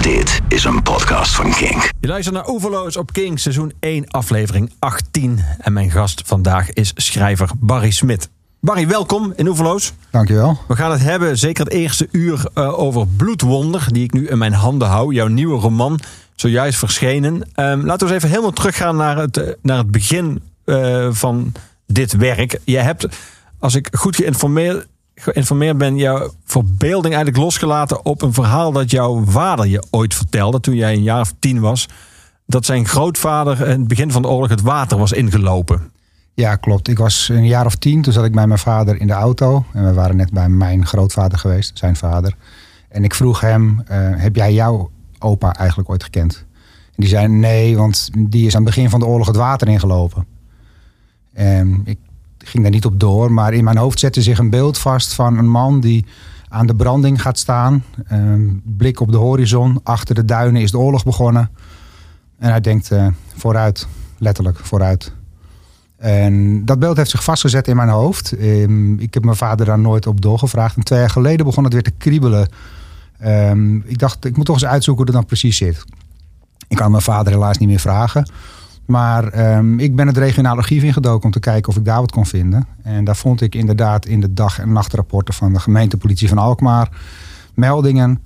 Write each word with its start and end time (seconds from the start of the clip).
Dit 0.00 0.40
is 0.48 0.64
een 0.64 0.82
podcast 0.82 1.34
van 1.34 1.50
Kink. 1.50 1.90
Je 2.00 2.06
luistert 2.08 2.34
naar 2.34 2.48
Oeverloos 2.48 2.96
op 2.96 3.12
King, 3.12 3.40
seizoen 3.40 3.72
1, 3.80 4.10
aflevering 4.10 4.72
18. 4.78 5.40
En 5.58 5.72
mijn 5.72 5.90
gast 5.90 6.22
vandaag 6.26 6.72
is 6.72 6.92
schrijver 6.94 7.50
Barry 7.58 7.90
Smit. 7.90 8.28
Barry, 8.60 8.88
welkom 8.88 9.32
in 9.36 9.46
Oeverloos. 9.46 9.92
Dankjewel. 10.10 10.58
We 10.68 10.76
gaan 10.76 10.90
het 10.90 11.00
hebben, 11.00 11.38
zeker 11.38 11.64
het 11.64 11.72
eerste 11.72 12.08
uur, 12.10 12.50
uh, 12.54 12.78
over 12.78 13.06
Bloedwonder, 13.06 13.86
die 13.92 14.04
ik 14.04 14.12
nu 14.12 14.28
in 14.28 14.38
mijn 14.38 14.52
handen 14.52 14.88
hou. 14.88 15.14
Jouw 15.14 15.26
nieuwe 15.26 15.60
roman, 15.60 16.00
zojuist 16.34 16.78
verschenen. 16.78 17.34
Um, 17.34 17.84
laten 17.84 18.06
we 18.06 18.12
eens 18.14 18.22
even 18.22 18.28
helemaal 18.28 18.52
teruggaan 18.52 18.96
naar 18.96 19.16
het, 19.16 19.36
uh, 19.36 19.48
naar 19.62 19.78
het 19.78 19.90
begin 19.90 20.42
uh, 20.64 21.08
van 21.10 21.52
dit 21.86 22.12
werk. 22.12 22.60
Je 22.64 22.78
hebt, 22.78 23.06
als 23.58 23.74
ik 23.74 23.88
goed 23.92 24.16
geïnformeerd 24.16 24.86
geïnformeerd 25.20 25.78
ben, 25.78 25.96
jouw 25.96 26.30
verbeelding 26.44 27.14
eigenlijk 27.14 27.44
losgelaten 27.44 28.04
op 28.04 28.22
een 28.22 28.32
verhaal 28.32 28.72
dat 28.72 28.90
jouw 28.90 29.24
vader 29.24 29.66
je 29.66 29.84
ooit 29.90 30.14
vertelde 30.14 30.60
toen 30.60 30.74
jij 30.74 30.92
een 30.92 31.02
jaar 31.02 31.20
of 31.20 31.34
tien 31.38 31.60
was. 31.60 31.88
Dat 32.46 32.64
zijn 32.64 32.86
grootvader 32.86 33.60
in 33.60 33.78
het 33.78 33.88
begin 33.88 34.10
van 34.10 34.22
de 34.22 34.28
oorlog 34.28 34.48
het 34.48 34.60
water 34.60 34.98
was 34.98 35.12
ingelopen. 35.12 35.90
Ja, 36.34 36.56
klopt. 36.56 36.88
Ik 36.88 36.98
was 36.98 37.28
een 37.28 37.46
jaar 37.46 37.66
of 37.66 37.74
tien. 37.74 38.02
Toen 38.02 38.12
zat 38.12 38.24
ik 38.24 38.32
bij 38.32 38.46
mijn 38.46 38.58
vader 38.58 39.00
in 39.00 39.06
de 39.06 39.12
auto. 39.12 39.64
En 39.72 39.84
we 39.84 39.92
waren 39.92 40.16
net 40.16 40.32
bij 40.32 40.48
mijn 40.48 40.86
grootvader 40.86 41.38
geweest, 41.38 41.78
zijn 41.78 41.96
vader. 41.96 42.34
En 42.88 43.04
ik 43.04 43.14
vroeg 43.14 43.40
hem, 43.40 43.82
uh, 43.90 43.96
heb 44.16 44.36
jij 44.36 44.52
jouw 44.52 44.90
opa 45.18 45.54
eigenlijk 45.54 45.90
ooit 45.90 46.02
gekend? 46.02 46.44
En 46.86 46.96
die 46.96 47.08
zei 47.08 47.28
nee, 47.28 47.76
want 47.76 48.10
die 48.18 48.46
is 48.46 48.54
aan 48.54 48.64
het 48.64 48.74
begin 48.74 48.90
van 48.90 49.00
de 49.00 49.06
oorlog 49.06 49.26
het 49.26 49.36
water 49.36 49.68
ingelopen. 49.68 50.26
En 51.32 51.80
ik 51.84 51.98
ging 52.44 52.62
daar 52.62 52.72
niet 52.72 52.84
op 52.84 53.00
door. 53.00 53.32
Maar 53.32 53.52
in 53.52 53.64
mijn 53.64 53.76
hoofd 53.76 53.98
zette 53.98 54.22
zich 54.22 54.38
een 54.38 54.50
beeld 54.50 54.78
vast 54.78 55.14
van 55.14 55.38
een 55.38 55.48
man 55.48 55.80
die 55.80 56.06
aan 56.48 56.66
de 56.66 56.74
branding 56.74 57.22
gaat 57.22 57.38
staan. 57.38 57.84
Um, 58.12 58.62
blik 58.64 59.00
op 59.00 59.12
de 59.12 59.16
horizon. 59.16 59.80
Achter 59.82 60.14
de 60.14 60.24
duinen 60.24 60.62
is 60.62 60.70
de 60.70 60.78
oorlog 60.78 61.04
begonnen. 61.04 61.50
En 62.38 62.50
hij 62.50 62.60
denkt 62.60 62.90
uh, 62.90 63.06
vooruit, 63.36 63.88
letterlijk 64.18 64.58
vooruit. 64.58 65.12
En 65.96 66.64
dat 66.64 66.78
beeld 66.78 66.96
heeft 66.96 67.10
zich 67.10 67.24
vastgezet 67.24 67.68
in 67.68 67.76
mijn 67.76 67.88
hoofd. 67.88 68.32
Um, 68.32 68.98
ik 68.98 69.14
heb 69.14 69.24
mijn 69.24 69.36
vader 69.36 69.66
daar 69.66 69.78
nooit 69.78 70.06
op 70.06 70.20
doorgevraagd. 70.20 70.76
En 70.76 70.82
twee 70.82 70.98
jaar 70.98 71.10
geleden 71.10 71.46
begon 71.46 71.64
het 71.64 71.72
weer 71.72 71.82
te 71.82 71.90
kriebelen. 71.90 72.48
Um, 73.24 73.82
ik 73.86 73.98
dacht, 73.98 74.24
ik 74.24 74.36
moet 74.36 74.46
toch 74.46 74.54
eens 74.54 74.64
uitzoeken 74.64 75.04
hoe 75.04 75.14
dat 75.14 75.26
precies 75.26 75.56
zit. 75.56 75.84
Ik 76.68 76.76
kan 76.76 76.90
mijn 76.90 77.02
vader 77.02 77.32
helaas 77.32 77.58
niet 77.58 77.68
meer 77.68 77.80
vragen. 77.80 78.30
Maar 78.90 79.56
um, 79.56 79.78
ik 79.78 79.96
ben 79.96 80.06
het 80.06 80.16
regionaal 80.16 80.56
archief 80.56 80.82
ingedoken 80.82 81.24
om 81.24 81.30
te 81.30 81.40
kijken 81.40 81.70
of 81.70 81.76
ik 81.76 81.84
daar 81.84 82.00
wat 82.00 82.12
kon 82.12 82.26
vinden. 82.26 82.66
En 82.82 83.04
daar 83.04 83.16
vond 83.16 83.40
ik 83.40 83.54
inderdaad 83.54 84.06
in 84.06 84.20
de 84.20 84.32
dag- 84.32 84.58
en 84.58 84.72
nachtrapporten 84.72 85.34
van 85.34 85.52
de 85.52 85.60
gemeentepolitie 85.60 86.28
van 86.28 86.38
Alkmaar 86.38 86.88
meldingen 87.54 88.22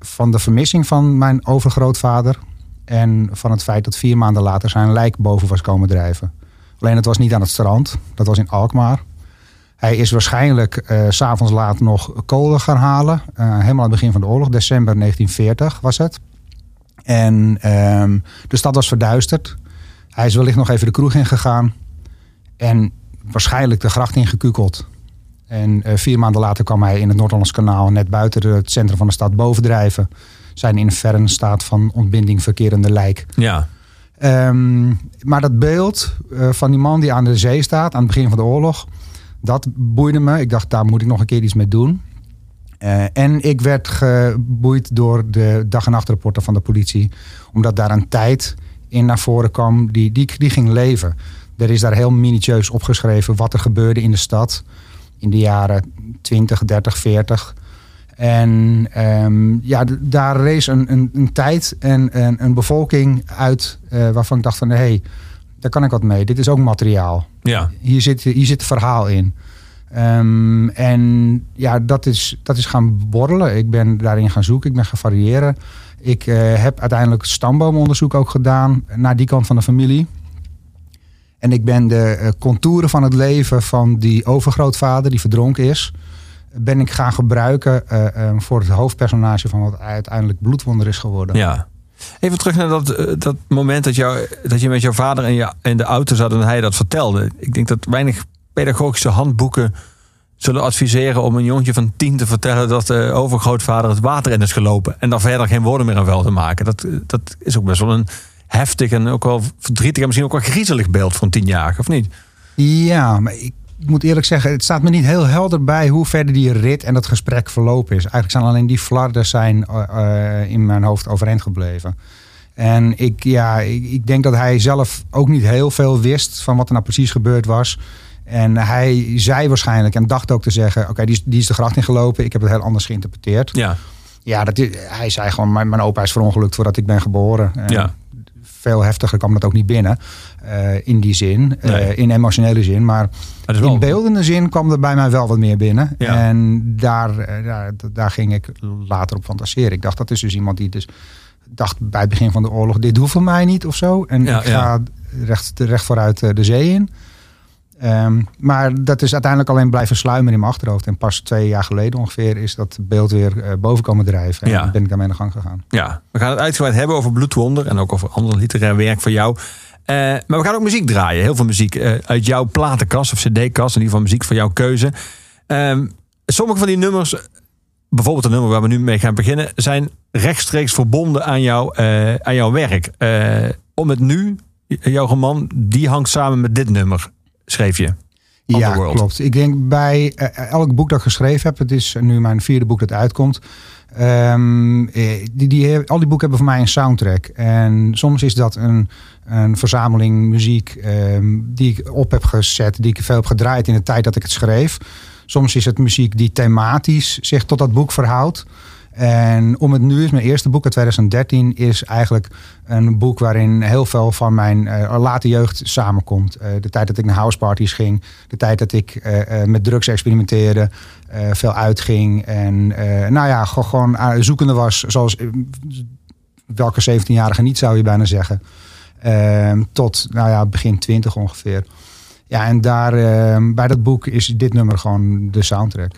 van 0.00 0.30
de 0.30 0.38
vermissing 0.38 0.86
van 0.86 1.18
mijn 1.18 1.46
overgrootvader. 1.46 2.38
En 2.84 3.28
van 3.32 3.50
het 3.50 3.62
feit 3.62 3.84
dat 3.84 3.96
vier 3.96 4.18
maanden 4.18 4.42
later 4.42 4.70
zijn 4.70 4.92
lijk 4.92 5.16
boven 5.16 5.48
was 5.48 5.60
komen 5.60 5.88
drijven. 5.88 6.32
Alleen 6.78 6.96
het 6.96 7.04
was 7.04 7.18
niet 7.18 7.34
aan 7.34 7.40
het 7.40 7.50
strand, 7.50 7.98
dat 8.14 8.26
was 8.26 8.38
in 8.38 8.48
Alkmaar. 8.48 9.02
Hij 9.76 9.96
is 9.96 10.10
waarschijnlijk 10.10 10.88
uh, 10.90 11.06
s'avonds 11.08 11.52
laat 11.52 11.80
nog 11.80 12.12
kolen 12.26 12.60
gaan 12.60 12.76
halen. 12.76 13.22
Uh, 13.36 13.58
helemaal 13.58 13.84
aan 13.84 13.90
het 13.90 14.00
begin 14.00 14.12
van 14.12 14.20
de 14.20 14.26
oorlog, 14.26 14.48
december 14.48 14.94
1940 14.98 15.80
was 15.80 15.98
het. 15.98 16.18
En 17.02 17.34
um, 18.00 18.22
de 18.48 18.56
stad 18.56 18.74
was 18.74 18.88
verduisterd. 18.88 19.56
Hij 20.18 20.26
is 20.26 20.34
wellicht 20.34 20.56
nog 20.56 20.70
even 20.70 20.86
de 20.86 20.92
kroeg 20.92 21.14
ingegaan. 21.14 21.74
En 22.56 22.92
waarschijnlijk 23.22 23.80
de 23.80 23.90
gracht 23.90 24.16
ingekukeld. 24.16 24.86
En 25.46 25.82
uh, 25.86 25.96
vier 25.96 26.18
maanden 26.18 26.40
later 26.40 26.64
kwam 26.64 26.82
hij 26.82 27.00
in 27.00 27.08
het 27.08 27.16
Noord-Hollands 27.16 27.50
kanaal... 27.50 27.90
net 27.90 28.08
buiten 28.08 28.54
het 28.54 28.70
centrum 28.70 28.96
van 28.96 29.06
de 29.06 29.12
stad 29.12 29.36
bovendrijven. 29.36 30.08
Zijn 30.54 30.78
in 30.78 30.86
een 30.86 30.92
verre 30.92 31.28
staat 31.28 31.64
van 31.64 31.90
ontbinding 31.94 32.42
verkerende 32.42 32.92
lijk. 32.92 33.26
Ja. 33.36 33.68
Um, 34.48 35.00
maar 35.22 35.40
dat 35.40 35.58
beeld 35.58 36.16
uh, 36.30 36.52
van 36.52 36.70
die 36.70 36.80
man 36.80 37.00
die 37.00 37.12
aan 37.12 37.24
de 37.24 37.36
zee 37.36 37.62
staat... 37.62 37.94
aan 37.94 38.02
het 38.02 38.14
begin 38.14 38.28
van 38.28 38.38
de 38.38 38.44
oorlog... 38.44 38.86
dat 39.40 39.68
boeide 39.74 40.20
me. 40.20 40.40
Ik 40.40 40.50
dacht, 40.50 40.70
daar 40.70 40.84
moet 40.84 41.02
ik 41.02 41.08
nog 41.08 41.20
een 41.20 41.26
keer 41.26 41.42
iets 41.42 41.54
mee 41.54 41.68
doen. 41.68 42.00
Uh, 42.78 43.04
en 43.12 43.42
ik 43.42 43.60
werd 43.60 43.88
geboeid 43.88 44.96
door 44.96 45.30
de 45.30 45.64
dag- 45.66 45.86
en 45.86 45.92
nachtrapporten 45.92 46.42
van 46.42 46.54
de 46.54 46.60
politie. 46.60 47.10
Omdat 47.52 47.76
daar 47.76 47.90
een 47.90 48.08
tijd 48.08 48.56
in 48.88 49.04
naar 49.04 49.18
voren 49.18 49.50
kwam 49.50 49.92
die, 49.92 50.12
die, 50.12 50.30
die 50.38 50.50
ging 50.50 50.68
leven. 50.68 51.16
Er 51.56 51.70
is 51.70 51.80
daar 51.80 51.94
heel 51.94 52.10
minutieus 52.10 52.70
opgeschreven 52.70 53.36
wat 53.36 53.52
er 53.52 53.58
gebeurde 53.58 54.02
in 54.02 54.10
de 54.10 54.16
stad 54.16 54.62
in 55.18 55.30
de 55.30 55.38
jaren 55.38 55.92
20, 56.20 56.64
30, 56.64 56.98
40. 56.98 57.54
En 58.16 58.86
um, 58.96 59.60
ja, 59.62 59.84
daar 60.00 60.40
rees 60.40 60.66
een, 60.66 60.92
een, 60.92 61.10
een 61.12 61.32
tijd 61.32 61.76
en 61.78 62.22
een, 62.22 62.44
een 62.44 62.54
bevolking 62.54 63.22
uit 63.26 63.78
uh, 63.92 64.10
waarvan 64.10 64.36
ik 64.36 64.42
dacht 64.42 64.58
van 64.58 64.70
hé, 64.70 64.76
hey, 64.76 65.02
daar 65.60 65.70
kan 65.70 65.84
ik 65.84 65.90
wat 65.90 66.02
mee. 66.02 66.24
Dit 66.24 66.38
is 66.38 66.48
ook 66.48 66.58
materiaal. 66.58 67.26
Ja. 67.42 67.70
Hier, 67.80 68.00
zit, 68.00 68.22
hier 68.22 68.46
zit 68.46 68.62
verhaal 68.62 69.08
in. 69.08 69.34
Um, 69.96 70.68
en 70.68 71.44
ja, 71.52 71.78
dat 71.78 72.06
is, 72.06 72.40
dat 72.42 72.56
is 72.56 72.66
gaan 72.66 73.08
borrelen. 73.08 73.56
Ik 73.56 73.70
ben 73.70 73.98
daarin 73.98 74.30
gaan 74.30 74.44
zoeken, 74.44 74.70
ik 74.70 74.76
ben 74.76 74.84
gaan 74.84 74.98
variëren. 74.98 75.56
Ik 76.00 76.26
uh, 76.26 76.54
heb 76.54 76.80
uiteindelijk 76.80 77.24
stamboomonderzoek 77.24 78.14
ook 78.14 78.30
gedaan 78.30 78.84
naar 78.94 79.16
die 79.16 79.26
kant 79.26 79.46
van 79.46 79.56
de 79.56 79.62
familie. 79.62 80.06
En 81.38 81.52
ik 81.52 81.64
ben 81.64 81.88
de 81.88 82.18
uh, 82.22 82.28
contouren 82.38 82.88
van 82.88 83.02
het 83.02 83.14
leven 83.14 83.62
van 83.62 83.98
die 83.98 84.26
overgrootvader 84.26 85.10
die 85.10 85.20
verdronken 85.20 85.64
is, 85.64 85.92
ben 86.52 86.80
ik 86.80 86.90
gaan 86.90 87.12
gebruiken 87.12 87.82
uh, 87.92 88.28
um, 88.28 88.42
voor 88.42 88.60
het 88.60 88.68
hoofdpersonage 88.68 89.48
van 89.48 89.60
wat 89.60 89.78
uiteindelijk 89.78 90.40
bloedwonder 90.40 90.86
is 90.86 90.98
geworden. 90.98 91.36
Ja. 91.36 91.66
Even 92.20 92.38
terug 92.38 92.56
naar 92.56 92.68
dat, 92.68 93.16
dat 93.18 93.36
moment 93.48 93.84
dat, 93.84 93.94
jou, 93.94 94.26
dat 94.44 94.60
je 94.60 94.68
met 94.68 94.80
jouw 94.80 94.92
vader 94.92 95.24
in, 95.24 95.34
je, 95.34 95.52
in 95.62 95.76
de 95.76 95.82
auto 95.82 96.14
zat 96.14 96.32
en 96.32 96.40
hij 96.40 96.60
dat 96.60 96.74
vertelde. 96.74 97.30
Ik 97.36 97.54
denk 97.54 97.68
dat 97.68 97.86
weinig 97.90 98.24
pedagogische 98.64 99.08
handboeken 99.08 99.74
zullen 100.36 100.62
adviseren 100.62 101.22
om 101.22 101.36
een 101.36 101.44
jongetje 101.44 101.72
van 101.72 101.92
tien 101.96 102.16
te 102.16 102.26
vertellen 102.26 102.68
dat 102.68 102.86
de 102.86 103.10
overgrootvader 103.12 103.90
het 103.90 104.00
water 104.00 104.32
in 104.32 104.42
is 104.42 104.52
gelopen. 104.52 104.96
En 104.98 105.10
dan 105.10 105.20
verder 105.20 105.48
geen 105.48 105.62
woorden 105.62 105.86
meer 105.86 105.96
aan 105.96 106.04
vuil 106.04 106.22
te 106.22 106.30
maken. 106.30 106.64
Dat, 106.64 106.86
dat 107.06 107.36
is 107.38 107.58
ook 107.58 107.64
best 107.64 107.80
wel 107.80 107.92
een 107.92 108.06
heftig 108.46 108.90
en 108.90 109.08
ook 109.08 109.24
wel 109.24 109.42
verdrietig 109.58 110.02
en 110.02 110.06
misschien 110.06 110.26
ook 110.26 110.32
wel 110.32 110.50
griezelig 110.50 110.90
beeld 110.90 111.16
van 111.16 111.30
tienjarige, 111.30 111.80
of 111.80 111.88
niet? 111.88 112.06
Ja, 112.54 113.20
maar 113.20 113.32
ik 113.34 113.52
moet 113.86 114.02
eerlijk 114.02 114.26
zeggen, 114.26 114.50
het 114.50 114.64
staat 114.64 114.82
me 114.82 114.90
niet 114.90 115.04
heel 115.04 115.26
helder 115.26 115.64
bij 115.64 115.88
hoe 115.88 116.06
verder 116.06 116.34
die 116.34 116.52
rit 116.52 116.84
en 116.84 116.94
dat 116.94 117.06
gesprek 117.06 117.50
verlopen 117.50 117.96
is. 117.96 118.02
Eigenlijk 118.02 118.32
zijn 118.32 118.44
alleen 118.44 118.66
die 118.66 118.78
flarden 118.78 119.26
zijn 119.26 119.66
uh, 119.70 120.50
in 120.50 120.66
mijn 120.66 120.82
hoofd 120.82 121.08
overeind 121.08 121.42
gebleven. 121.42 121.98
En 122.54 122.98
ik, 122.98 123.24
ja, 123.24 123.60
ik, 123.60 123.84
ik 123.84 124.06
denk 124.06 124.22
dat 124.22 124.34
hij 124.34 124.58
zelf 124.58 125.04
ook 125.10 125.28
niet 125.28 125.42
heel 125.42 125.70
veel 125.70 126.00
wist 126.00 126.42
van 126.42 126.56
wat 126.56 126.66
er 126.66 126.72
nou 126.72 126.84
precies 126.84 127.10
gebeurd 127.10 127.46
was. 127.46 127.78
En 128.28 128.56
hij 128.56 129.12
zei 129.16 129.48
waarschijnlijk 129.48 129.94
en 129.94 130.06
dacht 130.06 130.30
ook 130.30 130.42
te 130.42 130.50
zeggen: 130.50 130.82
Oké, 130.82 130.90
okay, 130.90 131.06
die, 131.06 131.22
die 131.24 131.40
is 131.40 131.46
de 131.46 131.54
gracht 131.54 131.76
ingelopen. 131.76 132.24
Ik 132.24 132.32
heb 132.32 132.42
het 132.42 132.50
heel 132.50 132.60
anders 132.60 132.86
geïnterpreteerd. 132.86 133.50
Ja, 133.52 133.76
ja 134.22 134.44
dat 134.44 134.58
is, 134.58 134.68
hij 134.88 135.10
zei 135.10 135.30
gewoon: 135.30 135.52
mijn, 135.52 135.68
mijn 135.68 135.82
opa 135.82 136.02
is 136.02 136.12
verongelukt 136.12 136.54
voordat 136.54 136.76
ik 136.76 136.86
ben 136.86 137.00
geboren. 137.00 137.52
En 137.54 137.72
ja. 137.72 137.94
Veel 138.42 138.84
heftiger 138.84 139.18
kwam 139.18 139.32
dat 139.32 139.44
ook 139.44 139.52
niet 139.52 139.66
binnen. 139.66 139.98
Uh, 140.44 140.86
in 140.86 141.00
die 141.00 141.14
zin, 141.14 141.58
nee. 141.60 141.90
uh, 141.90 141.98
in 141.98 142.10
emotionele 142.10 142.62
zin. 142.62 142.84
Maar 142.84 143.08
wel... 143.44 143.72
in 143.72 143.78
beeldende 143.78 144.22
zin 144.22 144.48
kwam 144.48 144.70
er 144.70 144.80
bij 144.80 144.94
mij 144.94 145.10
wel 145.10 145.28
wat 145.28 145.38
meer 145.38 145.56
binnen. 145.56 145.94
Ja. 145.98 146.28
En 146.28 146.62
daar, 146.76 147.10
uh, 147.10 147.44
daar, 147.44 147.72
daar 147.92 148.10
ging 148.10 148.34
ik 148.34 148.48
later 148.88 149.16
op 149.16 149.24
fantaseren. 149.24 149.72
Ik 149.72 149.82
dacht: 149.82 149.96
dat 149.96 150.10
is 150.10 150.20
dus 150.20 150.34
iemand 150.34 150.56
die 150.56 150.68
dus 150.68 150.88
dacht 151.48 151.76
bij 151.80 152.00
het 152.00 152.10
begin 152.10 152.30
van 152.30 152.42
de 152.42 152.50
oorlog: 152.50 152.78
dit 152.78 152.96
hoeft 152.96 153.12
voor 153.12 153.22
mij 153.22 153.44
niet 153.44 153.66
of 153.66 153.74
zo. 153.74 154.04
En 154.04 154.24
ja, 154.24 154.38
ik 154.38 154.46
ga 154.46 154.80
recht, 155.24 155.52
recht 155.60 155.84
vooruit 155.84 156.36
de 156.36 156.44
zee 156.44 156.72
in. 156.72 156.88
Um, 157.84 158.28
maar 158.38 158.84
dat 158.84 159.02
is 159.02 159.12
uiteindelijk 159.12 159.50
alleen 159.50 159.70
blijven 159.70 159.96
sluimeren 159.96 160.32
in 160.32 160.40
mijn 160.40 160.52
achterhoofd. 160.52 160.86
En 160.86 160.96
pas 160.96 161.20
twee 161.20 161.48
jaar 161.48 161.64
geleden 161.64 162.00
ongeveer 162.00 162.36
is 162.36 162.54
dat 162.54 162.78
beeld 162.80 163.10
weer 163.10 163.36
uh, 163.36 163.52
boven 163.58 163.84
komen 163.84 164.04
drijven. 164.04 164.46
En 164.46 164.52
ja. 164.52 164.70
ben 164.70 164.82
ik 164.82 164.88
daarmee 164.88 165.06
aan 165.06 165.12
de 165.12 165.18
gang 165.18 165.32
gegaan. 165.32 165.64
Ja, 165.68 166.02
we 166.10 166.18
gaan 166.18 166.30
het 166.30 166.38
uitgebreid 166.38 166.74
hebben 166.74 166.96
over 166.96 167.12
Bloedwonder 167.12 167.66
en 167.66 167.78
ook 167.78 167.92
over 167.92 168.08
ander 168.08 168.36
literair 168.36 168.76
werk 168.76 169.00
van 169.00 169.12
jou. 169.12 169.36
Uh, 169.36 169.96
maar 170.26 170.38
we 170.38 170.44
gaan 170.44 170.54
ook 170.54 170.62
muziek 170.62 170.86
draaien. 170.86 171.22
Heel 171.22 171.34
veel 171.34 171.44
muziek 171.44 171.74
uh, 171.74 171.94
uit 172.04 172.26
jouw 172.26 172.44
platenkast 172.44 173.12
of 173.12 173.18
cd-kast. 173.18 173.76
In 173.76 173.82
ieder 173.82 173.96
geval 173.96 174.00
muziek 174.00 174.24
van 174.24 174.36
jouw 174.36 174.48
keuze. 174.48 174.92
Um, 175.46 175.92
sommige 176.26 176.58
van 176.58 176.68
die 176.68 176.76
nummers, 176.76 177.14
bijvoorbeeld 177.88 178.24
de 178.24 178.30
nummer 178.30 178.50
waar 178.50 178.62
we 178.62 178.68
nu 178.68 178.80
mee 178.80 178.98
gaan 178.98 179.14
beginnen, 179.14 179.48
zijn 179.54 179.88
rechtstreeks 180.10 180.72
verbonden 180.72 181.24
aan, 181.24 181.42
jou, 181.42 181.76
aan 182.22 182.34
jouw 182.34 182.52
werk. 182.52 182.90
om 183.74 183.88
het 183.88 183.98
nu, 183.98 184.36
jouw 184.66 185.06
roman, 185.06 185.50
die 185.54 185.88
hangt 185.88 186.08
samen 186.08 186.40
met 186.40 186.54
dit 186.54 186.70
nummer 186.70 187.10
schreef 187.50 187.76
je. 187.76 187.94
Ja, 188.44 188.72
klopt. 188.72 189.18
Ik 189.18 189.32
denk 189.32 189.68
bij 189.68 190.12
uh, 190.16 190.50
elk 190.50 190.74
boek 190.74 190.88
dat 190.88 190.98
ik 190.98 191.04
geschreven 191.04 191.48
heb, 191.48 191.58
het 191.58 191.72
is 191.72 191.96
nu 192.00 192.20
mijn 192.20 192.40
vierde 192.40 192.66
boek 192.66 192.80
dat 192.80 192.92
uitkomt. 192.92 193.40
Um, 194.00 194.90
die, 195.32 195.46
die, 195.48 195.78
al 195.78 195.98
die 195.98 196.08
boeken 196.08 196.28
hebben 196.28 196.38
voor 196.38 196.46
mij 196.46 196.60
een 196.60 196.68
soundtrack. 196.68 197.26
En 197.26 197.90
soms 197.92 198.22
is 198.22 198.34
dat 198.34 198.56
een, 198.56 198.88
een 199.24 199.56
verzameling 199.56 200.28
muziek 200.28 200.76
um, 200.84 201.50
die 201.54 201.70
ik 201.70 201.92
op 201.92 202.10
heb 202.10 202.24
gezet, 202.24 202.76
die 202.82 202.90
ik 202.90 203.02
veel 203.02 203.16
heb 203.16 203.26
gedraaid 203.26 203.68
in 203.68 203.74
de 203.74 203.82
tijd 203.82 204.04
dat 204.04 204.16
ik 204.16 204.22
het 204.22 204.30
schreef. 204.30 204.78
Soms 205.26 205.56
is 205.56 205.64
het 205.64 205.78
muziek 205.78 206.16
die 206.16 206.32
thematisch 206.32 207.18
zich 207.18 207.44
tot 207.44 207.58
dat 207.58 207.72
boek 207.72 207.92
verhoudt. 207.92 208.46
En 208.98 209.58
Om 209.58 209.72
het 209.72 209.82
Nu 209.82 210.04
is 210.04 210.10
mijn 210.10 210.24
eerste 210.24 210.48
boek 210.48 210.64
uit 210.64 210.72
2013 210.72 211.54
is 211.54 211.84
eigenlijk 211.84 212.28
een 212.64 212.98
boek 212.98 213.18
waarin 213.18 213.62
heel 213.62 213.84
veel 213.84 214.12
van 214.12 214.34
mijn 214.34 214.64
uh, 214.64 214.96
late 214.98 215.28
jeugd 215.28 215.60
samenkomt. 215.64 216.36
Uh, 216.42 216.48
de 216.60 216.68
tijd 216.68 216.86
dat 216.86 216.98
ik 216.98 217.04
naar 217.04 217.14
houseparties 217.14 217.72
ging, 217.72 218.02
de 218.28 218.36
tijd 218.36 218.58
dat 218.58 218.72
ik 218.72 219.00
uh, 219.06 219.44
met 219.44 219.64
drugs 219.64 219.88
experimenteerde, 219.88 220.70
veel 221.32 221.52
uitging 221.52 222.24
en 222.24 222.66
nou 223.12 223.28
ja, 223.28 223.44
gewoon 223.44 223.96
zoekende 224.20 224.52
was, 224.52 224.80
zoals 224.80 225.16
welke 226.46 227.00
17-jarige 227.00 227.42
niet 227.42 227.58
zou 227.58 227.76
je 227.76 227.82
bijna 227.82 228.04
zeggen. 228.04 228.42
Ehm, 228.98 229.62
tot 229.72 230.06
nou 230.10 230.28
ja, 230.28 230.46
begin 230.46 230.78
20 230.78 231.16
ongeveer. 231.16 231.64
Ja, 232.26 232.46
en 232.46 232.60
daar 232.60 232.92
ehm, 232.92 233.54
bij 233.54 233.68
dat 233.68 233.82
boek 233.82 234.06
is 234.06 234.26
dit 234.26 234.52
nummer 234.52 234.78
gewoon 234.78 235.30
de 235.30 235.42
soundtrack. 235.42 235.92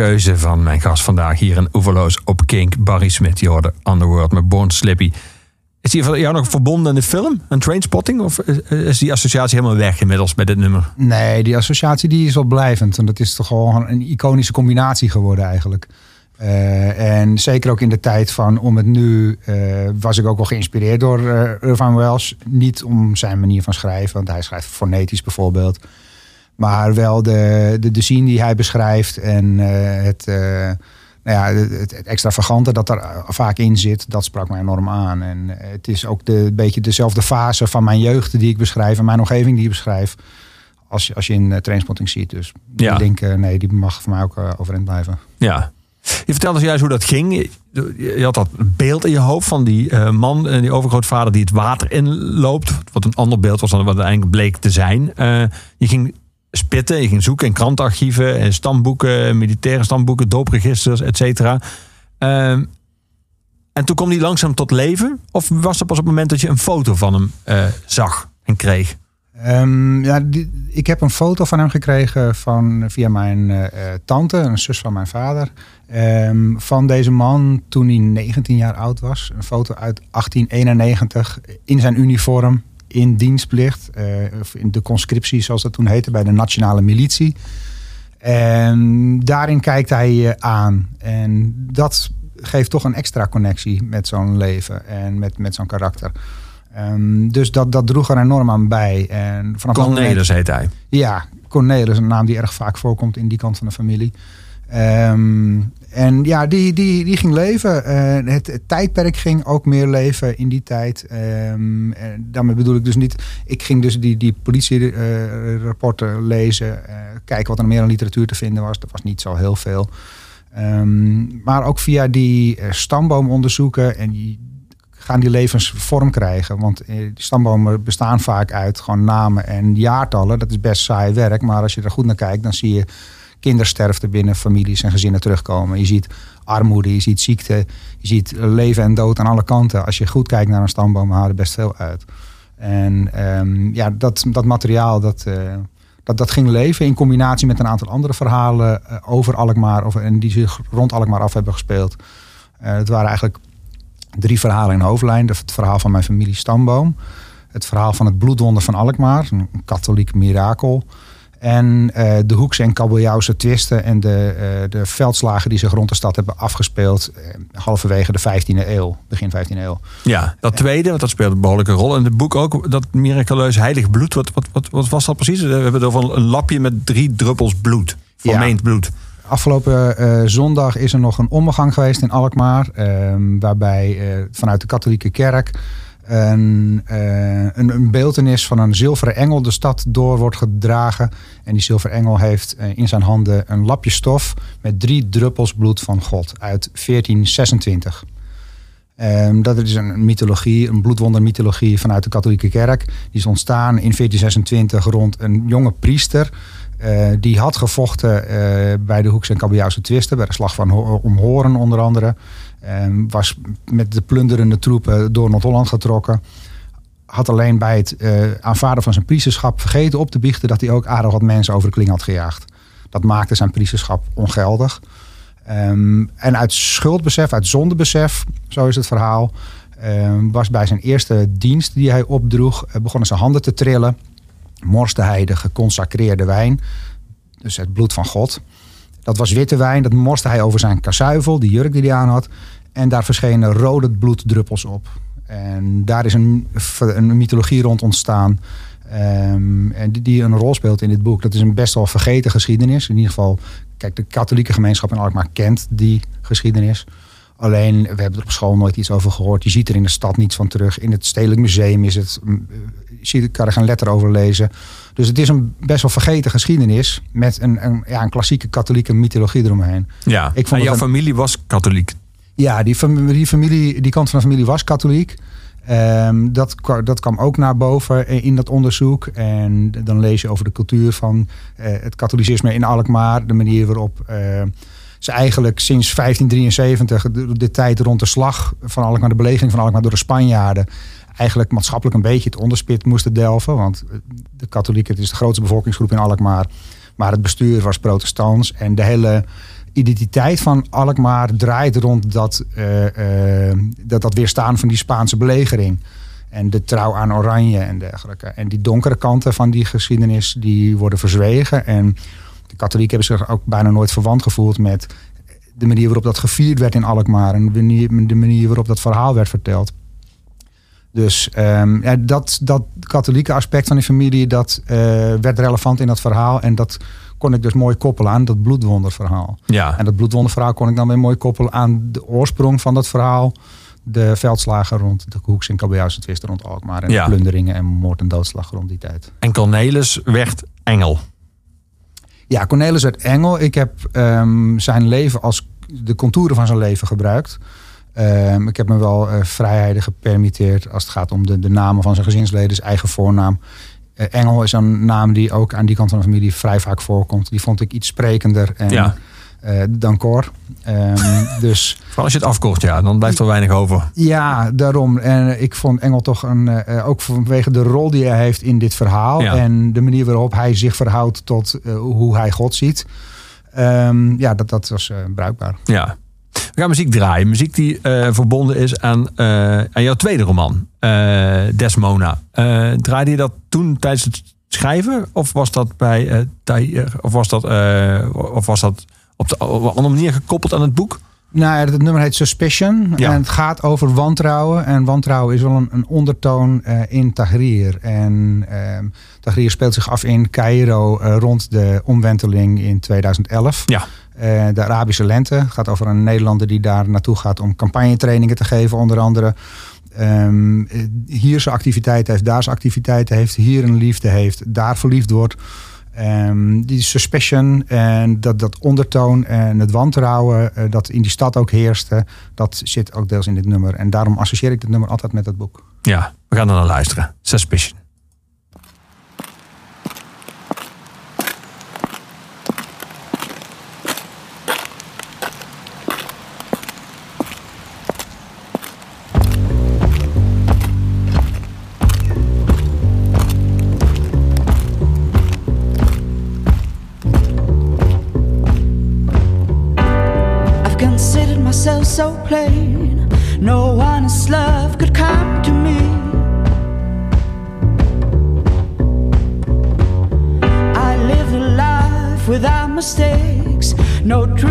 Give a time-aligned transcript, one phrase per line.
[0.00, 3.40] Keuze van mijn gast vandaag hier in Oeverloos op Kink, Barry Smith.
[3.40, 5.10] Je hoorde Underworld met Born Slippy.
[5.80, 8.20] Is die voor jou nog verbonden aan de film, een Trainspotting?
[8.20, 10.92] Of is- is die associatie helemaal weg inmiddels met dit nummer?
[10.96, 12.98] Nee, die associatie die is wel blijvend.
[12.98, 15.86] En dat is toch gewoon een iconische combinatie geworden eigenlijk.
[16.36, 19.54] Eh, en zeker ook in de tijd van om het nu eh,
[20.00, 22.32] was ik ook wel geïnspireerd door eh Irvine Welsh.
[22.46, 25.78] Niet om zijn manier van schrijven, want hij schrijft fonetisch bijvoorbeeld.
[26.60, 30.34] Maar wel de, de, de scene die hij beschrijft en eh, het, eh,
[31.24, 35.22] nou ja, het, het extravagante dat er vaak in zit, dat sprak mij enorm aan.
[35.22, 38.58] En eh, het is ook de, een beetje dezelfde fase van mijn jeugd die ik
[38.58, 40.14] beschrijf en mijn omgeving die ik beschrijf.
[40.88, 42.30] Als je, als je in uh, Trainspotting ziet.
[42.30, 42.92] Dus Ja.
[42.92, 45.18] ik denk, eh, nee, die mag voor mij ook uh, overeind blijven.
[45.36, 45.70] Ja.
[46.02, 47.34] Je vertelde juist hoe dat ging.
[47.34, 47.50] Je-
[48.16, 51.40] Je had dat beeld in je hoofd van die eh, man en die overgrootvader die
[51.40, 52.72] het water inloopt.
[52.92, 55.14] Wat een ander beeld was dan wat het eigenlijk bleek te zijn.
[55.14, 55.42] Eh,
[55.78, 56.14] je ging
[56.50, 61.60] spitten, je ging zoeken in krantenarchieven en stamboeken, militaire stamboeken, doopregisters, et cetera.
[62.18, 62.64] Ehm,
[63.72, 65.20] en toen kwam hij langzaam tot leven?
[65.30, 68.30] Of was dat pas op het moment dat je een foto van hem eh, zag
[68.44, 68.96] en kreeg?
[69.46, 73.68] Um, ja, die, ik heb een foto van hem gekregen van, via mijn uh,
[74.04, 75.52] tante, een zus van mijn vader.
[75.94, 79.30] Um, van deze man toen hij 19 jaar oud was.
[79.36, 83.90] Een foto uit 1891 in zijn uniform, in dienstplicht.
[83.98, 84.22] Uh,
[84.54, 87.36] in de conscriptie, zoals dat toen heette, bij de Nationale Militie.
[88.18, 90.88] En daarin kijkt hij je aan.
[90.98, 96.12] En dat geeft toch een extra connectie met zo'n leven en met, met zo'n karakter.
[96.78, 99.06] Um, dus dat, dat droeg er enorm aan bij.
[99.08, 100.68] En vanaf Cornelis heet hij.
[100.88, 104.12] Ja, Cornelis, een naam die erg vaak voorkomt in die kant van de familie.
[104.74, 107.84] Um, en ja, die, die, die ging leven.
[108.26, 111.06] Het, tijdperk ging ook meer leven in die tijd.
[111.52, 113.14] Um, en daarmee bedoel ik dus niet...
[113.44, 116.66] Ik ging dus die, die politierapporten lezen.
[116.66, 116.94] Uh,
[117.24, 118.78] kijken wat er meer aan literatuur te vinden was.
[118.78, 119.88] Dat was niet zo heel veel.
[120.58, 123.96] Um, maar ook via die uh, stamboomonderzoeken...
[123.96, 124.38] en die,
[124.90, 126.58] gaan die levens vorm krijgen.
[126.58, 130.38] Want die stambomen bestaan vaak uit gewoon namen en jaartallen.
[130.38, 131.42] Dat is best saai werk.
[131.42, 132.84] Maar als je er goed naar kijkt, dan zie je
[133.40, 135.78] kindersterfte binnen families en gezinnen terugkomen.
[135.78, 136.06] Je ziet
[136.44, 137.66] armoede, je ziet ziekte,
[137.98, 139.86] je ziet leven en dood aan alle kanten.
[139.86, 142.04] Als je goed kijkt naar een stamboom, haal er best veel uit.
[142.56, 145.54] En um, ja, dat, dat materiaal, dat, uh,
[146.02, 149.84] dat, dat ging leven in combinatie met een aantal andere verhalen uh, over Alkmaar.
[149.84, 151.96] Over, en die zich rond Alkmaar af hebben gespeeld.
[152.62, 153.38] Uh, het waren eigenlijk
[154.18, 155.26] drie verhalen in hoofdlijn.
[155.26, 156.96] Het verhaal van mijn familie Stamboom.
[157.48, 160.84] Het verhaal van het bloedwonder van Alkmaar, een katholiek mirakel.
[161.40, 165.88] En uh, de Hoekse en Kabeljauwse twisten en de, uh, de veldslagen die zich rond
[165.88, 167.10] de stad hebben afgespeeld.
[167.16, 169.80] Uh, halverwege de 15e eeuw, begin 15e eeuw.
[170.02, 171.96] Ja, dat tweede, want dat speelt een behoorlijke rol.
[171.96, 174.14] In het boek ook, dat miraculeus heilig bloed.
[174.14, 175.40] Wat, wat, wat, wat was dat precies?
[175.40, 177.96] We hebben over een lapje met drie druppels bloed.
[178.16, 178.62] Vermeend ja.
[178.62, 178.90] bloed.
[179.26, 182.68] Afgelopen uh, zondag is er nog een ommegang geweest in Alkmaar.
[182.78, 185.50] Uh, waarbij uh, vanuit de katholieke kerk
[186.10, 191.10] een, een, een beeldenis van een zilveren engel de stad door wordt gedragen.
[191.44, 195.80] En die zilveren engel heeft in zijn handen een lapje stof met drie druppels bloed
[195.80, 198.04] van God uit 1426.
[199.02, 202.84] Um, dat is een mythologie, een bloedwondermythologie vanuit de katholieke kerk.
[202.86, 206.30] Die is ontstaan in 1426 rond een jonge priester.
[206.84, 210.68] Uh, die had gevochten uh, bij de Hoekse en Kabeljauwse twisten, bij de slag van
[210.68, 212.14] Ho om Horen onder andere.
[212.82, 213.38] Um, was
[213.70, 216.22] met de plunderende troepen door Noord-Holland getrokken.
[217.06, 220.70] Had alleen bij het uh, aanvaarden van zijn priesterschap vergeten op te biechten dat hij
[220.70, 222.52] ook aardig wat mensen over de kling had gejaagd.
[222.88, 224.80] Dat maakte zijn priesterschap ongeldig.
[225.50, 229.32] Um, en uit schuldbesef, uit zondebesef, zo is het verhaal,
[230.30, 233.96] was bij zijn eerste dienst die hij opdroeg, begonnen zijn handen te trillen
[234.64, 236.60] morste hij de geconsacreerde wijn,
[237.38, 238.40] dus het bloed van God.
[239.02, 242.08] Dat was witte wijn, dat morste hij over zijn kasuivel, die jurk die hij aan
[242.08, 242.28] had.
[242.72, 244.88] En daar verschenen rode bloeddruppels op.
[245.26, 246.46] En daar is een,
[246.78, 248.40] een mythologie rond ontstaan.
[248.92, 251.22] Um, en die, die een rol speelt in dit boek.
[251.22, 252.88] Dat is een best wel vergeten geschiedenis.
[252.88, 253.38] In ieder geval,
[253.76, 256.86] kijk, de katholieke gemeenschap in Alkmaar kent die geschiedenis.
[257.40, 259.44] Alleen, we hebben er op school nooit iets over gehoord.
[259.44, 260.78] Je ziet er in de stad niets van terug.
[260.78, 262.18] In het Stedelijk Museum is het,
[263.00, 264.50] je kan er geen letter over lezen.
[264.94, 267.02] Dus het is een best wel vergeten geschiedenis.
[267.12, 269.88] Met een, een, ja, een klassieke katholieke mythologie eromheen.
[270.04, 271.92] Ja, Ik vond en jouw een- familie was katholiek.
[272.34, 275.14] Ja, die, fam- die, familie, die kant van de familie was katholiek.
[275.66, 276.54] Ehm, dat,
[276.84, 279.06] dat kwam ook naar boven in dat onderzoek.
[279.06, 283.26] En dan lees je over de cultuur van eh, het katholicisme in Alkmaar.
[283.26, 284.42] De manier waarop eh,
[285.00, 289.82] ze eigenlijk sinds 1573, de, tijd rond de slag van Alkmaar, de belegering van Alkmaar
[289.82, 290.66] door de Spanjaarden,
[291.16, 293.56] eigenlijk maatschappelijk een beetje het onderspit moesten delven.
[293.56, 293.98] Want eh,
[294.36, 296.46] de katholieken, het is de grootste bevolkingsgroep in Alkmaar.
[296.96, 298.52] Maar het bestuur was protestants.
[298.52, 299.24] En de hele
[299.72, 305.80] identiteit van Alkmaar draait rond dat, eh, eh, dat, dat weerstaan van die Spaanse belegering.
[306.28, 308.26] En de trouw aan Oranje en dergelijke.
[308.26, 311.66] En die donkere kanten van die geschiedenis die worden verzwegen.
[311.66, 311.96] En
[312.50, 314.86] de katholieken hebben zich ook bijna nooit verwant gevoeld met
[315.54, 317.34] de manier waarop dat gevierd werd in Alkmaar.
[317.34, 317.52] En
[318.06, 319.72] de manier, waarop dat verhaal werd verteld.
[320.92, 324.68] Dus um, ja, dat, dat katholieke aspect van die familie, dat uh,
[325.20, 326.40] werd relevant in dat verhaal.
[326.40, 326.76] En dat
[327.18, 329.38] kon ik dus mooi koppelen aan dat bloedwonderverhaal.
[329.46, 329.78] Ja.
[329.78, 333.32] En dat bloedwonderverhaal kon ik dan weer mooi koppelen aan de oorsprong van dat verhaal.
[333.82, 336.82] De veldslagen rond de Hoeks en Kabeljauwse twisten rond Alkmaar.
[336.82, 337.06] En Ja.
[337.06, 339.12] plunderingen en moord en doodslag rond die tijd.
[339.18, 340.98] En Cornelis werd engel.
[342.30, 343.40] Ja, Cornelis werd engel.
[343.40, 347.38] Ik heb ehm, zijn leven als de contouren van zijn leven gebruikt.
[347.92, 351.82] Ehm, ik heb me wel eh, vrijheden gepermitteerd als het gaat om de, de namen
[351.82, 353.40] van zijn gezinsleden, zijn eigen voornaam.
[353.94, 356.80] Eh, engel is een naam die ook aan die kant van de familie vrij vaak
[356.80, 357.30] voorkomt.
[357.30, 358.94] Die vond ik iets sprekender en, Ja.
[359.40, 360.30] Eh, dan Cor.
[360.64, 360.96] Ehm,
[361.40, 363.90] dus Vooral als je het afkort, ja, dan blijft er weinig over.
[363.94, 364.98] ja, daarom.
[364.98, 368.42] En ik vond Engel toch een, eh, eh, ook vanwege de rol die hij heeft
[368.42, 369.22] in dit verhaal.
[369.22, 369.34] Ja.
[369.34, 372.86] En de manier waarop hij zich verhoudt tot eh, hoe hij God ziet.
[373.52, 375.56] Ehm, ja, dat, dat was eh, bruikbaar.
[375.64, 375.96] Ja.
[376.32, 377.28] We gaan muziek draaien.
[377.28, 382.18] Muziek die eh, verbonden is aan, eh, aan jouw tweede roman, eh, Desmona.
[382.32, 385.06] Eh, draaide je dat toen tijdens het schrijven?
[385.12, 386.84] Of was dat bij eh?
[387.00, 388.84] Of was dat, eh, of was dat
[389.20, 391.00] op, de, op een andere manier gekoppeld aan het boek?
[391.32, 392.92] Nou, ja, het nummer heet Suspicion.
[392.96, 393.12] Ja.
[393.12, 394.64] En het gaat over wantrouwen.
[394.64, 397.78] En wantrouwen is wel een, een ondertoon eh, in Tahrir.
[397.80, 398.84] En ehm
[399.20, 403.62] Tahrir speelt zich af in Cairo eh, rond de omwenteling in 2011.
[403.66, 403.84] Ja.
[404.14, 405.34] Eh, de Arabische lente.
[405.34, 409.34] Het gaat over een Nederlander die daar naartoe gaat om campagnetrainingen te geven, onder andere.
[409.96, 414.76] Ehm, eh, hier zijn activiteiten heeft, daar zijn activiteiten heeft, hier een liefde heeft, daar
[414.76, 415.36] verliefd wordt.
[416.00, 421.36] Ehm, die suspicion en dat, dat ondertoon en het wantrouwen eh, dat in die stad
[421.36, 423.74] ook heerste, dat zit ook deels in dit nummer.
[423.74, 425.64] En daarom associeer ik dit nummer altijd met dat boek.
[425.82, 427.14] Ja, we gaan er naar luisteren.
[427.22, 427.78] Suspicion.
[464.10, 464.49] No true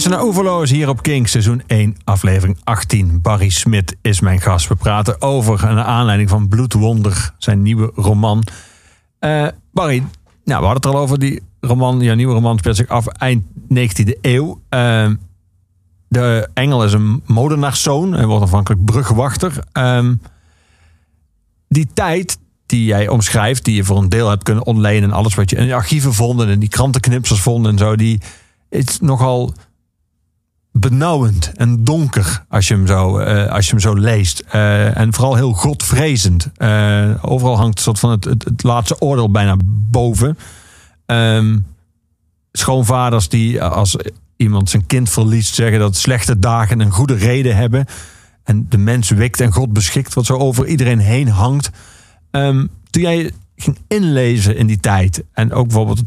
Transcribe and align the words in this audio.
Je 0.00 0.08
luistert 0.08 0.34
naar 0.34 0.44
Overloos 0.44 0.70
hier 0.70 0.88
op 0.88 1.02
King, 1.02 1.28
seizoen 1.28 1.62
1, 1.66 1.96
aflevering 2.04 2.58
18. 2.64 3.20
Barry 3.20 3.48
Smit 3.48 3.96
is 4.02 4.20
mijn 4.20 4.40
gast. 4.40 4.68
We 4.68 4.74
praten 4.74 5.22
over, 5.22 5.74
naar 5.74 5.84
aanleiding 5.84 6.28
van 6.28 6.48
Bloedwonder, 6.48 7.34
zijn 7.38 7.62
nieuwe 7.62 7.92
roman. 7.94 8.44
Eh, 9.18 9.46
Barry, 9.72 10.04
nou, 10.44 10.60
we 10.60 10.66
hadden 10.66 10.72
het 10.72 10.86
al 10.86 10.98
over, 10.98 11.18
die 11.18 11.42
roman, 11.60 12.00
jouw 12.00 12.14
nieuwe 12.14 12.32
roman 12.32 12.58
speelt 12.58 12.76
zich 12.76 12.88
af 12.88 13.06
eind 13.06 13.44
19e 13.68 14.18
eeuw. 14.20 14.60
Eh, 14.68 15.10
de 16.08 16.48
engel 16.54 16.84
is 16.84 16.92
een 16.92 17.22
modenaarszoon, 17.26 18.12
hij 18.12 18.26
wordt 18.26 18.44
afhankelijk 18.44 18.84
brugwachter. 18.84 19.64
Ehm, 19.72 20.14
die 21.68 21.88
tijd 21.94 22.38
die 22.66 22.84
jij 22.84 23.08
omschrijft, 23.08 23.64
die 23.64 23.74
je 23.74 23.84
voor 23.84 23.98
een 23.98 24.08
deel 24.08 24.28
hebt 24.28 24.42
kunnen 24.42 24.66
ontlenen, 24.66 25.10
en 25.10 25.16
alles 25.16 25.34
wat 25.34 25.50
je 25.50 25.56
in 25.56 25.66
de 25.66 25.74
archieven 25.74 26.14
vonden 26.14 26.48
en 26.48 26.58
die 26.58 26.68
krantenknipsels 26.68 27.40
vonden 27.40 27.72
en 27.72 27.78
zo, 27.78 27.96
die 27.96 28.20
is 28.68 29.00
nogal 29.00 29.54
benauwend 30.72 31.52
en 31.54 31.84
donker 31.84 32.44
als 32.48 32.68
je 32.68 32.74
hem 32.74 32.86
zo, 32.86 33.18
eh, 33.18 33.52
als 33.52 33.64
je 33.64 33.70
hem 33.70 33.80
zo 33.80 33.94
leest. 33.94 34.42
Eh, 34.48 34.96
en 34.96 35.14
vooral 35.14 35.34
heel 35.34 35.52
godvrezend. 35.52 36.50
Eh, 36.56 37.10
overal 37.20 37.56
hangt 37.56 37.76
een 37.76 37.84
soort 37.84 37.98
van 37.98 38.10
het, 38.10 38.24
het, 38.24 38.62
laatste 38.62 39.00
oordeel 39.00 39.30
bijna 39.30 39.56
boven. 39.90 40.38
Ehm, 41.06 41.58
schoonvaders 42.52 43.28
die 43.28 43.62
als 43.62 43.96
iemand 44.36 44.70
zijn 44.70 44.86
kind 44.86 45.10
verliest 45.10 45.54
zeggen 45.54 45.78
dat 45.78 45.96
slechte 45.96 46.38
dagen 46.38 46.80
een 46.80 46.90
goede 46.90 47.14
reden 47.14 47.56
hebben. 47.56 47.86
En 48.44 48.66
de 48.68 48.78
mens 48.78 49.10
wikt 49.10 49.40
en 49.40 49.52
God 49.52 49.72
beschikt, 49.72 50.14
wat 50.14 50.26
zo 50.26 50.36
over 50.36 50.66
iedereen 50.66 50.98
heen 50.98 51.28
hangt. 51.28 51.70
Ehm, 52.30 52.66
toen 52.90 53.02
jij 53.02 53.32
ging 53.56 53.78
inlezen 53.88 54.56
in 54.56 54.66
die 54.66 54.80
tijd 54.80 55.24
en 55.32 55.52
ook 55.52 55.66
bijvoorbeeld 55.66 56.02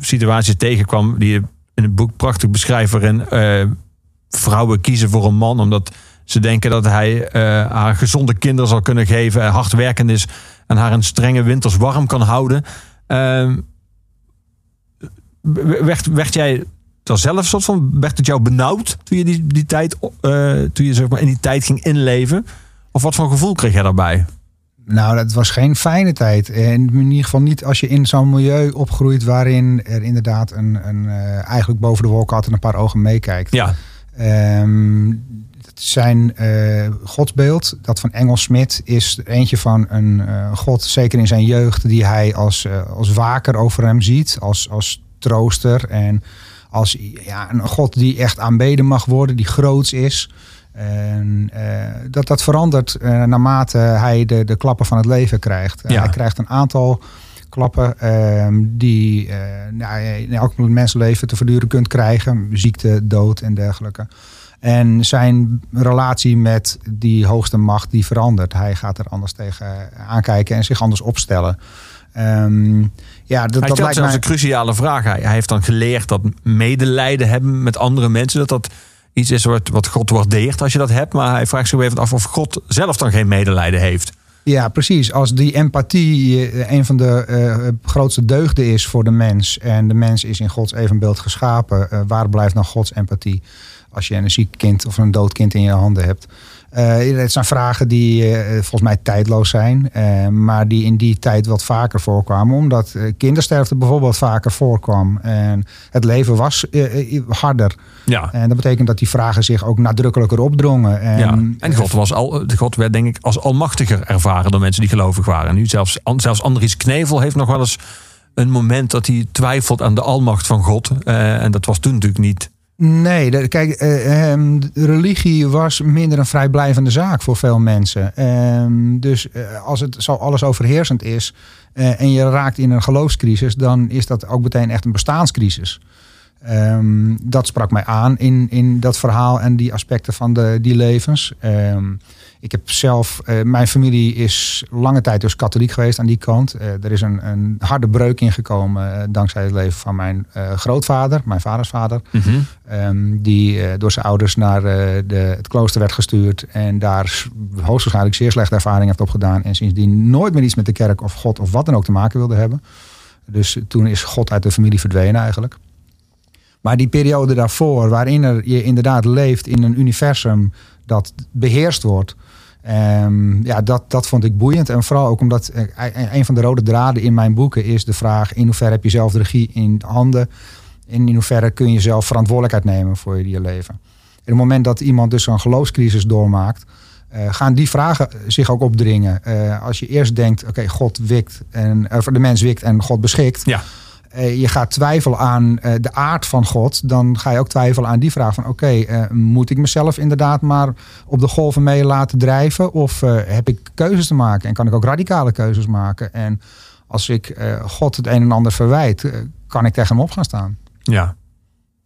situaties 0.00 0.56
tegenkwam 0.56 1.18
die 1.18 1.32
je 1.32 1.42
in 1.74 1.82
het 1.82 1.94
boek 1.94 2.16
prachtig 2.16 2.50
beschrijft 2.50 2.92
waarin 2.92 3.28
eh, 3.28 3.64
vrouwen 4.28 4.80
kiezen 4.80 5.10
voor 5.10 5.24
een 5.24 5.36
man 5.36 5.60
omdat 5.60 5.90
ze 6.24 6.40
denken 6.40 6.70
dat 6.70 6.84
hij 6.84 7.28
eh, 7.28 7.42
haar 7.70 7.96
gezonde 7.96 8.34
kinderen 8.34 8.68
zal 8.68 8.80
kunnen 8.80 9.06
geven, 9.06 9.50
hard 9.50 9.72
werkend 9.72 10.10
is 10.10 10.26
en 10.66 10.76
haar 10.76 10.92
in 10.92 11.02
strenge 11.02 11.42
winters 11.42 11.76
warm 11.76 12.06
kan 12.06 12.20
houden. 12.20 12.64
Ehm, 13.06 13.56
werd, 16.10 16.34
jij 16.34 16.64
er 17.04 17.18
zelf 17.18 17.46
soort 17.46 17.64
van, 17.64 18.00
werd 18.00 18.16
het 18.16 18.26
jou 18.26 18.40
benauwd 18.40 18.96
toen 19.02 19.18
je 19.18 19.24
die, 19.24 19.46
die 19.46 19.66
tijd, 19.66 19.96
uh, 20.00 20.10
toen 20.72 20.86
je 20.86 20.94
zeg 20.94 21.08
maar 21.08 21.20
in 21.20 21.26
die 21.26 21.40
tijd 21.40 21.64
ging 21.64 21.84
inleven? 21.84 22.46
Of 22.90 23.02
wat 23.02 23.14
voor 23.14 23.30
gevoel 23.30 23.54
kreeg 23.54 23.72
jij 23.72 23.82
daarbij? 23.82 24.24
Nou, 24.86 25.16
dat 25.16 25.32
was 25.32 25.50
geen 25.50 25.76
fijne 25.76 26.12
tijd. 26.12 26.50
En 26.50 26.88
in 26.92 27.10
ieder 27.10 27.24
geval 27.24 27.40
niet 27.40 27.64
als 27.64 27.80
je 27.80 27.88
in 27.88 28.06
zo'n 28.06 28.30
milieu 28.30 28.70
opgroeit 28.70 29.24
waarin 29.24 29.84
er 29.84 30.02
inderdaad 30.02 30.52
een, 30.52 30.88
een 30.88 31.04
uh, 31.04 31.48
eigenlijk 31.48 31.80
boven 31.80 32.02
de 32.02 32.10
wolken 32.10 32.36
altijd 32.36 32.54
een 32.54 32.58
paar 32.60 32.74
ogen 32.74 33.02
meekijkt. 33.02 33.52
Ja. 33.52 33.74
Um, 34.60 35.42
zijn 35.74 36.32
uh, 36.40 36.86
godsbeeld, 37.04 37.78
dat 37.82 38.00
van 38.00 38.12
Engel 38.12 38.36
Smit, 38.36 38.80
is 38.84 39.20
eentje 39.24 39.56
van 39.56 39.86
een 39.88 40.18
uh, 40.18 40.56
god, 40.56 40.82
zeker 40.82 41.18
in 41.18 41.26
zijn 41.26 41.44
jeugd, 41.44 41.88
die 41.88 42.06
hij 42.06 42.34
als, 42.34 42.66
als 42.96 43.12
waker 43.12 43.56
over 43.56 43.84
hem 43.86 44.00
ziet, 44.00 44.36
als, 44.40 44.70
als 44.70 45.02
trooster 45.18 45.88
en 45.88 46.22
als 46.70 46.96
ja, 47.24 47.52
een 47.52 47.68
god 47.68 47.94
die 47.94 48.18
echt 48.18 48.38
aanbeden 48.38 48.86
mag 48.86 49.04
worden, 49.04 49.36
die 49.36 49.46
groots 49.46 49.92
is. 49.92 50.30
En 50.74 51.50
uh, 51.54 51.60
dat 52.10 52.26
dat 52.26 52.42
verandert 52.42 52.96
uh, 53.02 53.22
naarmate 53.24 53.78
hij 53.78 54.24
de, 54.24 54.44
de 54.44 54.56
klappen 54.56 54.86
van 54.86 54.96
het 54.96 55.06
leven 55.06 55.38
krijgt. 55.38 55.82
Ja. 55.86 56.00
Hij 56.00 56.08
krijgt 56.08 56.38
een 56.38 56.48
aantal 56.48 57.02
klappen 57.48 57.94
uh, 58.02 58.46
die 58.60 59.30
nou, 59.70 60.02
in 60.02 60.32
elk 60.32 60.56
mensenleven 60.56 61.28
te 61.28 61.36
verduren 61.36 61.68
kunt 61.68 61.88
krijgen. 61.88 62.48
Ziekte, 62.52 63.06
dood 63.06 63.40
en 63.40 63.54
dergelijke. 63.54 64.06
En 64.60 65.04
zijn 65.04 65.62
relatie 65.72 66.36
met 66.36 66.78
die 66.90 67.26
hoogste 67.26 67.56
macht 67.56 67.90
die 67.90 68.06
verandert. 68.06 68.52
Hij 68.52 68.74
gaat 68.74 68.98
er 68.98 69.06
anders 69.08 69.32
tegen 69.32 69.88
aankijken 70.08 70.56
en 70.56 70.64
zich 70.64 70.82
anders 70.82 71.00
opstellen. 71.00 71.58
Um, 72.18 72.92
ja, 73.24 73.46
dat, 73.46 73.60
hij 73.60 73.68
dat 73.68 73.78
lijkt 73.78 74.00
mij 74.00 74.14
een 74.14 74.20
cruciale 74.20 74.74
vraag. 74.74 75.04
Hij, 75.04 75.20
hij 75.20 75.32
heeft 75.32 75.48
dan 75.48 75.62
geleerd 75.62 76.08
dat 76.08 76.20
medelijden 76.42 77.28
hebben 77.28 77.62
met 77.62 77.76
andere 77.76 78.08
mensen, 78.08 78.38
dat 78.38 78.48
dat 78.48 78.70
iets 79.14 79.30
is 79.30 79.44
wat, 79.44 79.68
wat 79.68 79.86
God 79.86 80.10
waardeert 80.10 80.62
als 80.62 80.72
je 80.72 80.78
dat 80.78 80.90
hebt. 80.90 81.12
Maar 81.12 81.32
hij 81.32 81.46
vraagt 81.46 81.68
zich 81.68 81.80
even 81.80 81.98
af 81.98 82.12
of 82.12 82.22
God 82.22 82.60
zelf 82.68 82.96
dan 82.96 83.10
geen 83.10 83.28
medelijden 83.28 83.80
heeft. 83.80 84.12
Ja, 84.44 84.68
precies. 84.68 85.12
Als 85.12 85.34
die 85.34 85.54
empathie 85.54 86.50
eh, 86.50 86.72
een 86.72 86.84
van 86.84 86.96
de 86.96 87.26
uh, 87.28 87.68
grootste 87.90 88.24
deugden 88.24 88.64
is 88.64 88.86
voor 88.86 89.04
de 89.04 89.10
mens. 89.10 89.58
En 89.58 89.88
de 89.88 89.94
mens 89.94 90.24
is 90.24 90.40
in 90.40 90.48
Gods 90.48 90.72
evenbeeld 90.72 91.18
geschapen. 91.18 91.88
Uh, 91.92 92.00
waar 92.06 92.28
blijft 92.28 92.54
nou 92.54 92.66
Gods 92.66 92.94
empathie? 92.94 93.42
Als 93.90 94.08
je 94.08 94.14
een 94.14 94.30
ziek 94.30 94.54
kind 94.56 94.86
of 94.86 94.98
een 94.98 95.10
dood 95.10 95.32
kind 95.32 95.54
in 95.54 95.62
je 95.62 95.70
handen 95.70 96.04
hebt. 96.04 96.26
Uh, 96.76 97.18
het 97.18 97.32
zijn 97.32 97.44
vragen 97.44 97.88
die 97.88 98.30
uh, 98.30 98.52
volgens 98.52 98.82
mij 98.82 98.96
tijdloos 99.02 99.50
zijn, 99.50 99.90
uh, 99.96 100.28
maar 100.28 100.68
die 100.68 100.84
in 100.84 100.96
die 100.96 101.18
tijd 101.18 101.46
wat 101.46 101.64
vaker 101.64 102.00
voorkwamen, 102.00 102.56
omdat 102.56 102.96
kindersterfte 103.18 103.76
bijvoorbeeld 103.76 104.16
vaker 104.16 104.52
voorkwam 104.52 105.18
en 105.22 105.64
het 105.90 106.04
leven 106.04 106.36
was 106.36 106.66
harder. 107.28 107.74
Ja. 108.04 108.32
En 108.32 108.48
dat 108.48 108.56
betekent 108.56 108.86
dat 108.86 108.98
die 108.98 109.08
vragen 109.08 109.44
zich 109.44 109.64
ook 109.64 109.78
nadrukkelijker 109.78 110.40
opdrongen. 110.40 111.00
En, 111.00 111.18
ja. 111.18 111.38
en 111.58 111.74
God, 111.74 111.92
was 111.92 112.12
al, 112.12 112.44
God 112.56 112.76
werd 112.76 112.92
denk 112.92 113.06
ik 113.06 113.18
als 113.20 113.40
almachtiger 113.40 114.02
ervaren 114.02 114.50
dan 114.50 114.60
mensen 114.60 114.80
die 114.80 114.90
gelovig 114.90 115.24
waren. 115.24 115.48
En 115.48 115.54
nu 115.54 115.66
zelfs, 115.66 115.98
zelfs 116.16 116.42
Andries 116.42 116.76
Knevel 116.76 117.20
heeft 117.20 117.36
nog 117.36 117.48
wel 117.48 117.58
eens 117.58 117.78
een 118.34 118.50
moment 118.50 118.90
dat 118.90 119.06
hij 119.06 119.26
twijfelt 119.32 119.82
aan 119.82 119.94
de 119.94 120.02
almacht 120.02 120.46
van 120.46 120.62
God. 120.62 120.90
en 121.04 121.50
dat 121.50 121.66
was 121.66 121.78
toen 121.78 121.92
natuurlijk 121.92 122.20
niet 122.20 122.50
Nee, 122.76 123.48
kijk, 123.48 123.82
uh, 123.82 124.32
um, 124.32 124.58
religie 124.74 125.48
was 125.48 125.80
minder 125.80 126.18
een 126.18 126.26
vrijblijvende 126.26 126.90
zaak 126.90 127.22
voor 127.22 127.36
veel 127.36 127.58
mensen. 127.58 128.22
Um, 128.24 129.00
dus 129.00 129.26
uh, 129.32 129.62
als 129.62 129.80
het 129.80 129.96
zo 129.98 130.12
alles 130.12 130.42
overheersend 130.42 131.02
is 131.02 131.34
uh, 131.74 132.00
en 132.00 132.12
je 132.12 132.30
raakt 132.30 132.58
in 132.58 132.70
een 132.70 132.82
geloofscrisis, 132.82 133.54
dan 133.54 133.90
is 133.90 134.06
dat 134.06 134.26
ook 134.26 134.42
meteen 134.42 134.70
echt 134.70 134.84
een 134.84 134.92
bestaanscrisis. 134.92 135.80
Um, 136.50 137.18
dat 137.22 137.46
sprak 137.46 137.70
mij 137.70 137.84
aan 137.84 138.18
in, 138.18 138.46
in 138.50 138.80
dat 138.80 138.98
verhaal 138.98 139.40
en 139.40 139.56
die 139.56 139.72
aspecten 139.72 140.12
van 140.12 140.32
de, 140.32 140.58
die 140.60 140.76
levens. 140.76 141.32
Ik 142.44 142.52
heb 142.52 142.70
zelf, 142.70 143.20
uh, 143.26 143.42
mijn 143.42 143.66
familie 143.66 144.14
is 144.14 144.64
lange 144.70 145.00
tijd 145.00 145.20
dus 145.20 145.36
katholiek 145.36 145.70
geweest 145.70 145.98
aan 145.98 146.06
die 146.06 146.16
kant. 146.16 146.54
Uh, 146.54 146.84
er 146.84 146.92
is 146.92 147.00
een, 147.00 147.26
een, 147.26 147.56
harde 147.58 147.88
breuk 147.88 148.20
ingekomen 148.20 148.96
uh, 148.96 149.02
dankzij 149.10 149.42
het 149.42 149.52
leven 149.52 149.72
van 149.72 149.96
mijn 149.96 150.26
grootvader, 150.56 151.20
mijn 151.24 151.40
vaders 151.40 151.68
vader. 151.68 152.00
Mm 152.10 152.20
-hmm. 152.20 152.46
um, 152.72 153.22
die 153.22 153.76
door 153.76 153.92
zijn 153.92 154.04
ouders 154.04 154.36
naar 154.36 154.62
de, 155.06 155.34
het 155.36 155.48
klooster 155.48 155.80
werd 155.80 155.92
gestuurd. 155.92 156.46
En 156.52 156.78
daar 156.78 157.26
hoogstwaarschijnlijk 157.54 158.14
zeer 158.14 158.32
slechte 158.32 158.54
ervaring 158.54 158.86
heeft 158.86 159.00
opgedaan. 159.00 159.42
En 159.42 159.54
sindsdien 159.54 160.10
nooit 160.10 160.34
meer 160.34 160.42
iets 160.42 160.54
met 160.54 160.66
de 160.66 160.72
kerk 160.72 161.02
of 161.02 161.14
God 161.14 161.38
of 161.38 161.52
wat 161.52 161.66
dan 161.66 161.74
ook 161.74 161.84
te 161.84 161.92
maken 161.92 162.18
wilde 162.18 162.34
hebben. 162.34 162.62
Dus 163.24 163.58
toen 163.68 163.86
is 163.86 164.02
God 164.02 164.32
uit 164.32 164.42
de 164.42 164.50
familie 164.50 164.80
verdwenen 164.80 165.20
eigenlijk. 165.20 165.56
Maar 166.60 166.76
die 166.76 166.88
periode 166.88 167.34
daarvoor, 167.34 167.88
waarin 167.88 168.22
er, 168.22 168.48
je 168.48 168.62
inderdaad 168.62 169.04
leeft 169.04 169.46
in 169.46 169.62
een 169.62 169.80
universum 169.80 170.52
dat 170.86 171.12
beheerst 171.30 171.82
wordt. 171.82 172.16
Um, 172.70 173.44
ja, 173.44 173.62
dat, 173.62 173.90
dat 173.90 174.06
vond 174.06 174.24
ik 174.24 174.38
boeiend. 174.38 174.68
En 174.68 174.82
vooral 174.82 175.06
ook 175.06 175.20
omdat 175.20 175.50
een 176.12 176.24
van 176.24 176.34
de 176.34 176.40
rode 176.40 176.62
draden 176.62 177.02
in 177.02 177.14
mijn 177.14 177.34
boeken 177.34 177.64
is 177.64 177.84
de 177.84 177.92
vraag: 177.92 178.34
in 178.34 178.44
hoeverre 178.44 178.72
heb 178.72 178.84
je 178.84 178.90
zelf 178.90 179.12
de 179.12 179.18
regie 179.18 179.50
in 179.52 179.80
handen? 179.86 180.30
En 180.88 181.08
in 181.08 181.14
hoeverre 181.14 181.50
kun 181.50 181.72
je 181.72 181.80
zelf 181.80 182.06
verantwoordelijkheid 182.06 182.64
nemen 182.64 182.96
voor 182.96 183.26
je 183.26 183.40
leven? 183.40 183.74
En 183.74 184.20
op 184.20 184.24
het 184.24 184.34
moment 184.34 184.64
dat 184.64 184.80
iemand 184.80 185.10
dus 185.10 185.26
een 185.26 185.40
geloofscrisis 185.40 186.04
doormaakt, 186.04 186.64
uh, 187.14 187.34
gaan 187.34 187.54
die 187.54 187.70
vragen 187.70 188.08
zich 188.26 188.50
ook 188.50 188.60
opdringen. 188.60 189.22
Als 189.62 189.78
je 189.78 189.86
eerst 189.86 190.16
denkt: 190.16 190.44
oké, 190.48 190.68
God 190.68 190.98
wikt 190.98 191.42
en 191.50 191.88
de 192.04 192.18
mens 192.18 192.42
wikt 192.42 192.62
en 192.62 192.82
God 192.82 193.00
beschikt. 193.00 193.42
Ja 193.44 193.62
je 194.16 194.48
gaat 194.48 194.70
twijfelen 194.70 195.18
aan 195.18 195.58
uh, 195.62 195.72
de 195.80 195.92
aard 195.92 196.26
van 196.26 196.44
God, 196.46 196.88
dan 196.88 197.18
ga 197.18 197.30
je 197.30 197.38
ook 197.38 197.48
twijfelen 197.48 197.90
aan 197.90 197.98
die 197.98 198.10
vraag 198.12 198.34
van 198.34 198.46
oké, 198.46 198.70
uh, 198.72 199.10
moet 199.10 199.50
ik 199.50 199.58
mezelf 199.58 199.98
inderdaad 199.98 200.40
maar 200.40 200.74
op 201.06 201.20
de 201.20 201.28
golven 201.28 201.62
mee 201.62 201.84
laten 201.84 202.18
drijven 202.18 202.72
of 202.72 203.00
heb 203.26 203.48
ik 203.48 203.70
keuzes 203.74 204.06
te 204.06 204.14
maken 204.14 204.48
en 204.48 204.54
kan 204.54 204.66
ik 204.66 204.74
ook 204.74 204.84
radicale 204.84 205.32
keuzes 205.32 205.66
maken? 205.66 206.12
En 206.12 206.40
als 206.86 207.08
ik 207.08 207.36
God 207.66 207.96
het 207.96 208.06
een 208.06 208.22
en 208.22 208.32
ander 208.32 208.52
verwijt, 208.52 209.12
kan 209.46 209.66
ik 209.66 209.72
tegen 209.72 209.96
hem 209.96 210.04
op 210.04 210.10
gaan 210.10 210.24
staan. 210.24 210.58
Ja. 210.82 211.14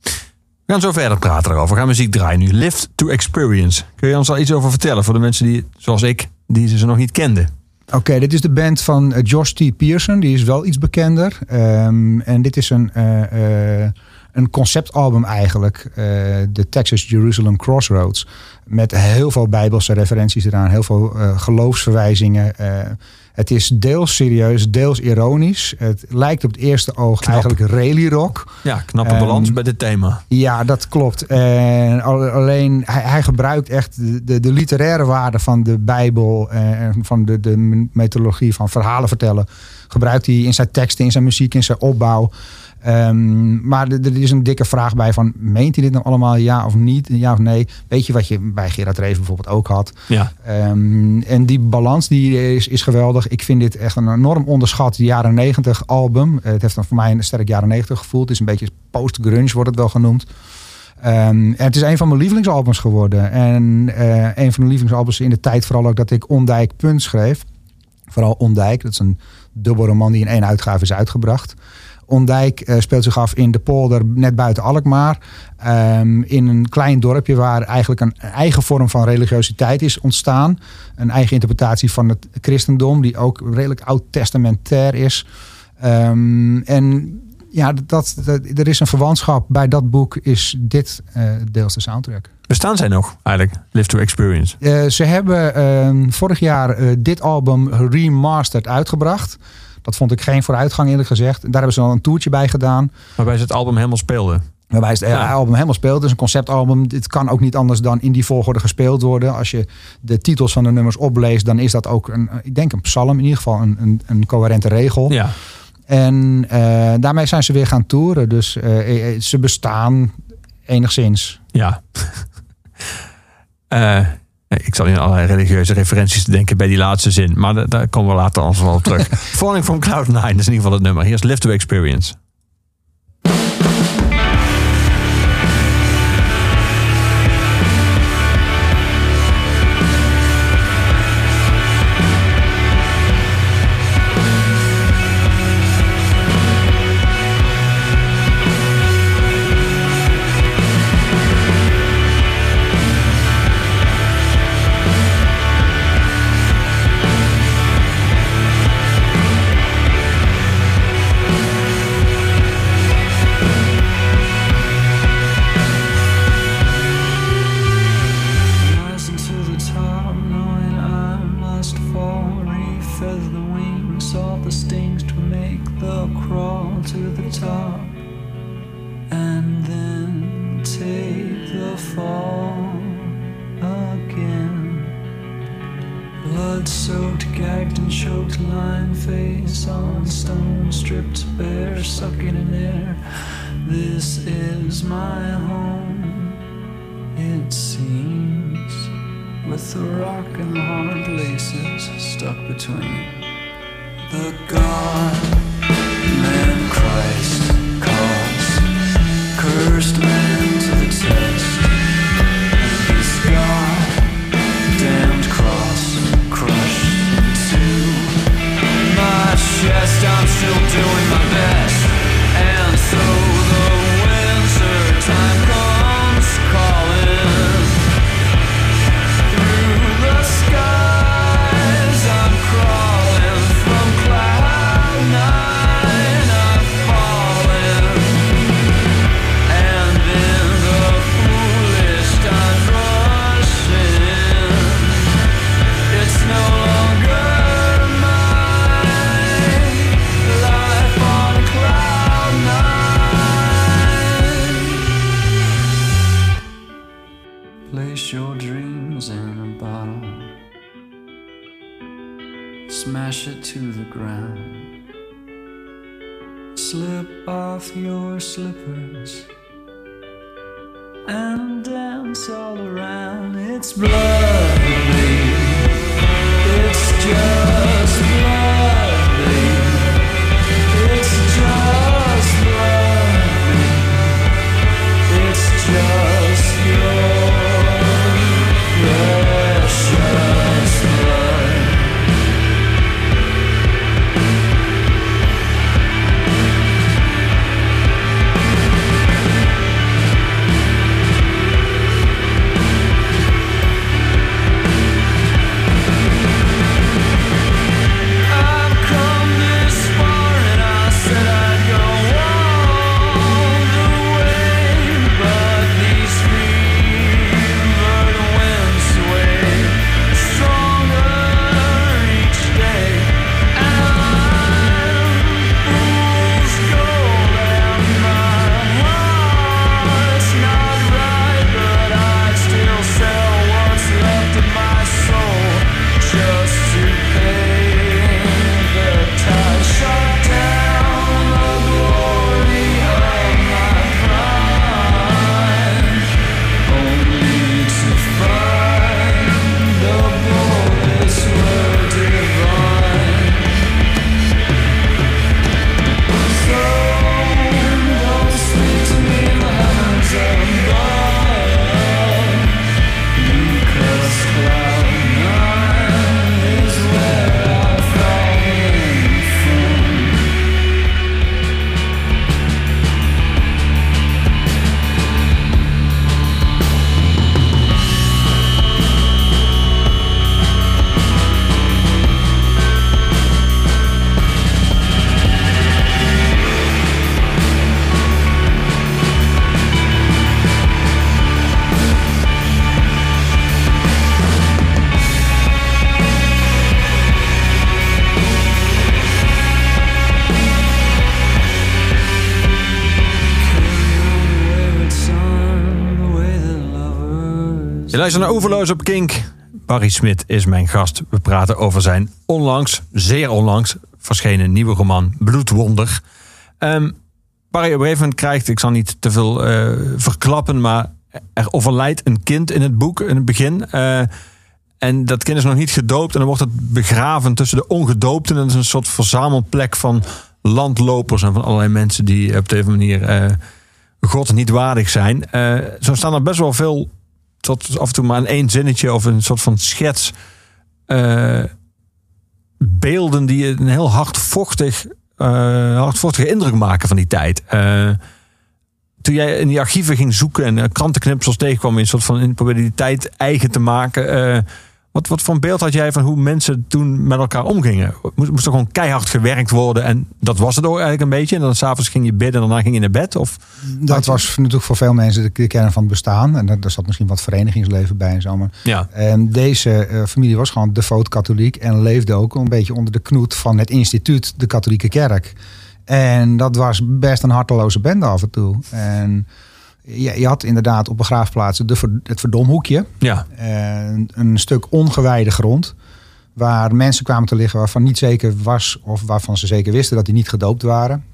We 0.03 0.75
gaan 0.75 0.81
zo 0.81 0.93
verder 0.93 1.19
praten 1.19 1.51
erover. 1.51 1.75
We 1.75 1.79
gaan 1.79 1.89
muziek 1.89 2.13
draaien 2.13 2.39
nu. 2.39 2.53
Lift 2.53 2.89
to 2.95 3.09
Experience. 3.09 3.83
Kun 3.97 4.09
je 4.09 4.17
ons 4.17 4.31
al 4.31 4.39
iets 4.39 4.53
over 4.53 4.71
vertellen 4.71 5.05
voor 5.05 5.15
de 5.15 5.21
mensen 5.21 5.47
die, 5.47 5.67
zoals 5.77 6.03
ik, 6.03 6.29
die 6.47 6.79
ze 6.79 6.87
nog 6.87 6.97
niet 6.97 7.11
kenden? 7.11 7.58
Oké, 7.95 8.19
dit 8.19 8.33
is 8.33 8.41
de 8.41 8.51
band 8.51 8.81
van 8.81 9.13
uh, 9.13 9.19
Josh 9.23 9.51
T. 9.51 9.77
Pearson. 9.77 10.21
Die 10.21 10.35
is 10.35 10.43
wel 10.43 10.67
iets 10.67 10.79
bekender. 10.79 11.39
Um, 11.53 12.21
en 12.21 12.43
dit 12.43 12.57
is 12.57 12.71
een, 12.71 12.91
uh, 12.97 13.33
uh, 13.33 13.89
een 14.33 14.51
conceptalbum 14.51 15.25
eigenlijk. 15.25 15.91
De 16.53 16.67
Texas 16.71 17.09
Jerusalem 17.09 17.57
Crossroads. 17.57 18.27
Met 18.65 18.91
heel 18.97 19.31
veel 19.31 19.49
bijbelse 19.49 19.93
referenties 19.93 20.45
eraan. 20.45 20.71
Heel 20.71 20.83
veel 20.83 21.09
geloofsverwijzingen. 21.37 22.55
Het 23.39 23.51
is 23.51 23.69
deels 23.75 24.15
serieus, 24.15 24.71
deels 24.71 25.01
ironisch. 25.01 25.75
Het 25.77 26.05
lijkt 26.09 26.45
op 26.45 26.51
het 26.53 26.61
eerste 26.61 26.97
oog 26.97 27.21
Knap. 27.21 27.35
eigenlijk 27.43 27.71
rally 27.71 28.09
rock. 28.09 28.45
Ja, 28.63 28.83
knappe 28.87 29.11
Ehm, 29.15 29.21
balans 29.27 29.53
bij 29.53 29.63
dit 29.63 29.79
thema. 29.79 30.23
Ja, 30.29 30.65
dat 30.65 30.89
klopt. 30.89 31.27
En 31.27 32.01
al- 32.03 32.29
alleen 32.29 32.83
hij, 32.85 33.03
hij 33.03 33.23
gebruikt 33.23 33.69
echt 33.69 33.97
de, 33.97 34.25
de, 34.25 34.41
de 34.41 34.53
literaire 34.53 35.05
waarde 35.05 35.39
van 35.39 35.63
de 35.63 35.79
Bijbel 35.79 36.51
eh, 36.51 36.81
en 36.83 36.95
van 37.03 37.25
de, 37.25 37.41
de 37.41 37.87
methodologie 37.93 38.55
van 38.55 38.69
verhalen 38.69 39.09
vertellen. 39.09 39.47
Gebruikt 39.89 40.27
hij 40.27 40.35
in 40.35 40.55
zijn 40.55 40.71
teksten, 40.71 41.05
in 41.05 41.11
zijn 41.13 41.25
muziek, 41.25 41.55
in 41.55 41.63
zijn 41.65 41.81
opbouw. 41.81 42.31
Ehm, 42.81 43.69
maar 43.69 43.89
er 43.89 44.17
is 44.17 44.31
een 44.31 44.43
dikke 44.43 44.65
vraag 44.65 44.95
bij 44.95 45.13
van, 45.13 45.33
meent 45.37 45.75
hij 45.75 45.85
dit 45.85 45.93
nou 45.93 46.05
allemaal 46.05 46.37
ja 46.37 46.67
of 46.67 46.75
niet? 46.75 47.09
Ja 47.13 47.33
of 47.33 47.39
nee? 47.39 47.69
Weet 47.89 48.07
je 48.07 48.13
wat 48.13 48.29
je 48.29 48.39
bij 48.41 48.71
Gerard 48.71 48.99
Reven 48.99 49.17
bijvoorbeeld 49.17 49.49
ook 49.49 49.67
had? 49.67 49.93
Ja, 50.09 50.33
Ehm, 50.45 51.21
en 51.21 51.47
die 51.47 51.59
balans 51.59 52.09
die 52.09 52.55
is, 52.55 52.69
is 52.69 52.83
geweldig. 52.83 53.29
Ik 53.29 53.43
vind 53.43 53.61
dit 53.61 53.77
echt 53.77 53.97
een 53.97 54.13
enorm 54.13 54.45
onderschat 54.45 54.97
jaren 54.97 55.35
90 55.35 55.87
album. 55.87 56.39
Eh, 56.43 56.53
Het 56.53 56.63
heeft 56.63 56.75
dan 56.75 56.85
voor 56.85 56.97
mij 56.97 57.11
een 57.11 57.25
sterk 57.25 57.49
jaren 57.49 57.69
90 57.69 57.99
gevoel. 57.99 58.21
Het 58.21 58.31
is 58.31 58.41
een 58.41 58.47
beetje 58.47 58.69
post-grunge 58.91 59.53
wordt 59.53 59.69
het 59.69 59.79
wel 59.79 59.89
genoemd. 59.89 60.27
Ehm, 61.01 61.17
en 61.53 61.55
het 61.57 61.77
is 61.77 61.83
een 61.83 61.97
van 61.97 62.09
mijn 62.09 62.21
lievelingsalbums 62.21 62.79
geworden. 62.79 63.31
En 63.31 63.89
eh, 63.95 64.45
een 64.45 64.53
van 64.53 64.63
de 64.63 64.69
lievelingsalbums 64.69 65.21
in 65.21 65.31
de 65.31 65.41
tijd 65.41 65.67
vooral 65.67 65.87
ook 65.87 65.97
dat 65.97 66.11
ik 66.11 66.31
Ondijk 66.31 66.77
Punt 66.77 67.03
schreef. 67.03 67.45
Vooral 68.07 68.33
Ondijk, 68.33 68.83
dat 68.83 68.93
is 68.93 68.99
een 68.99 69.19
dubbelroman 69.53 70.13
die 70.13 70.21
in 70.21 70.27
één 70.27 70.47
uitgave 70.47 70.83
is 70.83 70.93
uitgebracht. 70.93 71.55
Ondijk 72.09 72.61
eh, 72.61 72.81
speelt 72.81 73.05
zich 73.05 73.19
af 73.19 73.35
in 73.35 73.51
de 73.51 73.59
polder 73.59 74.05
net 74.05 74.35
buiten 74.35 74.63
Alkmaar. 74.63 75.19
Ehm, 75.57 76.23
in 76.23 76.47
een 76.47 76.69
klein 76.69 77.01
dorpje 77.01 77.35
waar 77.35 77.63
eigenlijk 77.63 78.01
een 78.01 78.15
eigen 78.19 78.63
vorm 78.63 78.89
van 78.89 79.05
religiositeit 79.05 79.83
is 79.83 80.01
ontstaan. 80.01 80.59
Een 80.97 81.11
eigen 81.11 81.33
interpretatie 81.33 81.93
van 81.93 82.09
het 82.09 82.29
christendom, 82.41 83.01
die 83.01 83.17
ook 83.17 83.43
redelijk 83.55 83.81
oud-testamentair 83.81 84.95
is. 84.95 85.27
Ehm, 85.81 86.59
en 86.59 87.13
ja, 87.51 87.73
dat, 87.73 88.17
dat, 88.25 88.41
er 88.55 88.69
is 88.69 88.81
een 88.81 88.87
verwantschap. 88.87 89.45
Bij 89.49 89.69
dat 89.69 89.91
boek 89.91 90.17
is 90.17 90.57
dit 90.59 91.03
eh, 91.13 91.23
deels 91.51 91.75
de 91.75 91.81
soundtrack. 91.81 92.31
bestaan 92.47 92.77
zij 92.77 92.89
nog 92.89 93.17
eigenlijk? 93.23 93.59
Live 93.71 93.89
to 93.89 93.99
Experience. 93.99 94.57
Eh, 94.59 94.89
ze 94.89 95.05
hebben 95.05 95.55
ehm, 95.55 96.11
vorig 96.11 96.39
jaar 96.39 96.77
dit 96.99 97.21
album 97.21 97.69
remastered 97.75 98.69
uitgebracht. 98.69 99.39
Dat 99.89 99.97
vond 99.97 100.13
ik 100.13 100.21
geen 100.21 100.43
vooruitgang 100.43 100.89
eerlijk 100.91 101.09
gezegd. 101.09 101.43
Daar 101.43 101.53
hebben 101.53 101.73
ze 101.73 101.81
al 101.81 101.91
een 101.91 102.01
toertje 102.01 102.31
bij 102.31 102.49
gedaan. 102.49 102.93
Waarbij 103.15 103.37
ze 103.37 103.43
het 103.43 103.53
album 103.53 103.77
helemaal 103.77 103.97
speelden. 103.97 104.43
Waarbij 104.69 104.91
het 104.91 104.99
Ja. 104.99 105.33
album 105.33 105.53
helemaal 105.55 105.75
speelt. 105.75 105.95
Het 105.95 106.05
is 106.05 106.11
een 106.11 106.17
conceptalbum. 106.17 106.89
Dit 106.89 107.07
kan 107.07 107.29
ook 107.29 107.41
niet 107.41 107.57
anders 107.57 107.81
dan 107.81 108.01
in 108.01 108.13
die 108.13 108.25
volgorde 108.25 108.61
gespeeld 108.61 109.03
worden. 109.03 109.35
Als 109.35 109.51
je 109.51 109.67
de 110.01 110.19
titels 110.19 110.53
van 110.53 110.65
de 110.65 110.71
nummers 110.71 110.97
opleest, 110.97 111.45
dan 111.45 111.59
is 111.59 111.73
dat 111.73 111.87
ook 111.87 112.09
een, 112.09 112.31
ik 112.43 112.55
denk 112.55 112.73
een 112.73 112.81
psalm, 112.81 113.11
in 113.19 113.23
ieder 113.23 113.37
geval 113.37 113.61
een, 113.63 113.77
een, 113.81 114.01
een 114.07 114.27
coherente 114.27 114.69
regel. 114.69 115.13
Ja, 115.13 115.31
En 115.85 116.45
eh, 116.49 116.95
daarmee 117.01 117.27
zijn 117.27 117.43
ze 117.43 117.53
weer 117.53 117.67
gaan 117.67 117.87
toeren. 117.87 118.29
Dus 118.29 118.57
eh, 118.57 119.13
eh, 119.15 119.21
ze 119.21 119.39
bestaan 119.39 120.13
enigszins. 120.67 121.41
ja. 121.51 121.81
Eh, 123.69 124.07
ik 124.49 124.75
zal 124.75 124.87
in 124.87 124.99
allerlei 124.99 125.27
religieuze 125.27 125.73
referenties 125.73 126.25
denken 126.25 126.57
bij 126.57 126.67
die 126.67 126.77
laatste 126.77 127.11
zin. 127.11 127.33
Maar 127.37 127.55
da- 127.55 127.65
daar 127.65 127.89
komen 127.89 128.11
we 128.15 128.21
later 128.21 128.43
anders 128.43 128.61
wel 128.63 128.75
op 128.75 128.83
terug. 128.83 129.09
Falling 129.43 129.65
from 129.65 129.79
Cloud 129.81 130.09
9 130.09 130.23
is 130.23 130.31
in 130.31 130.37
ieder 130.37 130.55
geval 130.55 130.73
het 130.73 130.83
nummer. 130.83 131.05
Hier 131.05 131.15
is 131.15 131.23
Live 131.23 131.39
to 131.39 131.51
Experience. 131.51 132.15
still 220.39 220.55
do 220.69 220.88
luistert 408.09 408.33
naar 408.33 408.43
Overloos 408.43 408.71
op 408.71 408.85
Kink. 408.85 409.23
Barry 409.53 409.89
Smit 409.89 410.25
is 410.27 410.47
mijn 410.47 410.69
gast. 410.69 411.03
We 411.09 411.21
praten 411.21 411.57
over 411.57 411.83
zijn 411.83 412.11
onlangs, 412.27 412.83
zeer 412.93 413.31
onlangs, 413.31 413.77
verschenen 413.99 414.53
nieuwe 414.53 414.75
roman 414.75 415.15
Bloedwonder. 415.19 416.01
Ehm 416.59 416.91
Barry 417.51 417.75
op 417.75 418.01
een 418.01 418.15
krijgt, 418.15 418.49
ik 418.49 418.61
zal 418.61 418.71
niet 418.71 418.97
te 419.01 419.11
veel 419.11 419.47
eh, 419.47 419.73
verklappen, 419.97 420.61
maar 420.61 420.91
er 421.33 421.53
overlijdt 421.53 422.01
een 422.05 422.23
kind 422.23 422.51
in 422.51 422.63
het 422.63 422.79
boek 422.79 423.01
in 423.01 423.17
het 423.17 423.25
begin. 423.25 423.71
Eh, 423.71 424.01
en 424.79 425.05
dat 425.05 425.25
kind 425.25 425.39
is 425.39 425.45
nog 425.45 425.55
niet 425.55 425.71
gedoopt 425.71 426.13
en 426.13 426.19
dan 426.19 426.29
wordt 426.29 426.43
het 426.43 426.73
begraven 426.73 427.35
tussen 427.35 427.59
de 427.59 427.67
ongedoopten. 427.67 428.35
En 428.35 428.41
dat 428.41 428.51
is 428.51 428.57
een 428.57 428.65
soort 428.65 428.89
verzamelplek 428.89 429.77
van 429.77 430.03
landlopers 430.43 431.23
en 431.23 431.33
van 431.33 431.45
allerlei 431.45 431.69
mensen 431.69 432.05
die 432.05 432.37
op 432.37 432.49
deze 432.49 432.71
manier 432.71 433.03
eh, 433.03 433.31
God 434.01 434.33
niet 434.33 434.51
waardig 434.51 434.89
zijn. 434.89 435.25
Zo 435.81 435.95
staan 435.95 436.15
er 436.15 436.23
best 436.23 436.39
wel 436.39 436.53
veel, 436.53 436.89
tot 437.41 437.79
af 437.79 437.87
en 437.87 437.95
toe 437.95 438.05
maar 438.05 438.19
een 438.19 438.27
één 438.27 438.51
zinnetje 438.51 438.93
of 438.93 439.05
een 439.05 439.23
soort 439.23 439.41
van 439.41 439.59
schets. 439.59 440.13
eh, 440.87 441.45
beelden 442.59 443.27
die 443.27 443.47
een 443.47 443.69
heel 443.69 443.91
hardvochtig, 443.91 444.87
eh 445.17 445.77
hardvochtige 445.77 446.29
indruk 446.29 446.55
maken 446.55 446.89
van 446.89 446.97
die 446.97 447.07
tijd. 447.07 447.43
Eh, 447.47 447.91
toen 449.03 449.15
jij 449.15 449.39
in 449.39 449.49
die 449.49 449.61
archieven 449.61 449.97
ging 449.97 450.15
zoeken 450.15 450.45
en 450.45 450.57
uh, 450.57 450.65
krantenknipsels 450.73 451.37
tegenkwam, 451.37 451.73
in 451.73 451.79
een 451.79 451.87
soort 451.87 452.05
van 452.05 452.21
in 452.21 452.35
probeerde 452.35 452.61
die 452.61 452.75
tijd 452.75 453.09
eigen 453.17 453.51
te 453.51 453.59
maken. 453.59 454.45
Wat, 454.99 455.09
wat 455.09 455.23
voor 455.23 455.35
een 455.35 455.41
beeld 455.41 455.61
had 455.61 455.73
jij 455.73 455.93
van 455.93 456.03
hoe 456.03 456.17
mensen 456.17 456.65
toen 456.69 457.07
met 457.07 457.19
elkaar 457.19 457.45
omgingen? 457.45 457.95
Moest, 458.15 458.31
moest 458.31 458.47
er 458.47 458.51
gewoon 458.51 458.73
keihard 458.73 459.09
gewerkt 459.09 459.51
worden 459.51 459.85
en 459.85 460.07
dat 460.21 460.39
was 460.39 460.57
het 460.57 460.65
ook 460.65 460.73
eigenlijk 460.73 461.03
een 461.03 461.19
beetje. 461.19 461.37
En 461.37 461.43
dan 461.43 461.55
s'avonds 461.55 461.89
ging 461.89 462.05
je 462.05 462.13
bidden 462.13 462.43
en 462.43 462.49
daarna 462.49 462.63
ging 462.63 462.75
je 462.75 462.81
naar 462.81 462.91
bed? 462.91 463.17
Of, 463.17 463.37
Dat 463.81 464.07
was 464.07 464.37
natuurlijk 464.37 464.65
voor 464.65 464.77
veel 464.77 464.93
mensen 464.93 465.23
de, 465.23 465.31
de 465.33 465.47
kern 465.47 465.73
van 465.73 465.83
het 465.83 465.91
bestaan. 465.91 466.37
En 466.37 466.47
daar, 466.47 466.61
daar 466.61 466.71
zat 466.71 466.87
misschien 466.87 467.07
wat 467.07 467.21
verenigingsleven 467.21 467.97
bij 467.97 468.15
en 468.15 468.23
zo. 468.23 468.37
Maar 468.37 468.51
ja. 468.65 468.89
En 468.91 469.31
deze 469.31 469.85
eh, 469.85 470.05
familie 470.05 470.37
was 470.37 470.51
gewoon 470.51 470.73
devoot 470.73 471.09
katholiek 471.09 471.57
en 471.57 471.83
leefde 471.83 472.15
ook 472.15 472.35
een 472.35 472.49
beetje 472.49 472.75
onder 472.75 472.93
de 472.93 472.99
knoet 472.99 473.35
van 473.35 473.59
het 473.59 473.71
instituut, 473.71 474.35
de 474.37 474.47
katholieke 474.47 474.89
kerk. 474.89 475.33
En 475.85 476.37
dat 476.37 476.57
was 476.57 476.81
best 476.85 477.23
een 477.23 477.31
harteloze 477.31 477.81
bende 477.81 478.07
af 478.07 478.23
en 478.23 478.31
toe. 478.31 478.57
En 478.71 479.27
je, 479.89 480.21
je 480.21 480.27
had 480.27 480.45
inderdaad 480.45 480.89
op 480.89 480.97
begraafplaatsen 480.97 481.67
de, 481.67 482.01
het 482.03 482.21
verdomhoekje. 482.21 482.85
Ja, 482.99 483.27
En 483.37 484.09
een 484.13 484.39
stuk 484.39 484.73
ongewijde 484.73 485.31
grond. 485.31 485.75
Waar 486.33 486.75
mensen 486.75 487.05
kwamen 487.05 487.29
te 487.29 487.35
liggen 487.35 487.59
waarvan 487.59 487.83
niet 487.83 487.99
zeker 487.99 488.35
was, 488.43 488.79
of 488.83 489.03
waarvan 489.03 489.37
ze 489.37 489.47
zeker 489.47 489.73
wisten 489.73 489.97
dat 489.97 490.05
die 490.05 490.15
niet 490.15 490.29
gedoopt 490.29 490.63
waren. 490.63 491.05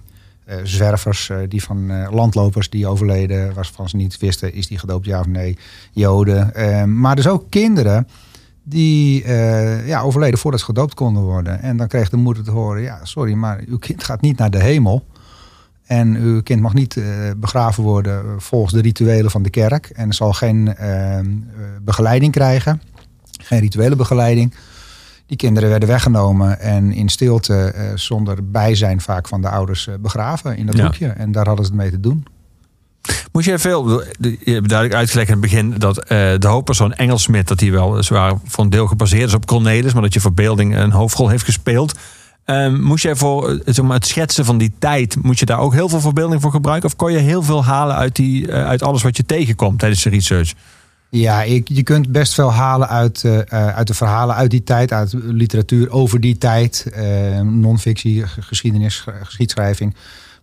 Eh, 0.44 0.56
zwervers, 0.62 1.30
eh, 1.30 1.38
die 1.48 1.62
van 1.62 1.90
eh, 1.90 2.12
landlopers 2.12 2.70
die 2.70 2.86
overleden, 2.86 3.54
waarvan 3.54 3.88
ze 3.88 3.96
niet 3.96 4.18
wisten, 4.18 4.54
is 4.54 4.66
die 4.66 4.78
gedoopt 4.78 5.06
ja 5.06 5.20
of 5.20 5.26
nee. 5.26 5.58
Joden. 5.92 6.54
Eh, 6.54 6.84
maar 6.84 7.16
dus 7.16 7.26
ook 7.26 7.50
kinderen 7.50 8.06
die 8.64 9.24
eh, 9.24 9.86
ja, 9.86 10.00
overleden 10.00 10.38
voordat 10.38 10.60
ze 10.60 10.66
gedoopt 10.66 10.94
konden 10.94 11.22
worden. 11.22 11.62
En 11.62 11.76
dan 11.76 11.88
kreeg 11.88 12.10
de 12.10 12.16
moeder 12.16 12.44
te 12.44 12.50
horen, 12.50 12.82
ja 12.82 12.98
sorry, 13.02 13.32
maar 13.32 13.60
uw 13.66 13.78
kind 13.78 14.04
gaat 14.04 14.20
niet 14.20 14.38
naar 14.38 14.50
de 14.50 14.62
hemel. 14.62 15.06
En 15.86 16.16
uw 16.16 16.42
kind 16.42 16.60
mag 16.60 16.74
niet 16.74 16.96
eh, 16.96 17.04
begraven 17.36 17.82
worden 17.82 18.40
volgens 18.42 18.72
de 18.74 18.80
rituelen 18.80 19.30
van 19.30 19.42
de 19.42 19.50
kerk. 19.50 19.86
En 19.86 20.12
zal 20.12 20.32
geen 20.32 20.74
eh, 20.76 21.18
eh, 21.18 21.24
begeleiding 21.82 22.32
krijgen. 22.32 22.82
Geen 23.42 23.60
rituele 23.60 23.96
begeleiding. 23.96 24.54
Die 25.26 25.36
kinderen 25.36 25.68
werden 25.68 25.88
weggenomen 25.88 26.60
en 26.60 26.92
in 26.92 27.08
stilte, 27.08 27.54
eh, 27.64 27.84
zonder 27.94 28.50
bijzijn 28.50 29.00
vaak 29.00 29.28
van 29.28 29.40
de 29.40 29.48
ouders, 29.48 29.88
begraven 30.00 30.56
in 30.56 30.66
dat 30.66 30.76
Ja. 30.76 30.82
hoekje. 30.84 31.06
En 31.06 31.32
daar 31.32 31.46
hadden 31.46 31.64
ze 31.64 31.70
het 31.70 31.80
mee 31.80 31.90
te 31.90 32.00
doen. 32.00 32.24
Moest 33.32 33.46
jij 33.46 33.58
veel, 33.58 34.00
je 34.20 34.38
hebt 34.44 34.68
duidelijk 34.68 34.94
uitgelegd 34.98 35.28
in 35.28 35.32
het 35.34 35.42
begin 35.42 35.74
dat 35.78 35.98
eh, 35.98 36.08
de 36.38 36.46
hoofdpersoon 36.46 36.92
Engelsmit, 36.92 37.48
dat 37.48 37.60
hij 37.60 37.70
wel 37.70 38.02
zwaar 38.02 38.32
voor 38.44 38.64
een 38.64 38.70
deel 38.70 38.86
gebaseerd 38.86 39.28
is 39.28 39.34
op 39.34 39.46
Cornelis, 39.46 39.92
maar 39.92 40.02
dat 40.02 40.14
je 40.14 40.20
verbeelding 40.20 40.76
een 40.76 40.90
hoofdrol 40.92 41.28
heeft 41.28 41.44
gespeeld. 41.44 41.94
Ehm, 42.44 42.80
moest 42.80 43.02
jij 43.02 43.16
voor 43.16 43.50
eh, 43.50 43.58
zeg 43.64 43.88
het 43.88 44.06
schetsen 44.06 44.44
van 44.44 44.58
die 44.58 44.72
tijd, 44.78 45.22
moet 45.22 45.38
je 45.38 45.46
daar 45.46 45.58
ook 45.58 45.72
heel 45.72 45.88
veel 45.88 46.00
verbeelding 46.00 46.40
voor 46.40 46.50
gebruiken? 46.50 46.88
Of 46.88 46.96
kon 46.96 47.12
je 47.12 47.18
heel 47.18 47.42
veel 47.42 47.64
halen 47.64 47.96
uit, 47.96 48.16
die, 48.16 48.52
eh, 48.52 48.66
uit 48.66 48.82
alles 48.82 49.02
wat 49.02 49.16
je 49.16 49.24
tegenkomt 49.24 49.78
tijdens 49.78 50.02
de 50.02 50.10
research? 50.10 50.54
Ja, 51.08 51.42
ik, 51.42 51.68
je 51.68 51.82
kunt 51.82 52.12
best 52.12 52.34
veel 52.34 52.52
halen 52.52 52.88
uit, 52.88 53.24
eh, 53.24 53.68
uit 53.68 53.86
de 53.86 53.94
verhalen 53.94 54.34
uit 54.34 54.50
die 54.50 54.62
tijd, 54.62 54.92
uit 54.92 55.12
literatuur 55.12 55.90
over 55.90 56.20
die 56.20 56.38
tijd, 56.38 56.86
eh 56.92 57.40
non-fictie, 57.40 58.26
geschiedenis, 58.26 59.06
geschiedschrijving. 59.22 59.96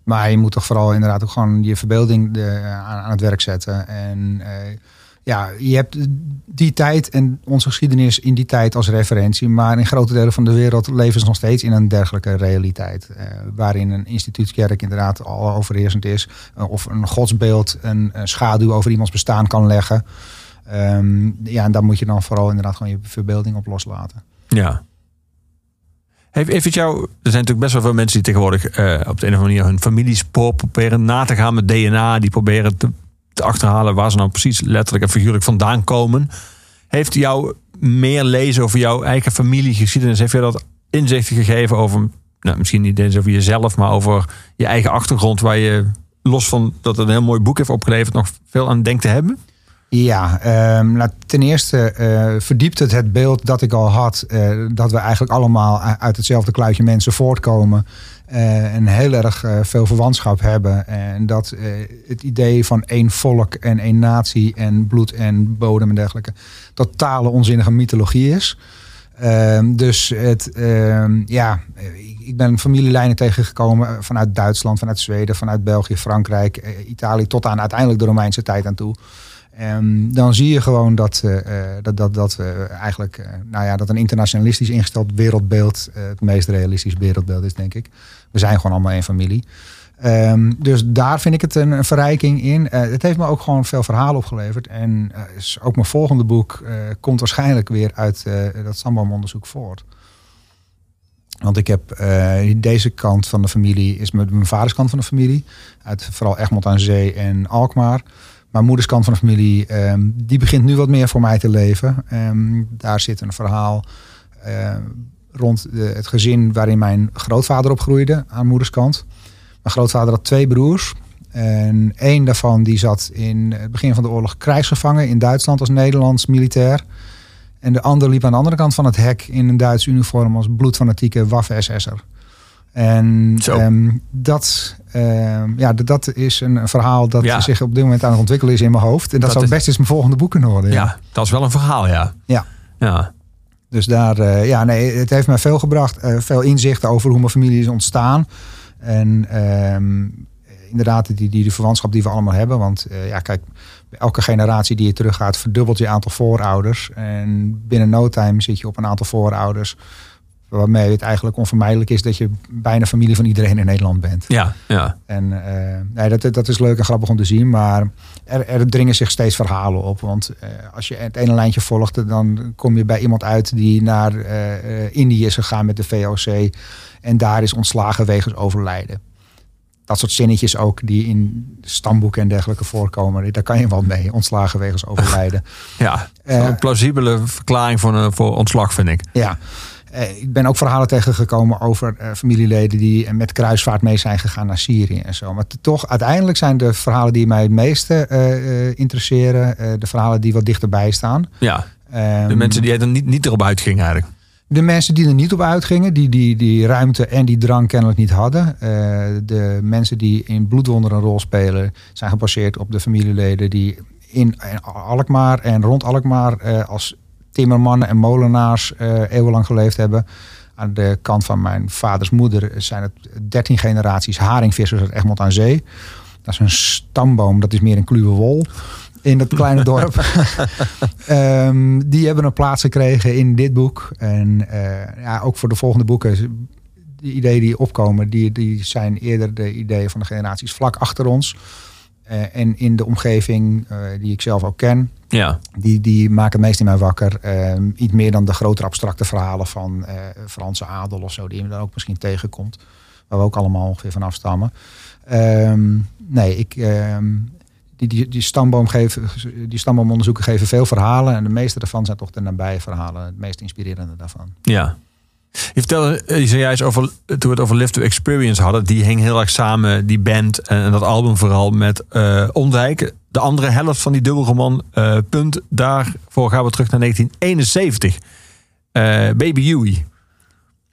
Maar 0.04 0.32
je 0.32 0.38
moet 0.38 0.52
toch 0.52 0.66
vooral 0.66 0.94
inderdaad 0.94 1.24
ook 1.24 1.30
gewoon 1.30 1.64
je 1.64 1.76
verbeelding 1.76 2.34
de, 2.34 2.60
aan, 2.64 3.04
aan 3.04 3.12
het 3.12 3.22
werk 3.22 3.42
zetten. 3.42 3.88
En 3.88 4.42
ja, 5.32 5.50
je 5.58 5.76
hebt 5.76 5.98
die 6.46 6.74
tijd 6.74 7.10
en 7.10 7.42
onze 7.44 7.68
geschiedenis 7.68 8.20
in 8.20 8.34
die 8.34 8.46
tijd 8.46 8.76
als 8.76 8.90
referentie. 8.90 9.50
Maar 9.50 9.78
in 9.78 9.86
grote 9.86 10.14
delen 10.14 10.34
van 10.34 10.44
de 10.44 10.54
wereld 10.54 10.88
leven 10.88 11.20
ze 11.20 11.26
nog 11.26 11.36
steeds 11.36 11.64
in 11.64 11.72
een 11.72 11.88
dergelijke 11.88 12.36
realiteit. 12.36 13.10
eh, 13.10 13.26
waarin 13.56 13.90
een 13.90 14.06
instituutskerk 14.06 14.82
inderdaad 14.82 15.24
al 15.24 15.52
overheersend 15.52 16.06
is. 16.06 16.28
eh, 16.56 16.70
of 16.70 16.86
een 16.86 17.08
godsbeeld 17.08 17.78
een, 17.82 18.10
een 18.14 18.28
schaduw 18.28 18.74
over 18.74 18.92
iemands 18.92 19.12
bestaan 19.12 19.48
kan 19.48 19.68
leggen. 19.68 20.06
Ehm, 20.66 21.26
ja, 21.44 21.64
en 21.64 21.72
daar 21.72 21.84
moet 21.84 22.00
je 22.00 22.06
dan 22.06 22.24
vooral 22.24 22.50
inderdaad 22.50 22.76
gewoon 22.76 22.92
je 22.92 23.00
verbeelding 23.02 23.56
op 23.56 23.66
loslaten. 23.66 24.24
Ja. 24.48 24.84
Het 26.32 26.74
jou, 26.74 27.02
er 27.02 27.32
zijn 27.32 27.44
natuurlijk 27.44 27.60
best 27.60 27.74
wel 27.74 27.82
veel 27.82 27.94
mensen 27.94 28.24
die 28.24 28.34
tegenwoordig 28.34 28.66
eh, 28.66 29.00
op 29.08 29.20
de 29.20 29.28
een 29.28 29.34
of 29.34 29.40
andere 29.40 29.42
manier 29.42 29.64
hun 29.64 29.80
familiespoor 29.80 30.54
proberen 30.54 31.06
na 31.06 31.26
te 31.26 31.36
gaan 31.36 31.54
met 31.54 31.68
DNA. 31.68 32.20
Die 32.20 32.30
proberen 32.30 32.78
te, 32.78 32.90
te 33.34 33.44
achterhalen 33.44 33.96
waar 33.96 34.12
ze 34.12 34.18
nou 34.18 34.30
precies 34.30 34.62
letterlijk 34.62 35.04
en 35.04 35.10
figuurlijk 35.10 35.44
vandaan 35.44 35.84
komen. 35.84 36.30
Heeft 36.88 37.14
jou 37.14 37.54
meer 37.80 38.24
lezen 38.24 38.64
over 38.64 38.80
jouw 38.80 39.04
eigen 39.04 39.32
familiegeschiedenis, 39.32 40.20
heeft 40.20 40.32
je 40.32 40.40
dat 40.40 40.64
inzichten 40.90 41.36
gegeven 41.36 41.78
over, 41.78 42.10
nou, 42.40 42.58
misschien 42.58 42.82
niet 42.82 43.00
eens 43.00 43.18
over 43.18 43.32
jezelf, 43.32 43.78
maar 43.78 43.92
over 43.92 44.26
je 44.56 44.66
eigen 44.66 44.92
achtergrond, 44.92 45.42
waar 45.42 45.58
je 45.58 45.86
los 46.22 46.48
van 46.48 46.74
dat 46.82 46.98
een 46.98 47.10
heel 47.10 47.22
mooi 47.22 47.40
boek 47.40 47.58
heeft 47.58 47.70
opgeleverd, 47.70 48.14
nog 48.14 48.28
veel 48.50 48.70
aan 48.70 48.84
denkt 48.84 49.02
te 49.02 49.08
hebben? 49.08 49.38
Ja, 49.90 50.40
nou, 50.84 51.10
ten 51.26 51.42
eerste 51.42 51.92
eh, 51.92 52.36
verdiept 52.40 52.80
het 52.80 52.92
het 52.92 53.12
beeld 53.12 53.46
dat 53.46 53.62
ik 53.62 53.74
al 53.74 53.90
had. 53.90 54.22
eh, 54.28 54.66
dat 54.74 54.92
we 54.92 54.98
eigenlijk 54.98 55.32
allemaal 55.32 55.80
uit 55.82 56.18
hetzelfde 56.18 56.52
kluitje 56.52 56.84
mensen 56.84 57.14
voortkomen. 57.14 57.86
Eh, 58.32 58.76
en 58.76 58.88
heel 58.88 59.14
erg 59.14 59.44
eh, 59.44 59.60
veel 59.62 59.86
verwantschap 59.86 60.40
hebben. 60.42 60.88
En 60.88 61.26
dat 61.26 61.52
eh, 61.52 61.64
het 62.08 62.24
idee 62.24 62.66
van 62.66 62.84
één 62.84 63.10
volk 63.10 63.54
en 63.54 63.80
één 63.80 64.00
natie 64.00 64.54
en 64.56 64.88
bloed 64.88 65.12
en 65.14 65.58
bodem 65.58 65.90
en 65.90 65.96
dergelijke. 65.96 66.34
totale 66.74 67.30
onzinnige 67.30 67.72
mythologie 67.72 68.30
is. 68.36 68.58
Ehm, 69.20 69.76
dus 69.76 70.10
het, 70.16 70.52
ehm, 70.52 71.22
ja, 71.26 71.60
ik- 72.26 72.38
ben 72.38 72.60
familielijnen 72.60 73.16
tegengekomen 73.16 74.04
vanuit 74.04 74.36
Duitsland, 74.36 74.80
vanuit 74.80 75.00
Zweden, 75.00 75.36
vanuit 75.36 75.64
België, 75.64 75.98
Frankrijk, 75.98 76.76
Italië, 76.88 77.28
tot 77.28 77.46
aan 77.46 77.60
uiteindelijk 77.60 78.00
de 78.00 78.06
Romeinse 78.06 78.42
tijd 78.42 78.66
aan 78.66 78.76
toe. 78.76 78.96
En 79.52 80.14
dan 80.14 80.34
zie 80.34 80.54
je 80.54 80.62
gewoon 80.62 80.96
dat, 80.96 81.22
eh, 81.26 81.38
eh, 81.38 81.84
dat, 81.84 81.98
dat, 81.98 82.14
dat 82.14 82.36
we 82.36 82.68
eigenlijk, 82.82 83.18
eh, 83.18 83.30
nou 83.46 83.66
ja, 83.66 83.78
dat 83.78 83.90
een 83.90 83.98
internationalistisch 83.98 84.70
ingesteld 84.70 85.12
wereldbeeld 85.16 85.90
het 85.94 86.22
meest 86.22 86.48
realistisch 86.48 86.94
wereldbeeld 86.94 87.44
is, 87.44 87.54
denk 87.54 87.74
ik. 87.74 87.90
We 88.32 88.40
zijn 88.40 88.56
gewoon 88.56 88.72
allemaal 88.72 88.92
één 88.92 89.04
familie. 89.04 89.44
Ehm, 89.98 90.52
dus 90.58 90.84
daar 90.86 91.20
vind 91.20 91.34
ik 91.34 91.42
het 91.42 91.56
een, 91.56 91.84
verrijking 91.84 92.42
in. 92.42 92.68
Het 92.70 93.02
heeft 93.02 93.18
me 93.18 93.26
ook 93.26 93.42
gewoon 93.42 93.66
veel 93.66 93.84
verhalen 93.84 94.16
opgeleverd. 94.16 94.68
En 94.68 95.12
is 95.36 95.58
ook 95.62 95.76
mijn 95.76 95.88
volgende 95.88 96.24
boek 96.24 96.64
komt 97.00 97.20
waarschijnlijk 97.20 97.70
weer 97.70 97.92
uit 97.94 98.26
dat 98.64 98.78
stamboomonderzoek 98.78 99.46
voort. 99.46 99.84
Want 101.40 101.58
ik 101.58 101.68
heb 101.68 102.04
deze 102.56 102.90
kant 102.90 103.28
van 103.28 103.42
de 103.42 103.48
familie, 103.48 103.98
is 103.98 104.12
mijn, 104.12 104.28
mijn 104.32 104.46
vaders 104.46 104.74
kant 104.74 104.90
van 104.90 105.00
de 105.00 105.06
familie. 105.06 105.46
Uit 105.84 106.10
vooral 106.12 106.38
Egmond 106.38 106.66
aan 106.66 106.80
Zee 106.80 107.14
en 107.14 107.48
Alkmaar. 107.48 108.04
Mijn 108.52 108.66
moeders 108.66 108.88
kant 108.88 109.04
van 109.04 109.14
de 109.14 109.20
familie, 109.20 109.66
ehm, 109.66 110.02
die 110.14 110.40
begint 110.40 110.64
nu 110.64 110.76
wat 110.76 110.90
meer 110.90 111.08
voor 111.08 111.22
mij 111.22 111.40
te 111.40 111.50
leven. 111.50 112.04
Ehm, 112.08 112.64
daar 112.70 113.00
zit 113.00 113.22
een 113.22 113.34
verhaal 113.34 113.84
eh, 114.44 114.76
rond 115.32 115.68
de, 115.72 115.92
het 115.96 116.08
gezin 116.08 116.54
waarin 116.54 116.78
mijn 116.78 117.10
grootvader 117.14 117.72
opgroeide 117.72 118.26
aan 118.28 118.48
moeders 118.48 118.70
kant. 118.70 119.06
Mijn 119.62 119.76
grootvader 119.76 120.14
had 120.14 120.24
twee 120.24 120.48
broers. 120.48 120.94
En 121.32 121.94
één 121.96 122.26
daarvan 122.26 122.64
die 122.64 122.78
zat 122.78 123.10
in 123.14 123.54
het 123.58 123.72
begin 123.72 123.94
van 123.94 124.04
de 124.04 124.10
oorlog 124.10 124.38
krijgsgevangen 124.38 125.08
in 125.08 125.20
Duitsland 125.20 125.60
als 125.60 125.70
Nederlands 125.70 126.26
militair. 126.26 126.84
En 127.60 127.74
de 127.74 127.82
ander 127.82 128.10
liep 128.10 128.24
aan 128.24 128.32
de 128.32 128.38
andere 128.38 128.56
kant 128.56 128.74
van 128.74 128.86
het 128.86 128.96
hek 128.96 129.28
in 129.28 129.50
een 129.50 129.58
Duits 129.58 129.86
uniform 129.86 130.36
als 130.36 130.48
bloedfanatieke 130.58 131.28
Waffen-SS'er. 131.28 132.04
En 132.72 133.38
ehm, 133.46 133.90
dat, 134.12 134.76
ehm, 134.92 135.60
ja, 135.60 135.74
dat 135.74 136.14
is 136.14 136.42
een, 136.42 136.56
een 136.56 136.68
verhaal 136.68 137.08
dat 137.08 137.24
Ja. 137.24 137.40
zich 137.42 137.62
op 137.62 137.76
dit 137.76 137.84
moment 137.84 138.04
aan 138.04 138.10
het 138.12 138.20
ontwikkelen 138.20 138.54
is 138.54 138.62
in 138.62 138.72
mijn 138.72 138.84
hoofd. 138.84 139.14
En 139.14 139.20
dat, 139.20 139.30
Dat 139.32 139.38
zou 139.40 139.52
best 139.54 139.68
eens 139.68 139.78
mijn 139.78 139.90
volgende 139.90 140.16
boek 140.16 140.32
kunnen 140.32 140.50
worden. 140.50 140.72
Ja, 140.72 140.98
dat 141.12 141.26
is 141.26 141.32
wel 141.32 141.44
een 141.44 141.52
verhaal, 141.52 141.88
ja. 141.88 142.14
Ja. 142.26 142.46
Ja. 142.80 143.12
Dus 143.70 143.86
daar, 143.86 144.18
eh, 144.20 144.48
ja, 144.48 144.64
nee, 144.64 144.92
het 144.98 145.10
heeft 145.10 145.28
mij 145.28 145.38
veel 145.38 145.60
gebracht. 145.60 145.98
eh, 145.98 146.20
veel 146.20 146.42
inzichten 146.42 146.90
over 146.90 147.10
hoe 147.10 147.20
mijn 147.20 147.32
familie 147.32 147.60
is 147.60 147.68
ontstaan. 147.68 148.28
En 148.78 149.26
ehm, 149.30 150.08
inderdaad 150.70 151.08
die, 151.08 151.16
die, 151.16 151.30
die 151.30 151.54
verwantschap 151.54 151.92
die 151.92 152.04
we 152.04 152.10
allemaal 152.10 152.34
hebben. 152.34 152.60
Want 152.60 152.86
eh, 152.86 153.08
ja, 153.08 153.20
kijk, 153.20 153.42
bij 153.90 154.00
elke 154.00 154.22
generatie 154.22 154.76
die 154.76 154.86
je 154.86 154.94
teruggaat, 154.94 155.38
verdubbelt 155.38 155.78
je 155.78 155.88
aantal 155.88 156.12
voorouders. 156.12 156.90
En 156.96 157.62
binnen 157.68 157.90
no 157.90 158.10
time 158.10 158.42
zit 158.42 158.60
je 158.60 158.68
op 158.68 158.78
een 158.78 158.86
aantal 158.86 159.06
voorouders. 159.06 159.76
Waarmee 160.58 160.92
het 160.92 161.02
eigenlijk 161.02 161.38
onvermijdelijk 161.38 161.90
is 161.90 162.02
dat 162.02 162.18
je 162.18 162.30
bijna 162.50 162.86
familie 162.86 163.16
van 163.16 163.26
iedereen 163.26 163.58
in 163.58 163.66
Nederland 163.66 164.02
bent. 164.02 164.26
Ja, 164.28 164.54
ja. 164.68 164.98
En 165.06 165.46
eh, 165.46 165.80
nee, 165.94 166.18
dat, 166.18 166.34
dat 166.34 166.48
is 166.48 166.60
leuk 166.60 166.78
en 166.78 166.86
grappig 166.86 167.10
om 167.10 167.18
te 167.18 167.24
zien. 167.24 167.50
Maar 167.50 167.90
er, 168.24 168.48
er 168.48 168.68
dringen 168.68 168.96
zich 168.96 169.12
steeds 169.12 169.36
verhalen 169.36 169.82
op. 169.82 170.00
Want 170.00 170.30
eh, 170.40 170.50
als 170.74 170.88
je 170.88 170.96
het 170.96 171.16
ene 171.16 171.34
lijntje 171.34 171.62
volgt, 171.62 172.08
dan 172.08 172.54
kom 172.56 172.78
je 172.78 172.86
bij 172.86 173.00
iemand 173.00 173.24
uit 173.24 173.56
die 173.56 173.82
naar 173.82 174.16
eh, 174.16 174.96
Indië 174.96 175.26
is 175.26 175.36
gegaan 175.36 175.66
met 175.66 175.78
de 175.78 175.84
VOC. 175.84 176.50
En 177.02 177.18
daar 177.18 177.44
is 177.44 177.54
ontslagen 177.54 178.06
wegens 178.06 178.36
overlijden. 178.36 179.02
Dat 179.86 180.00
soort 180.00 180.12
zinnetjes 180.12 180.58
ook 180.58 180.80
die 180.84 181.06
in 181.06 181.58
stamboeken 181.62 182.22
en 182.22 182.28
dergelijke 182.28 182.64
voorkomen. 182.64 183.34
Daar 183.34 183.44
kan 183.44 183.60
je 183.60 183.68
wel 183.68 183.82
mee. 183.82 184.14
Ontslagen 184.14 184.60
wegens 184.60 184.86
overlijden. 184.86 185.44
ja. 185.78 186.10
Een 186.24 186.56
plausibele 186.56 187.20
verklaring 187.24 187.80
voor, 187.80 187.96
een, 187.96 188.14
voor 188.14 188.36
ontslag, 188.38 188.74
vind 188.74 188.88
ik. 188.88 189.02
Ja. 189.14 189.38
Eh, 189.92 190.22
ik 190.22 190.34
ben 190.34 190.46
ook 190.46 190.58
verhalen 190.58 190.88
tegengekomen 190.88 191.62
over 191.62 191.96
eh, 191.98 192.12
familieleden 192.16 192.78
die 192.78 193.06
eh, 193.06 193.14
met 193.14 193.32
kruisvaart 193.32 193.82
mee 193.82 193.98
zijn 193.98 194.20
gegaan 194.20 194.48
naar 194.48 194.58
Syrië 194.58 195.00
en 195.00 195.16
zo. 195.16 195.34
Maar 195.34 195.44
toch, 195.62 195.88
uiteindelijk 195.88 196.38
zijn 196.38 196.58
de 196.58 196.74
verhalen 196.74 197.14
die 197.14 197.28
mij 197.28 197.42
het 197.42 197.52
meeste 197.52 198.08
interesseren, 198.76 199.80
de 199.80 199.88
verhalen 199.88 200.22
die 200.22 200.34
wat 200.34 200.46
dichterbij 200.46 200.92
staan. 200.92 201.26
Ja, 201.38 201.66
de 201.90 201.98
Ehm, 201.98 202.38
mensen 202.38 202.62
die 202.62 202.78
er 202.78 202.88
niet, 202.88 203.06
niet 203.06 203.26
erop 203.26 203.44
uitgingen 203.44 203.84
eigenlijk. 203.86 204.14
De 204.48 204.62
mensen 204.62 204.94
die 204.94 205.08
er 205.08 205.14
niet 205.14 205.34
op 205.34 205.42
uitgingen, 205.42 205.94
die 205.94 206.10
die, 206.10 206.36
die 206.36 206.66
ruimte 206.66 207.06
en 207.06 207.26
die 207.26 207.38
drang 207.38 207.68
kennelijk 207.68 207.98
niet 207.98 208.10
hadden. 208.10 208.56
De 209.26 209.60
mensen 209.62 209.98
die 209.98 210.24
in 210.24 210.48
Bloedwonder 210.48 210.92
een 210.92 211.00
rol 211.00 211.20
spelen, 211.20 211.74
zijn 211.94 212.10
gebaseerd 212.10 212.58
op 212.58 212.72
de 212.72 212.80
familieleden 212.80 213.50
die 213.50 213.78
in, 214.08 214.36
in 214.52 214.62
Alkmaar 214.62 215.40
en 215.40 215.62
rond 215.62 215.84
Alkmaar 215.84 216.66
als 216.66 216.96
timmermannen 217.32 217.88
en 217.88 217.98
molenaars 217.98 218.76
eh, 218.76 219.12
eeuwenlang 219.12 219.46
geleefd 219.46 219.78
hebben. 219.78 220.06
Aan 220.56 220.74
de 220.74 221.00
kant 221.02 221.26
van 221.26 221.42
mijn 221.42 221.70
vaders 221.70 222.10
moeder 222.10 222.52
zijn 222.58 222.82
het 222.82 222.94
dertien 223.30 223.58
generaties 223.58 224.18
haringvissers 224.18 224.82
uit 224.82 224.92
Egmond 224.92 225.20
aan 225.20 225.32
Zee. 225.32 225.64
Dat 226.22 226.34
is 226.34 226.40
een 226.40 226.50
stamboom, 226.50 227.40
dat 227.40 227.54
is 227.54 227.60
meer 227.60 227.78
een 227.78 227.84
kluwe 227.84 228.10
wol 228.10 228.44
in 229.02 229.18
dat 229.18 229.28
kleine 229.28 229.64
dorp. 229.64 229.96
Ehm, 231.06 231.80
die 231.86 232.06
hebben 232.06 232.26
een 232.26 232.34
plaats 232.34 232.62
gekregen 232.62 233.18
in 233.18 233.36
dit 233.36 233.54
boek. 233.54 233.92
En 233.98 234.48
eh, 234.50 235.04
ja, 235.04 235.20
ook 235.20 235.38
voor 235.38 235.50
de 235.50 235.56
volgende 235.56 235.86
boeken. 235.86 236.48
De 237.02 237.12
ideeën 237.12 237.42
die 237.42 237.58
opkomen, 237.58 238.10
die, 238.10 238.32
die 238.32 238.66
zijn 238.66 238.98
eerder 238.98 239.34
de 239.34 239.54
ideeën 239.54 239.90
van 239.90 240.00
de 240.00 240.06
generaties 240.06 240.54
vlak 240.54 240.76
achter 240.76 241.06
ons. 241.06 241.36
Eh, 242.12 242.36
en 242.36 242.58
in 242.58 242.76
de 242.76 242.86
omgeving 242.86 243.66
eh, 243.68 243.78
die 244.00 244.12
ik 244.12 244.22
zelf 244.22 244.44
ook 244.44 244.58
ken. 244.58 244.92
Ja, 245.08 245.40
Die, 245.58 245.82
die 245.82 246.10
maken 246.10 246.40
het 246.40 246.48
meest 246.48 246.60
in 246.60 246.66
mij 246.66 246.78
wakker. 246.78 247.20
Ehm, 247.22 247.72
iets 247.76 247.94
meer 247.94 248.12
dan 248.12 248.26
de 248.26 248.34
grotere 248.34 248.68
abstracte 248.68 249.06
verhalen 249.06 249.48
van 249.48 249.86
eh, 249.86 249.96
Franse 250.28 250.66
adel 250.66 251.02
of 251.02 251.12
zo. 251.12 251.28
Die 251.28 251.42
je 251.42 251.48
dan 251.48 251.60
ook 251.60 251.74
misschien 251.74 251.98
tegenkomt. 251.98 252.58
Waar 253.08 253.20
we 253.20 253.26
ook 253.26 253.36
allemaal 253.36 253.68
ongeveer 253.68 253.92
van 253.92 254.04
afstammen. 254.04 254.54
Ehm, 255.06 255.78
nee, 255.98 256.38
ik, 256.38 256.56
ehm, 256.56 257.06
die, 257.76 257.88
die, 257.88 258.08
die, 258.08 258.22
stamboom 258.22 258.68
geven, 258.68 259.10
die 259.50 259.60
stamboomonderzoeken 259.60 260.24
geven 260.24 260.48
veel 260.48 260.66
verhalen. 260.66 261.16
En 261.16 261.24
de 261.24 261.30
meeste 261.30 261.60
daarvan 261.60 261.86
zijn 261.86 261.98
toch 261.98 262.10
de 262.10 262.22
nabije 262.22 262.62
verhalen. 262.62 263.06
Het 263.06 263.18
meest 263.18 263.42
inspirerende 263.42 263.96
daarvan. 263.96 264.34
ja. 264.42 264.78
Je 265.32 265.60
vertelde 265.60 266.02
eh, 266.04 266.28
zojuist 266.28 266.62
over, 266.62 266.90
toen 267.06 267.18
we 267.20 267.30
het 267.30 267.40
over 267.40 267.56
Live 267.56 267.72
to 267.72 267.82
Experience 267.82 268.42
hadden, 268.42 268.64
die 268.64 268.84
hing 268.84 269.00
heel 269.00 269.20
erg 269.20 269.30
samen, 269.30 269.86
die 269.86 270.00
band 270.00 270.40
en 270.40 270.72
dat 270.72 270.82
album 270.82 271.18
vooral 271.18 271.52
met 271.52 271.84
eh 271.90 272.28
Ondijk. 272.32 272.94
De 273.08 273.20
andere 273.20 273.50
helft 273.50 273.82
van 273.82 273.92
die 273.92 274.02
dubbelroman, 274.02 274.64
eh 274.72 274.98
punt, 275.10 275.40
daarvoor 275.50 276.30
gaan 276.30 276.44
we 276.44 276.50
terug 276.52 276.70
naar 276.70 276.80
1971. 276.80 277.98
Eh, 278.72 278.82
Baby 279.18 279.42
Huey, 279.42 279.86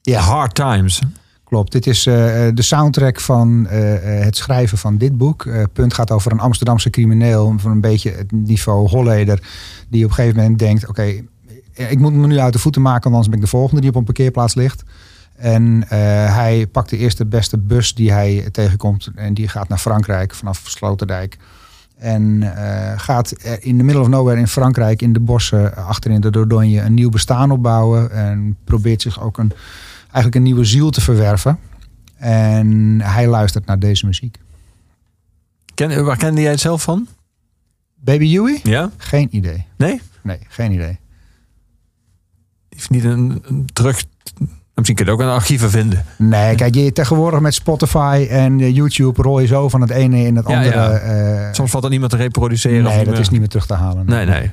Ja. 0.02 0.20
Hard 0.20 0.54
Times. 0.54 1.00
Klopt, 1.44 1.72
dit 1.72 1.86
is 1.86 2.02
de 2.02 2.52
soundtrack 2.54 3.20
van 3.20 3.66
het 3.68 4.36
schrijven 4.36 4.78
van 4.78 4.98
dit 4.98 5.16
boek. 5.16 5.48
Punt 5.72 5.94
gaat 5.94 6.10
over 6.10 6.32
een 6.32 6.40
Amsterdamse 6.40 6.90
crimineel 6.90 7.54
van 7.56 7.70
een 7.70 7.80
beetje 7.80 8.10
het 8.10 8.32
niveau 8.32 8.88
Holleder. 8.88 9.42
Die 9.88 10.04
op 10.04 10.10
een 10.10 10.14
gegeven 10.16 10.36
moment 10.36 10.58
denkt, 10.58 10.88
oké, 10.88 11.22
ik 11.78 11.98
moet 11.98 12.12
me 12.12 12.26
nu 12.26 12.38
uit 12.38 12.52
de 12.52 12.58
voeten 12.58 12.82
maken, 12.82 13.02
want 13.02 13.14
anders 13.14 13.28
ben 13.28 13.38
ik 13.38 13.44
de 13.44 13.56
volgende 13.56 13.80
die 13.80 13.90
op 13.90 13.96
een 13.96 14.04
parkeerplaats 14.04 14.54
ligt. 14.54 14.82
En 15.36 15.84
eh, 15.88 15.98
hij 16.34 16.66
pakt 16.66 16.90
de 16.90 16.96
eerste 16.96 17.26
beste 17.26 17.58
bus 17.58 17.94
die 17.94 18.12
hij 18.12 18.48
tegenkomt 18.52 19.08
en 19.14 19.34
die 19.34 19.48
gaat 19.48 19.68
naar 19.68 19.78
Frankrijk 19.78 20.34
vanaf 20.34 20.62
Sloterdijk. 20.64 21.38
En 21.96 22.42
eh, 22.56 22.98
gaat 22.98 23.32
in 23.60 23.76
de 23.76 23.82
middle 23.82 24.02
of 24.02 24.08
nowhere 24.08 24.38
in 24.38 24.48
Frankrijk, 24.48 25.02
in 25.02 25.12
de 25.12 25.20
bossen, 25.20 25.76
achterin 25.76 26.20
de 26.20 26.30
Dordogne, 26.30 26.80
een 26.80 26.94
nieuw 26.94 27.08
bestaan 27.08 27.50
opbouwen. 27.50 28.10
En 28.10 28.56
probeert 28.64 29.02
zich 29.02 29.20
ook 29.20 29.38
een, 29.38 29.52
eigenlijk 30.02 30.34
een 30.34 30.42
nieuwe 30.42 30.64
ziel 30.64 30.90
te 30.90 31.00
verwerven. 31.00 31.58
En 32.16 33.00
hij 33.02 33.26
luistert 33.26 33.66
naar 33.66 33.78
deze 33.78 34.06
muziek. 34.06 34.38
Ken, 35.74 36.04
waar 36.04 36.16
kende 36.16 36.40
jij 36.40 36.50
het 36.50 36.60
zelf 36.60 36.82
van? 36.82 37.06
Baby 37.94 38.28
Huey? 38.28 38.60
Ja? 38.62 38.90
Geen 38.96 39.28
idee. 39.30 39.66
Nee? 39.76 40.00
Nee, 40.22 40.38
geen 40.48 40.72
idee. 40.72 40.98
Niet 42.88 43.04
een, 43.04 43.42
een 43.46 43.66
terug. 43.72 44.04
Misschien 44.74 44.96
kun 44.96 45.06
je 45.06 45.10
het 45.12 45.20
ook 45.20 45.26
in 45.26 45.34
archieven 45.34 45.70
vinden. 45.70 46.04
Nee, 46.18 46.54
kijk, 46.54 46.74
je 46.74 46.92
tegenwoordig 46.92 47.40
met 47.40 47.54
Spotify 47.54 48.26
en 48.30 48.60
eh, 48.60 48.74
YouTube 48.74 49.22
rol 49.22 49.40
je 49.40 49.46
zo 49.46 49.68
van 49.68 49.80
het 49.80 49.90
ene 49.90 50.22
in 50.24 50.36
het 50.36 50.48
Ja, 50.48 50.56
andere. 50.56 50.76
ja. 50.76 50.90
eh, 50.98 51.52
Soms 51.52 51.70
valt 51.70 51.82
dat 51.82 51.92
niet 51.92 52.00
meer 52.00 52.08
te 52.08 52.16
reproduceren. 52.16 52.86
of 52.86 52.92
nee, 52.94 53.04
dat 53.04 53.12
meer- 53.12 53.22
is 53.22 53.28
niet 53.28 53.40
meer 53.40 53.48
terug 53.48 53.66
te 53.66 53.74
halen. 53.74 54.06
Nee, 54.06 54.26
nee. 54.26 54.50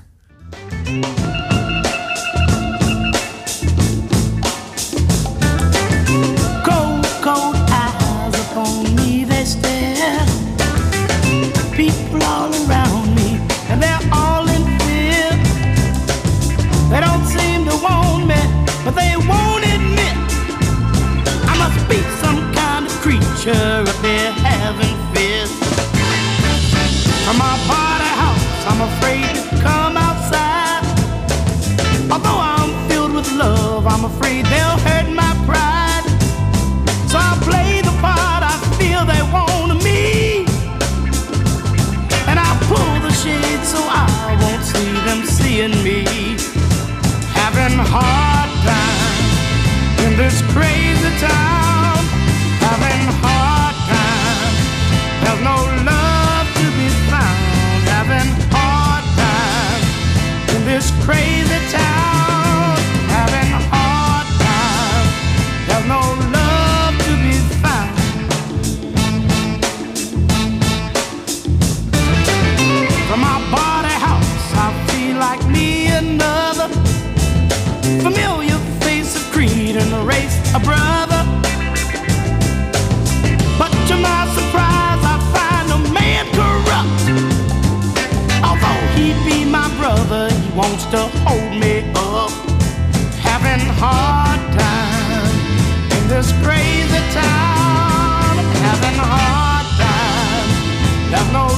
I'm 34.05 34.11
afraid 34.11 34.45
they'll 34.45 34.77
hurt 34.85 35.09
my 35.09 35.33
pride. 35.49 36.05
So 37.09 37.17
I'll 37.17 37.41
play 37.41 37.81
the 37.81 37.89
part 38.05 38.43
I 38.45 38.53
feel 38.77 39.01
they 39.01 39.23
want 39.33 39.71
of 39.71 39.83
me. 39.83 40.45
And 42.29 42.37
I 42.37 42.51
pull 42.69 42.93
the 43.01 43.09
shade 43.09 43.63
so 43.65 43.81
I 43.81 44.37
won't 44.41 44.63
see 44.63 44.91
them 45.09 45.25
seeing 45.25 45.73
me. 45.83 46.05
Having 47.33 47.81
hard 47.81 48.51
time 48.69 50.05
in 50.05 50.15
this 50.21 50.37
crazy 50.53 51.11
town. 51.17 51.97
Having 52.61 53.09
hard 53.25 53.75
time. 53.89 54.53
There's 55.25 55.41
no 55.41 55.57
love 55.81 56.45
to 56.61 56.65
be 56.77 56.87
found. 57.09 57.81
Having 57.89 58.29
hard 58.53 59.03
times 59.17 60.53
in 60.53 60.61
this 60.69 60.91
crazy 61.03 61.71
town. 61.73 62.04
familiar 78.05 78.59
face 78.85 79.15
of 79.15 79.23
creed 79.31 79.75
and 79.75 79.91
race, 80.07 80.37
a 80.53 80.59
brother. 80.59 81.21
But 83.57 83.71
to 83.89 83.95
my 83.97 84.21
surprise, 84.37 85.01
I 85.13 85.17
find 85.33 85.67
a 85.73 85.79
man 85.89 86.25
corrupt. 86.37 87.05
Although 88.45 88.81
he 88.93 89.07
be 89.25 89.43
my 89.43 89.67
brother, 89.79 90.29
he 90.29 90.49
wants 90.53 90.85
to 90.93 91.01
hold 91.25 91.53
me 91.57 91.81
up. 91.95 92.29
Having 93.25 93.65
hard 93.81 94.41
time 94.53 95.35
in 95.97 96.07
this 96.07 96.29
crazy 96.45 97.01
town. 97.09 98.33
Having 98.69 98.99
hard 99.01 99.65
time. 99.81 100.47
There's 101.09 101.31
no 101.33 101.54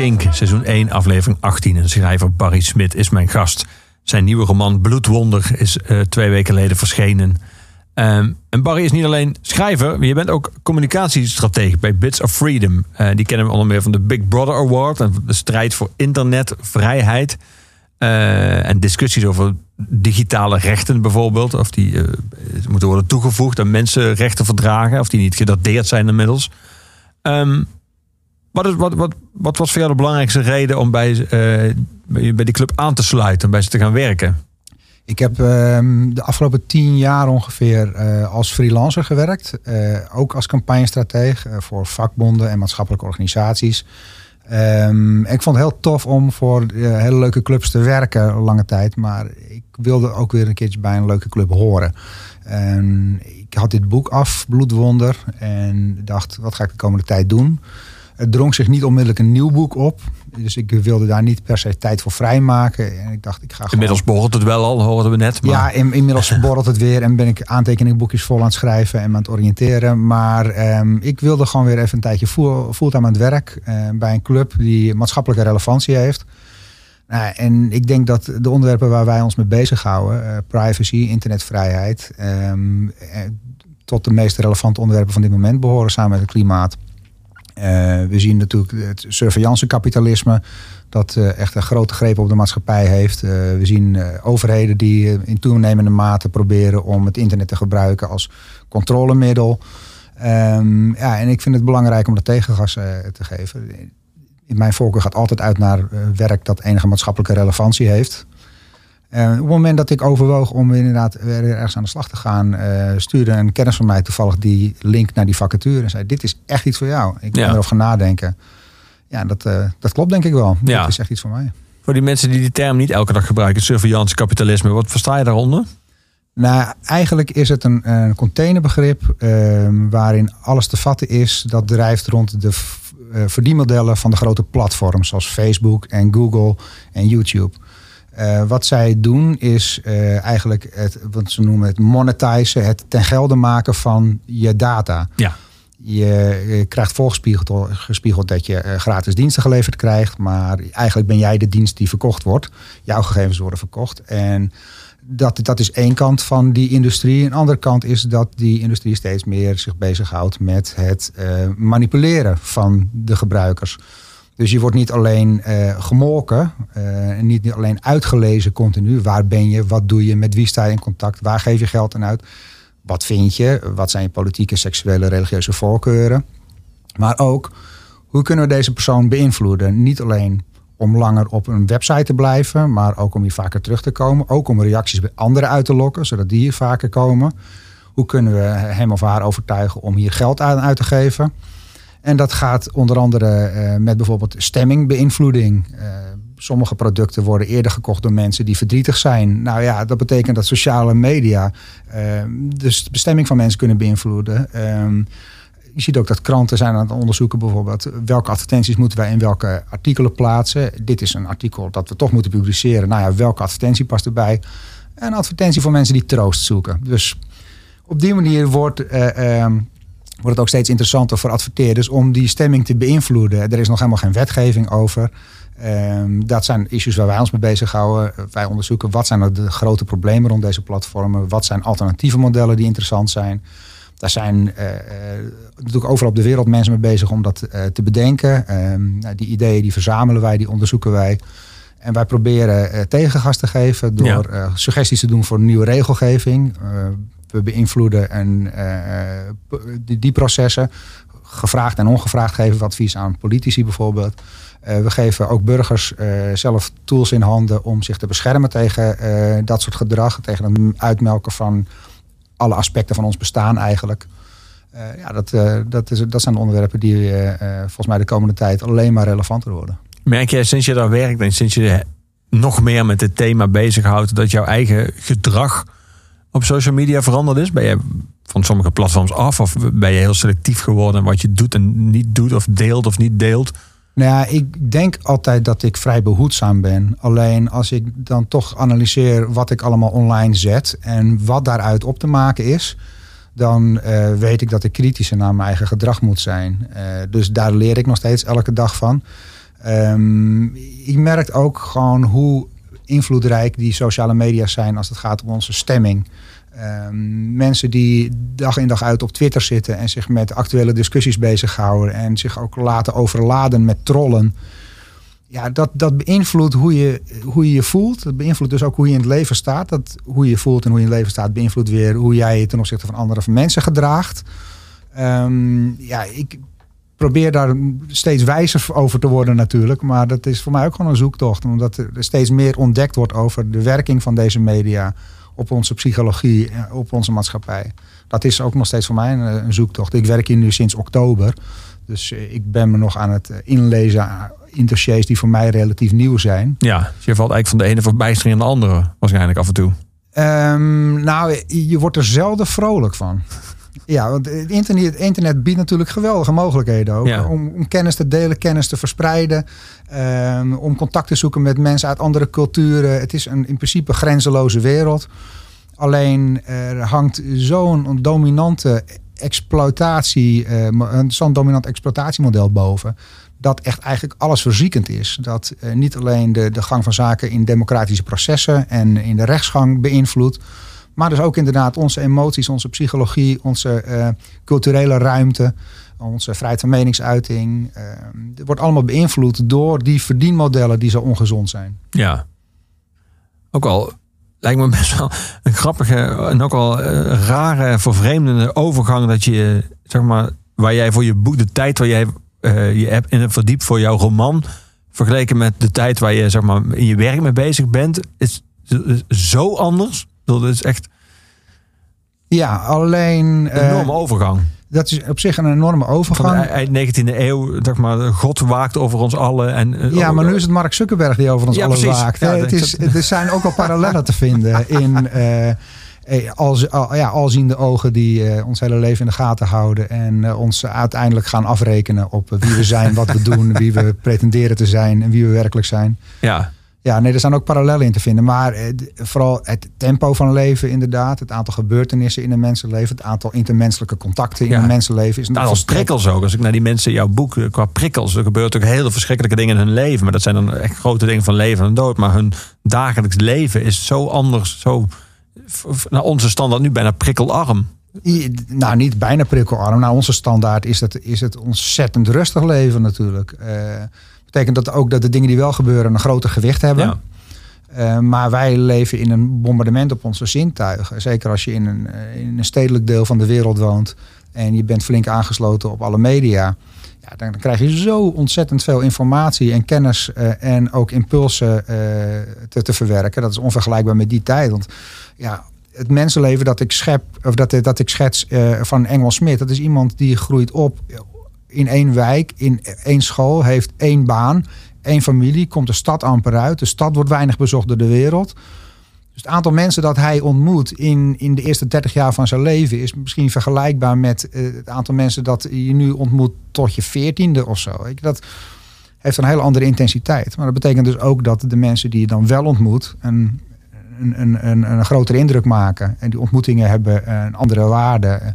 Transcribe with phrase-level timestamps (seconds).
[0.00, 1.76] Kink, seizoen 1, aflevering 18.
[1.76, 3.66] En schrijver Barry Smit is mijn gast.
[4.02, 7.36] Zijn nieuwe roman Bloedwonder is eh, twee weken geleden verschenen.
[7.94, 12.32] Ehm, en Barry is niet alleen schrijver, maar je bent ook communicatiestratege bij Bits of
[12.32, 12.84] Freedom.
[12.92, 15.00] Eh, die kennen we onder meer van de Big Brother Award.
[15.00, 17.36] En de strijd voor internetvrijheid.
[17.98, 21.54] Eh, en discussies over digitale rechten bijvoorbeeld.
[21.54, 21.94] Of die
[22.68, 25.00] moeten worden toegevoegd aan mensenrechtenverdragen.
[25.00, 26.50] Of die niet gedateerd zijn inmiddels.
[27.22, 27.62] Ehm,
[28.50, 31.74] wat, wat, wat, wat was voor jou de belangrijkste reden om bij, eh,
[32.06, 34.36] bij die club aan te sluiten, om bij ze te gaan werken?
[35.10, 39.60] Ik heb ehm, de afgelopen tien jaar ongeveer eh, als freelancer gewerkt.
[39.62, 43.86] Eh, ook als campagnestratege eh, voor vakbonden en maatschappelijke organisaties.
[44.42, 48.96] Ehm, ik vond het heel tof om voor hele leuke clubs te werken lange tijd.
[48.96, 51.94] Maar ik wilde ook weer een keertje bij een leuke club horen.
[52.44, 55.24] En ik had dit boek af, Bloedwonder.
[55.38, 57.60] En dacht, wat ga ik de komende tijd doen?
[58.20, 60.00] Het drong zich niet onmiddellijk een nieuw boek op.
[60.36, 63.00] Dus ik wilde daar niet per se tijd voor vrijmaken.
[63.00, 63.72] En ik dacht, ik ga gewoon...
[63.72, 65.42] Inmiddels borrelt het wel al, hoorden we net.
[65.42, 69.00] Maar Ja, in, inmiddels borrelt het weer en ben ik aantekeningboekjes vol aan het schrijven
[69.00, 70.06] en aan het oriënteren.
[70.06, 73.74] Maar ehm, ik wilde gewoon weer even een tijdje full- fulltime aan het werk eh,
[73.94, 76.24] bij een club die maatschappelijke relevantie heeft.
[77.08, 82.10] Nou, en ik denk dat de onderwerpen waar wij ons mee bezighouden, eh privacy, internetvrijheid,
[82.16, 83.20] ehm, eh,
[83.84, 86.76] tot de meest relevante onderwerpen van dit moment behoren samen met het klimaat.
[87.60, 90.42] Eh, we zien natuurlijk het surveillancekapitalisme,
[90.88, 93.22] dat eh, echt een grote greep op de maatschappij heeft.
[93.22, 98.30] Eh, we zien overheden die in toenemende mate proberen om het internet te gebruiken als
[98.68, 99.58] controlemiddel.
[100.16, 102.72] Ehm, ja, en ik vind het belangrijk om dat tegengas
[103.12, 103.70] te geven.
[104.46, 108.26] In mijn voorkeur gaat altijd uit naar werk dat enige maatschappelijke relevantie heeft.
[109.10, 112.16] Eh, op het moment dat ik overwoog om inderdaad weer ergens aan de slag te
[112.16, 116.06] gaan, eh, stuurde een kennis van mij toevallig die link naar die vacature en zei:
[116.06, 117.14] Dit is echt iets voor jou.
[117.20, 117.48] Ik ben Ja.
[117.48, 118.36] erover gaan nadenken.
[119.08, 120.56] Ja, dat, eh, dat klopt denk ik wel.
[120.64, 120.80] Ja.
[120.80, 121.52] Dat is echt iets voor mij.
[121.82, 125.24] Voor die mensen die die term niet elke dag gebruiken, surveillance kapitalisme, wat versta je
[125.24, 125.64] daaronder?
[126.34, 132.06] Nou, eigenlijk is het een, een containerbegrip ehm, waarin alles te vatten is dat drijft
[132.06, 132.50] rond de
[133.26, 136.56] verdienmodellen van de grote platforms zoals Facebook en Google
[136.92, 137.54] en YouTube.
[138.10, 143.04] Eh, wat zij doen is eh, eigenlijk het, wat ze noemen het monetizen, het ten
[143.04, 145.08] gelde maken van je data.
[145.16, 145.36] Ja.
[145.82, 150.18] Je, krijgt voorgespiegeld gespiegeld dat je eh, gratis diensten geleverd krijgt.
[150.18, 152.50] Maar eigenlijk ben jij de dienst die verkocht wordt.
[152.82, 154.00] Jouw gegevens worden verkocht.
[154.00, 154.52] En
[155.00, 157.24] dat, dat is één kant van die industrie.
[157.24, 161.12] Een andere kant is dat die industrie steeds meer zich bezighoudt met het
[161.56, 163.78] manipuleren van de gebruikers.
[164.40, 169.00] Dus je wordt niet alleen eh, gemolken, eh, en niet alleen uitgelezen continu.
[169.00, 169.66] Waar ben je?
[169.66, 170.16] Wat doe je?
[170.16, 171.20] Met wie sta je in contact?
[171.20, 172.22] Waar geef je geld aan uit?
[172.82, 173.72] Wat vind je?
[173.74, 176.24] Wat zijn je politieke, seksuele, religieuze voorkeuren?
[176.98, 177.50] Maar ook,
[178.06, 179.82] hoe kunnen we deze persoon beïnvloeden?
[179.82, 180.44] Niet alleen
[180.76, 184.28] om langer op een website te blijven, maar ook om hier vaker terug te komen.
[184.28, 187.32] Ook om reacties bij anderen uit te lokken, zodat die hier vaker komen.
[187.84, 191.32] Hoe kunnen we hem of haar overtuigen om hier geld aan uit te geven?
[192.00, 195.66] En dat gaat onder andere eh, met bijvoorbeeld stemmingbeïnvloeding.
[195.78, 195.86] Eh,
[196.36, 199.42] sommige producten worden eerder gekocht door mensen die verdrietig zijn.
[199.42, 201.52] Nou ja, dat betekent dat sociale media
[201.86, 202.02] eh,
[202.56, 204.52] dus de bestemming van mensen kunnen beïnvloeden.
[204.52, 204.96] Ehm,
[205.74, 209.18] je ziet ook dat kranten zijn aan het onderzoeken bijvoorbeeld welke advertenties moeten wij in
[209.18, 210.72] welke artikelen plaatsen.
[210.82, 212.88] Dit is een artikel dat we toch moeten publiceren.
[212.88, 214.40] Nou ja, welke advertentie past erbij?
[214.94, 216.80] Een advertentie voor mensen die troost zoeken.
[216.82, 217.18] Dus
[217.86, 219.58] op die manier wordt, eh, ehm,
[220.22, 223.50] wordt het ook steeds interessanter voor adverteerders om die stemming te beïnvloeden.
[223.50, 225.10] Er is nog helemaal geen wetgeving over.
[225.58, 228.12] Ehm, dat zijn issues waar wij ons mee bezighouden.
[228.30, 231.28] Wij onderzoeken wat zijn nou de grote problemen rond deze platformen.
[231.28, 233.42] Wat zijn alternatieve modellen die interessant zijn.
[233.96, 235.24] Daar zijn eh, eh,
[235.56, 238.48] natuurlijk overal op de wereld mensen mee bezig om dat eh, te bedenken.
[238.48, 241.18] Ehm, nou, die ideeën die verzamelen wij, die onderzoeken wij.
[241.78, 244.50] En wij proberen tegengas te geven door Ja.
[244.54, 246.56] suggesties te doen voor nieuwe regelgeving.
[247.34, 250.70] Eh, beïnvloeden en, eh, p- die, die processen.
[251.22, 254.22] Gevraagd en ongevraagd geven we advies aan politici bijvoorbeeld.
[254.60, 258.98] Eh, we geven ook burgers eh, zelf tools in handen om zich te beschermen tegen
[258.98, 260.18] eh, dat soort gedrag.
[260.22, 261.66] Tegen het uitmelken van
[262.36, 264.06] alle aspecten van ons bestaan eigenlijk.
[264.70, 267.98] Eh, ja, dat, eh, dat, is, dat zijn de onderwerpen die eh, eh, volgens mij
[267.98, 269.78] de komende tijd alleen maar relevanter worden.
[270.04, 271.84] Merk jij sinds je daar werkt en sinds je
[272.30, 275.64] nog meer met dit thema bezighoudt, dat jouw eigen gedrag
[276.30, 277.52] op social media veranderd is?
[277.52, 277.78] Ben je
[278.24, 282.14] van sommige platforms af of ben je heel selectief geworden wat je doet en niet
[282.14, 283.50] doet of deelt of niet deelt?
[283.94, 286.96] Nou ja, ik denk altijd dat ik vrij behoedzaam ben.
[286.98, 291.98] Alleen als ik dan toch analyseer wat ik allemaal online zet en wat daaruit op
[291.98, 292.76] te maken is,
[293.32, 296.66] dan eh, weet ik dat ik kritischer naar mijn eigen gedrag moet zijn.
[296.72, 299.02] Eh, dus daar leer ik nog steeds elke dag van.
[299.58, 300.44] Ehm,
[300.84, 302.46] ik merk ook gewoon hoe
[302.90, 306.08] invloedrijk die sociale media zijn als het gaat om onze stemming.
[306.50, 311.18] Ehm, mensen die dag in dag uit op Twitter zitten en zich met actuele discussies
[311.18, 314.34] bezighouden en zich ook laten overladen met trollen.
[315.26, 318.02] Ja, dat, dat beïnvloedt hoe je, hoe je je voelt.
[318.02, 319.68] Dat beïnvloedt dus ook hoe je in het leven staat.
[319.68, 322.40] Dat, hoe je voelt en hoe je in het leven staat beïnvloedt weer hoe jij
[322.40, 324.22] je ten opzichte van andere mensen gedraagt.
[324.92, 326.38] Ehm, ja, ik
[327.00, 327.54] probeer daar
[327.86, 329.82] steeds wijzer over te worden natuurlijk.
[329.82, 331.44] Maar dat is voor mij ook gewoon een zoektocht.
[331.44, 334.94] Omdat er steeds meer ontdekt wordt over de werking van deze media
[335.34, 337.72] op onze psychologie, eh, op onze maatschappij.
[338.08, 339.94] Dat is ook nog steeds voor mij een, eh, een zoektocht.
[339.94, 341.34] Ik werk hier nu sinds oktober.
[341.86, 345.92] Dus eh, ik ben me nog aan het inlezen in dossiers die voor mij relatief
[345.92, 346.54] nieuw zijn.
[346.58, 349.54] Ja, dus je valt eigenlijk van de ene verbijstering in de andere waarschijnlijk af en
[349.54, 349.72] toe.
[350.10, 353.22] Ehm, nou, je wordt er zelden vrolijk van.
[353.86, 357.06] Ja, want het internet, het internet biedt natuurlijk geweldige mogelijkheden ook.
[357.06, 357.24] Ja.
[357.26, 359.44] Om, om kennis te delen, kennis te verspreiden.
[359.88, 363.00] ehm, om contact te zoeken met mensen uit andere culturen.
[363.00, 365.08] Het is een in principe grenzeloze wereld.
[365.74, 372.96] Alleen er hangt zo'n dominante exploitatie, eh, een- zo'n dominant exploitatiemodel boven.
[373.38, 375.18] Dat echt eigenlijk alles verziekend is.
[375.20, 379.24] Dat eh, niet alleen de, de gang van zaken in democratische processen en in de
[379.24, 380.38] rechtsgang beïnvloedt.
[381.00, 384.08] Maar dus ook inderdaad onze emoties, onze psychologie, onze eh,
[384.44, 385.54] culturele ruimte,
[385.98, 387.70] onze vrijheid van meningsuiting.
[388.34, 391.78] het wordt allemaal beïnvloed door die verdienmodellen die zo ongezond zijn.
[391.90, 392.26] Ja.
[393.50, 393.92] Ook al
[394.40, 395.10] lijkt me best wel
[395.42, 395.94] een grappige
[396.30, 401.14] en ook al eh, rare, vervreemdende overgang dat je, zeg maar, waar jij voor je
[401.14, 402.06] boek, de tijd waar jij
[402.40, 404.44] eh, je hebt in het verdiept voor jouw roman,
[404.90, 408.42] vergeleken met de tijd waar je, zeg maar, in je werk mee bezig bent, is
[409.08, 410.08] zo anders.
[410.38, 410.88] Dat is echt
[412.28, 414.40] Ja, alleen een eh, enorme overgang.
[414.68, 416.42] dat is op zich een enorme Van overgang.
[416.42, 419.54] de eind 19e eeuw, zeg maar, God waakt over ons allen.
[419.54, 422.00] En, eh, Ja, maar nu is het Mark Zuckerberg die over ons Ja, allen precies.
[422.00, 422.20] waakt.
[422.20, 425.56] Ja, het dat- is, er zijn ook al parallellen te vinden in eh, eh,
[426.34, 429.90] als, al, ja, alziende ogen die eh, ons hele leven in de gaten houden.
[429.90, 433.72] En eh, ons uiteindelijk gaan afrekenen op eh, wie we zijn, wat we doen, wie
[433.72, 435.98] we pretenderen te zijn en wie we werkelijk zijn.
[436.20, 436.50] Ja,
[436.82, 438.24] Ja, nee, er zijn ook parallellen in te vinden.
[438.24, 441.18] Maar eh, vooral het tempo van leven inderdaad.
[441.18, 442.96] Het aantal gebeurtenissen in een mensenleven.
[442.96, 444.58] Het aantal intermenselijke contacten in Ja.
[444.60, 445.22] een mensenleven.
[445.22, 446.22] Is Nou, als prikkels ook.
[446.22, 448.14] Als ik naar die mensen in jouw boek eh, qua prikkels.
[448.16, 450.02] Er gebeuren natuurlijk hele verschrikkelijke dingen in hun leven.
[450.02, 451.96] Maar dat zijn dan echt grote dingen van leven en dood.
[451.96, 454.60] Maar hun dagelijks leven is zo anders.
[454.60, 454.86] Zo
[455.88, 457.66] naar onze standaard nu bijna prikkelarm.
[458.04, 459.80] I- Nou, niet bijna prikkelarm.
[459.80, 463.32] Naar onze standaard is het, is het ontzettend rustig leven natuurlijk.
[463.32, 463.82] Eh
[464.30, 466.86] betekent dat ook dat de dingen die wel gebeuren een groter gewicht hebben.
[466.86, 466.98] Ja.
[467.72, 471.02] Eh, maar wij leven in een bombardement op onze zintuigen.
[471.02, 473.94] Zeker als je in een, eh, in een stedelijk deel van de wereld woont.
[474.32, 476.56] En je bent flink aangesloten op alle media.
[477.00, 481.64] Ja, dan krijg je zo ontzettend veel informatie en kennis eh, en ook impulsen
[482.48, 483.22] te, te verwerken.
[483.22, 484.50] Dat is onvergelijkbaar met die tijd.
[484.50, 484.66] Want
[485.16, 488.26] ja, het mensenleven dat ik schep, of dat, dat ik schets
[488.60, 490.78] van Engel Smit, dat is iemand die groeit op
[491.50, 494.44] in één wijk, in één school, heeft één baan,
[494.82, 496.58] één familie, komt de stad amper uit.
[496.58, 498.34] De stad wordt weinig bezocht door de wereld.
[499.12, 502.42] Dus het aantal mensen dat hij ontmoet in, in de eerste 30 jaar van zijn
[502.42, 506.82] leven is misschien vergelijkbaar met eh, het aantal mensen dat je nu ontmoet tot je
[506.82, 507.86] veertiende of zo.
[507.94, 508.22] Dat
[508.98, 510.36] heeft een hele andere intensiteit.
[510.36, 513.40] Maar dat betekent dus ook dat de mensen die je dan wel ontmoet een,
[514.00, 515.96] een, een, een, een grotere indruk maken.
[515.98, 518.34] En die ontmoetingen hebben een andere waarde.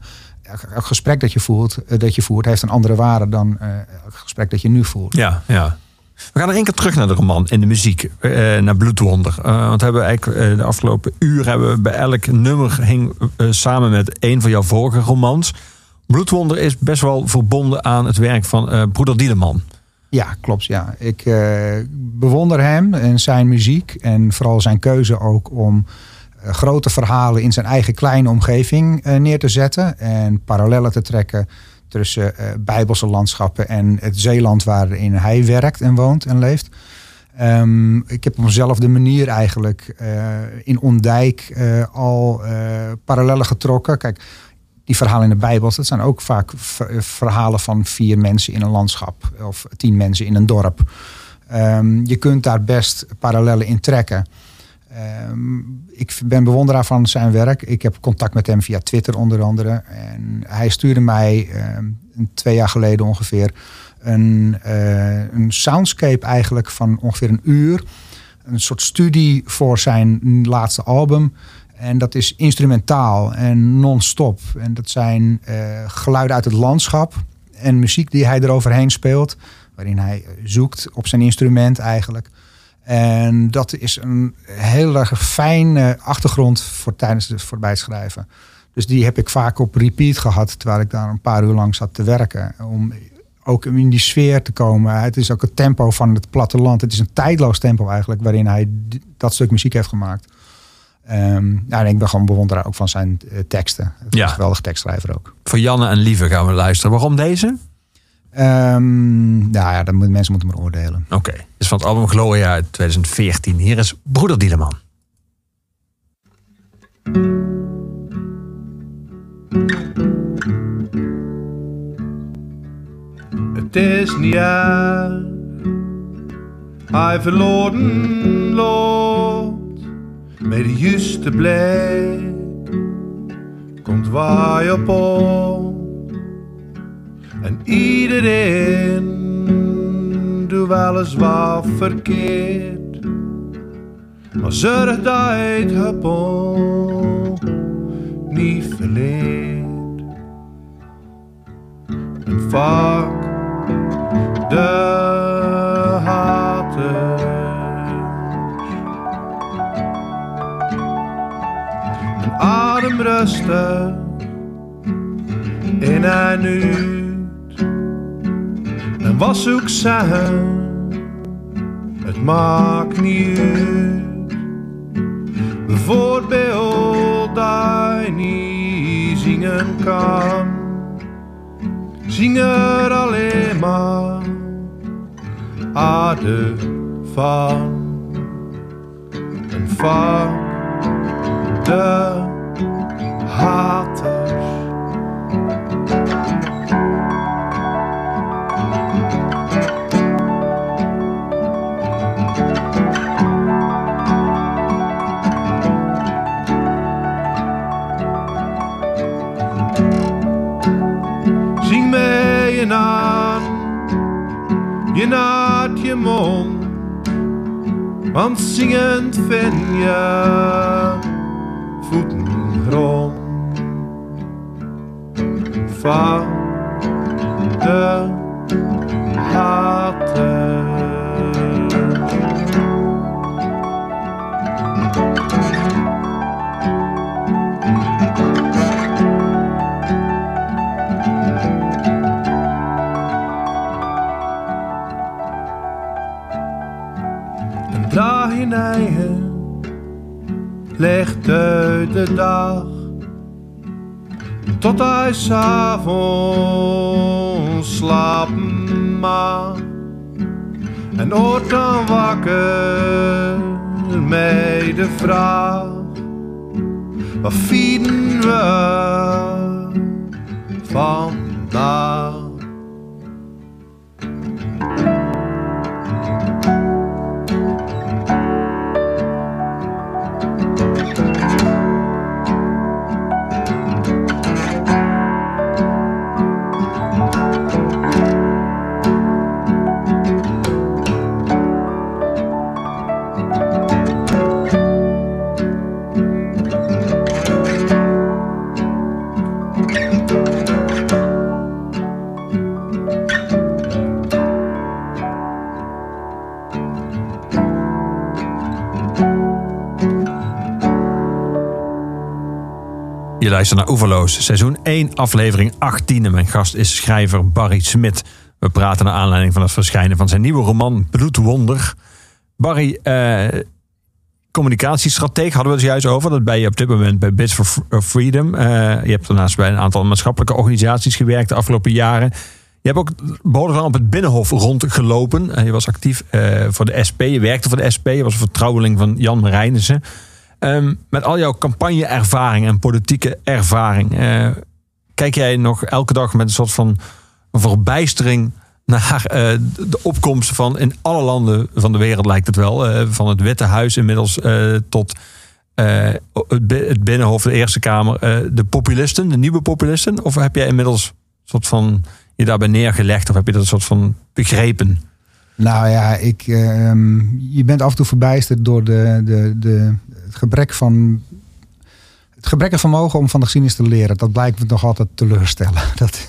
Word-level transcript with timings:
Elk 0.73 0.85
gesprek 0.85 1.19
dat 1.19 1.31
je, 1.33 1.39
voert, 1.39 1.77
eh, 1.87 1.99
dat 1.99 2.15
je 2.15 2.21
voert 2.21 2.45
heeft 2.45 2.61
een 2.61 2.69
andere 2.69 2.95
waarde 2.95 3.29
dan 3.29 3.59
eh, 3.59 3.69
elk 3.77 4.13
gesprek 4.13 4.49
dat 4.49 4.61
je 4.61 4.69
nu 4.69 4.83
voert. 4.83 5.15
Ja, 5.15 5.41
ja. 5.47 5.77
We 6.33 6.39
gaan 6.39 6.49
er 6.49 6.55
één 6.55 6.63
keer 6.63 6.73
terug 6.73 6.95
naar 6.95 7.07
de 7.07 7.13
roman 7.13 7.47
in 7.47 7.59
de 7.59 7.65
muziek. 7.65 8.09
eh, 8.19 8.31
naar 8.57 8.75
Bloedwonder. 8.77 9.35
Eh, 9.43 9.67
want 9.67 9.79
we 9.79 9.83
hebben 9.85 10.03
eigenlijk 10.03 10.37
eh, 10.37 10.57
de 10.57 10.63
afgelopen 10.63 11.11
uur 11.19 11.45
hebben 11.45 11.69
we 11.69 11.81
bij 11.81 11.93
elk 11.93 12.27
nummer 12.27 12.83
hing 12.83 13.13
eh, 13.35 13.47
samen 13.49 13.91
met 13.91 14.17
een 14.19 14.41
van 14.41 14.49
jouw 14.49 14.61
vorige 14.63 14.99
romans. 14.99 15.53
Bloedwonder 16.05 16.57
is 16.57 16.77
best 16.77 17.01
wel 17.01 17.27
verbonden 17.27 17.85
aan 17.85 18.05
het 18.05 18.17
werk 18.17 18.45
van 18.45 18.71
eh, 18.71 18.83
broeder 18.91 19.17
Dieleman. 19.17 19.61
Ja, 20.09 20.35
klopt. 20.41 20.65
Ja. 20.65 20.95
Ik 20.99 21.21
eh, 21.25 21.73
bewonder 21.91 22.61
hem 22.61 22.93
en 22.93 23.19
zijn 23.19 23.47
muziek. 23.47 23.91
En 24.01 24.33
vooral 24.33 24.61
zijn 24.61 24.79
keuze 24.79 25.19
ook 25.19 25.51
om 25.51 25.85
eh, 25.87 25.93
grote 26.53 26.89
verhalen 26.89 27.41
in 27.41 27.51
zijn 27.51 27.65
eigen 27.65 27.93
kleine 27.93 28.29
omgeving 28.29 29.03
eh, 29.03 29.15
neer 29.15 29.39
te 29.39 29.49
zetten. 29.49 29.99
En 29.99 30.43
parallellen 30.43 30.91
te 30.91 31.01
trekken 31.01 31.47
tussen 31.87 32.37
eh, 32.37 32.45
bijbelse 32.59 33.05
landschappen 33.05 33.67
en 33.67 33.97
het 34.01 34.19
Zeeland 34.19 34.63
waarin 34.63 35.13
hij 35.13 35.45
werkt 35.45 35.81
en 35.81 35.95
woont 35.95 36.25
en 36.25 36.39
leeft. 36.39 36.69
Ehm, 37.37 37.97
ik 37.97 38.23
heb 38.23 38.37
op 38.37 38.45
dezelfde 38.45 38.87
manier 38.87 39.27
eigenlijk 39.27 39.93
eh, 39.97 40.07
in 40.63 40.79
Ondijk 40.79 41.51
eh, 41.53 41.83
al 41.91 42.45
eh, 42.45 42.91
parallellen 43.05 43.45
getrokken. 43.45 43.97
Kijk, 43.97 44.21
die 44.83 44.95
verhalen 44.95 45.23
in 45.23 45.29
de 45.29 45.35
Bijbel, 45.35 45.71
dat 45.75 45.85
zijn 45.85 46.01
ook 46.01 46.21
vaak 46.21 46.51
verhalen 46.99 47.59
van 47.59 47.85
vier 47.85 48.17
mensen 48.17 48.53
in 48.53 48.61
een 48.61 48.69
landschap 48.69 49.31
of 49.41 49.65
tien 49.77 49.97
mensen 49.97 50.25
in 50.25 50.35
een 50.35 50.45
dorp. 50.45 50.79
Ehm, 51.47 52.05
je 52.05 52.15
kunt 52.15 52.43
daar 52.43 52.63
best 52.63 53.05
parallellen 53.19 53.65
in 53.65 53.79
trekken. 53.79 54.27
Ehm, 54.95 55.57
ik 55.91 56.19
ben 56.25 56.43
bewonderaar 56.43 56.85
van 56.85 57.07
zijn 57.07 57.31
werk. 57.31 57.61
Ik 57.61 57.81
heb 57.81 57.97
contact 57.99 58.33
met 58.33 58.47
hem 58.47 58.61
via 58.61 58.79
Twitter 58.79 59.17
onder 59.17 59.41
andere. 59.41 59.83
En 59.87 60.43
hij 60.47 60.69
stuurde 60.69 60.99
mij 60.99 61.49
ehm, 61.51 61.85
twee 62.33 62.55
jaar 62.55 62.69
geleden 62.69 63.05
ongeveer 63.05 63.51
een, 63.99 64.57
eh, 64.61 65.33
een 65.33 65.51
soundscape 65.51 66.25
eigenlijk 66.25 66.71
van 66.71 66.99
ongeveer 67.01 67.29
een 67.29 67.39
uur. 67.43 67.83
Een 68.43 68.59
soort 68.59 68.81
studie 68.81 69.43
voor 69.45 69.79
zijn 69.79 70.19
laatste 70.43 70.83
album. 70.83 71.33
En 71.75 71.97
dat 71.97 72.15
is 72.15 72.35
instrumentaal 72.35 73.33
en 73.33 73.79
non-stop. 73.79 74.39
En 74.57 74.73
dat 74.73 74.89
zijn 74.89 75.41
eh, 75.43 75.57
geluiden 75.87 76.35
uit 76.35 76.45
het 76.45 76.53
landschap 76.53 77.13
en 77.53 77.79
muziek 77.79 78.11
die 78.11 78.25
hij 78.25 78.39
eroverheen 78.39 78.89
speelt. 78.89 79.37
Waarin 79.75 79.97
hij 79.97 80.25
zoekt 80.43 80.87
op 80.93 81.07
zijn 81.07 81.21
instrument 81.21 81.79
eigenlijk. 81.79 82.29
En 82.85 83.51
dat 83.51 83.73
is 83.73 83.99
een 84.01 84.35
heel 84.45 84.95
erg 84.95 85.27
fijne 85.27 85.97
achtergrond 86.01 86.61
voor 86.61 86.95
tijdens 86.95 87.27
het 87.27 87.41
voorbijschrijven. 87.41 88.27
Dus 88.73 88.87
die 88.87 89.03
heb 89.03 89.17
ik 89.17 89.29
vaak 89.29 89.59
op 89.59 89.75
repeat 89.75 90.17
gehad, 90.17 90.59
terwijl 90.59 90.81
ik 90.81 90.89
daar 90.89 91.09
een 91.09 91.21
paar 91.21 91.43
uur 91.43 91.53
lang 91.53 91.75
zat 91.75 91.93
te 91.93 92.03
werken. 92.03 92.55
Om 92.59 92.93
ook 93.43 93.65
in 93.65 93.89
die 93.89 93.99
sfeer 93.99 94.41
te 94.41 94.51
komen. 94.51 95.01
Het 95.01 95.17
is 95.17 95.31
ook 95.31 95.41
het 95.41 95.55
tempo 95.55 95.89
van 95.91 96.13
het 96.13 96.29
platteland. 96.29 96.81
Het 96.81 96.93
is 96.93 96.99
een 96.99 97.13
tijdloos 97.13 97.59
tempo 97.59 97.89
eigenlijk, 97.89 98.21
waarin 98.23 98.47
hij 98.47 98.69
dat 99.17 99.33
stuk 99.33 99.51
muziek 99.51 99.73
heeft 99.73 99.87
gemaakt. 99.87 100.33
Ehm 101.05 101.53
nou, 101.67 101.85
en 101.85 101.85
ik 101.85 101.97
ben 101.97 102.09
gewoon 102.09 102.25
bewonderaar 102.25 102.65
ook 102.65 102.75
van 102.75 102.89
zijn 102.89 103.19
eh, 103.31 103.39
teksten. 103.47 103.93
Ja. 104.09 104.23
een 104.23 104.29
geweldige 104.29 104.61
tekstschrijver 104.61 105.15
ook. 105.15 105.35
Voor 105.43 105.59
Janne 105.59 105.87
en 105.87 105.97
Lieve 105.97 106.27
gaan 106.27 106.45
we 106.45 106.51
luisteren. 106.53 106.91
Waarom 106.91 107.15
deze? 107.15 107.57
Ehm, 108.35 109.37
nou 109.37 109.51
ja, 109.51 109.83
dan 109.83 109.95
moeten 109.95 110.13
mensen 110.13 110.31
moeten 110.31 110.49
maar 110.49 110.59
oordelen. 110.59 111.05
Oké, 111.09 111.31
dit 111.31 111.45
is 111.57 111.67
van 111.67 111.77
het 111.77 111.87
album 111.87 112.07
Gloria 112.07 112.51
uit 112.51 112.71
2014. 112.71 113.57
Hier 113.57 113.77
is 113.77 113.93
Broeder 114.03 114.37
Dieleman. 114.37 114.73
Het 123.53 123.75
is 123.75 124.17
niet 124.17 124.35
erg, 124.35 125.23
hij 126.85 127.21
verloren 127.21 128.53
loopt 128.53 129.81
met 130.39 130.63
de 130.63 130.73
juiste 130.75 131.29
blik. 131.29 132.33
Komt 133.83 134.07
waar 134.07 134.73
op 134.73 134.87
op 134.87 135.84
en 137.45 137.59
iedereen 137.63 139.05
doet 140.47 140.67
wel 140.67 140.99
eens 140.99 141.15
wat 141.15 141.65
verkeerd. 141.77 143.05
Maar 144.41 144.51
zorg 144.51 145.01
dat 145.01 145.31
het 145.31 146.03
op 146.03 147.43
niet 148.29 148.75
verleert. 148.75 149.65
En 152.25 152.41
vaak 152.49 153.21
de 154.49 154.57
haters. 156.03 157.23
Een 162.23 162.31
adem 162.37 163.01
rustig 163.01 163.93
in 165.79 166.03
en 166.03 166.41
uit. 166.41 167.04
En 169.05 169.17
was 169.17 169.49
ook 169.49 169.69
zeggen, 169.69 170.59
het 172.05 172.23
maakt 172.23 173.01
niet 173.01 173.39
uit. 173.39 174.03
Bijvoorbeeld 175.67 177.35
dat 177.35 178.09
niet 178.15 179.17
zingen 179.17 179.75
kan 179.83 180.63
zing 182.15 182.37
er 182.37 182.91
alleen 182.91 183.59
maar 183.59 184.21
aarde 185.73 186.53
van. 187.13 187.83
En 189.49 189.69
van 189.69 190.37
de 191.63 192.23
haters. 193.25 194.14
Je 215.05 215.11
naad 215.11 215.79
je 215.81 215.95
mond, 215.95 216.65
want 218.13 218.39
zingend 218.39 219.15
vind 219.15 219.53
je 219.77 220.97
voeten 221.81 222.61
grond. 222.67 223.13
Van 225.81 226.25
de 227.59 228.09
haters. 229.31 230.54
Eigen 248.53 249.31
legt 250.77 251.29
uit 251.29 251.93
de 251.93 252.13
dag. 252.13 252.65
Tot 254.59 254.79
hij 254.79 255.13
s'avonds 255.13 256.45
slapen 257.77 258.99
mag 258.99 259.57
en 260.95 261.09
wordt 261.09 261.49
dan 261.49 261.85
wakker 261.85 263.37
met 264.07 264.75
de 264.75 264.87
vraag 264.95 265.73
wat 267.21 267.33
vieren 267.33 268.19
we 268.19 268.39
vandaag 270.63 272.24
luistert 313.35 313.59
naar 313.59 313.69
Oeverloos, 313.69 314.25
seizoen 314.25 314.57
1, 314.63 314.93
aflevering 314.93 315.53
18. 315.57 316.05
En 316.05 316.11
mijn 316.11 316.27
gast 316.27 316.55
is 316.55 316.75
schrijver 316.75 317.31
Barry 317.31 317.59
Smit. 317.59 318.03
We 318.39 318.49
praten 318.49 318.85
naar 318.85 318.93
aanleiding 318.93 319.33
van 319.33 319.41
het 319.41 319.51
verschijnen 319.51 319.97
van 319.97 320.09
zijn 320.09 320.21
nieuwe 320.21 320.43
roman 320.43 320.87
Bloedwonder. 320.89 321.73
Barry, 322.37 322.79
eh, 322.83 322.93
hadden 324.31 325.43
we 325.43 325.49
het 325.49 325.61
juist 325.61 325.85
over. 325.85 326.09
Dat 326.09 326.23
ben 326.23 326.39
je 326.39 326.47
op 326.47 326.57
dit 326.57 326.67
moment 326.67 326.99
bij 326.99 327.13
Bits 327.13 327.33
for 327.33 327.45
uh, 327.69 327.79
Freedom. 327.79 328.35
Eh, 328.35 328.47
je 328.85 328.91
hebt 328.91 329.07
daarnaast 329.07 329.35
bij 329.35 329.49
een 329.49 329.57
aantal 329.57 329.83
maatschappelijke 329.85 330.35
organisaties 330.35 330.95
gewerkt 330.95 331.29
de 331.29 331.35
afgelopen 331.35 331.71
jaren. 331.71 332.11
Je 332.65 332.71
hebt 332.71 332.77
ook 332.77 332.91
behoorlijk 333.23 333.63
op 333.63 333.73
het 333.73 333.89
Binnenhof 333.89 334.29
rondgelopen. 334.29 335.35
Eh, 335.35 335.45
je 335.45 335.51
was 335.51 335.67
actief 335.67 336.03
eh, 336.09 336.45
voor 336.49 336.65
de 336.65 336.83
SP. 336.87 337.01
Je 337.01 337.19
werkte 337.19 337.49
voor 337.49 337.57
de 337.57 337.71
SP. 337.75 337.87
Je 337.87 338.03
was 338.03 338.15
vertrouweling 338.15 338.77
van 338.77 338.95
Jan 338.97 339.19
Marijnissen. 339.19 339.83
Ehm, 340.45 340.73
met 340.89 341.03
al 341.03 341.19
jouw 341.19 341.33
campagne-ervaring 341.33 342.47
en 342.47 342.59
politieke 342.59 343.17
ervaring. 343.23 343.97
eh, 343.97 344.27
kijk 344.93 345.15
jij 345.15 345.35
nog 345.37 345.63
elke 345.63 345.93
dag 345.93 346.13
met 346.13 346.27
een 346.27 346.33
soort 346.33 346.51
van 346.53 346.77
verbijstering 347.31 348.31
naar 348.65 349.05
eh, 349.05 349.37
de 349.69 349.79
opkomst 349.81 350.35
van 350.35 350.59
in 350.59 350.73
alle 350.81 351.03
landen 351.03 351.47
van 351.53 351.71
de 351.71 351.77
wereld 351.77 352.05
lijkt 352.05 352.27
het 352.27 352.35
wel. 352.35 352.67
eh, 352.67 352.87
van 352.89 353.07
het 353.07 353.21
Witte 353.21 353.43
Huis 353.43 353.77
inmiddels 353.77 354.19
tot 354.69 354.93
het, 355.55 356.47
bi- 356.47 356.67
het 356.67 356.83
Binnenhof, 356.83 357.23
de 357.23 357.31
Eerste 357.31 357.59
Kamer. 357.59 357.99
de 358.35 358.43
populisten, 358.43 359.09
de 359.09 359.17
nieuwe 359.17 359.41
populisten? 359.41 360.03
Of 360.03 360.15
heb 360.15 360.35
jij 360.35 360.47
inmiddels 360.47 360.87
een 360.87 360.93
soort 361.23 361.47
van 361.47 361.83
je 362.15 362.25
daarbij 362.25 362.47
neergelegd? 362.47 363.09
Of 363.09 363.15
heb 363.15 363.25
je 363.25 363.31
dat 363.31 363.41
een 363.41 363.47
soort 363.47 363.63
van 363.63 363.95
begrepen? 364.13 364.79
Nou 365.35 365.69
ja, 365.69 365.95
ik, 365.95 366.23
ehm, 366.27 366.99
je 367.19 367.43
bent 367.45 367.61
af 367.61 367.69
en 367.69 367.75
toe 367.75 367.85
verbijsterd 367.85 368.45
door 368.45 368.63
de, 368.63 369.01
de, 369.05 369.33
de, 369.37 369.75
het 370.05 370.15
gebrek 370.15 370.53
van. 370.53 371.03
Het 372.25 372.33
gebrek 372.33 372.53
aan 372.53 372.59
vermogen 372.59 372.99
om 372.99 373.09
van 373.09 373.19
de 373.19 373.25
geschiedenis 373.25 373.57
te 373.57 373.63
leren. 373.63 373.97
Dat 373.97 374.11
blijkt 374.11 374.39
me 374.39 374.45
nog 374.47 374.63
altijd 374.63 374.87
teleurstellen. 374.95 375.61
Dat, 375.75 376.07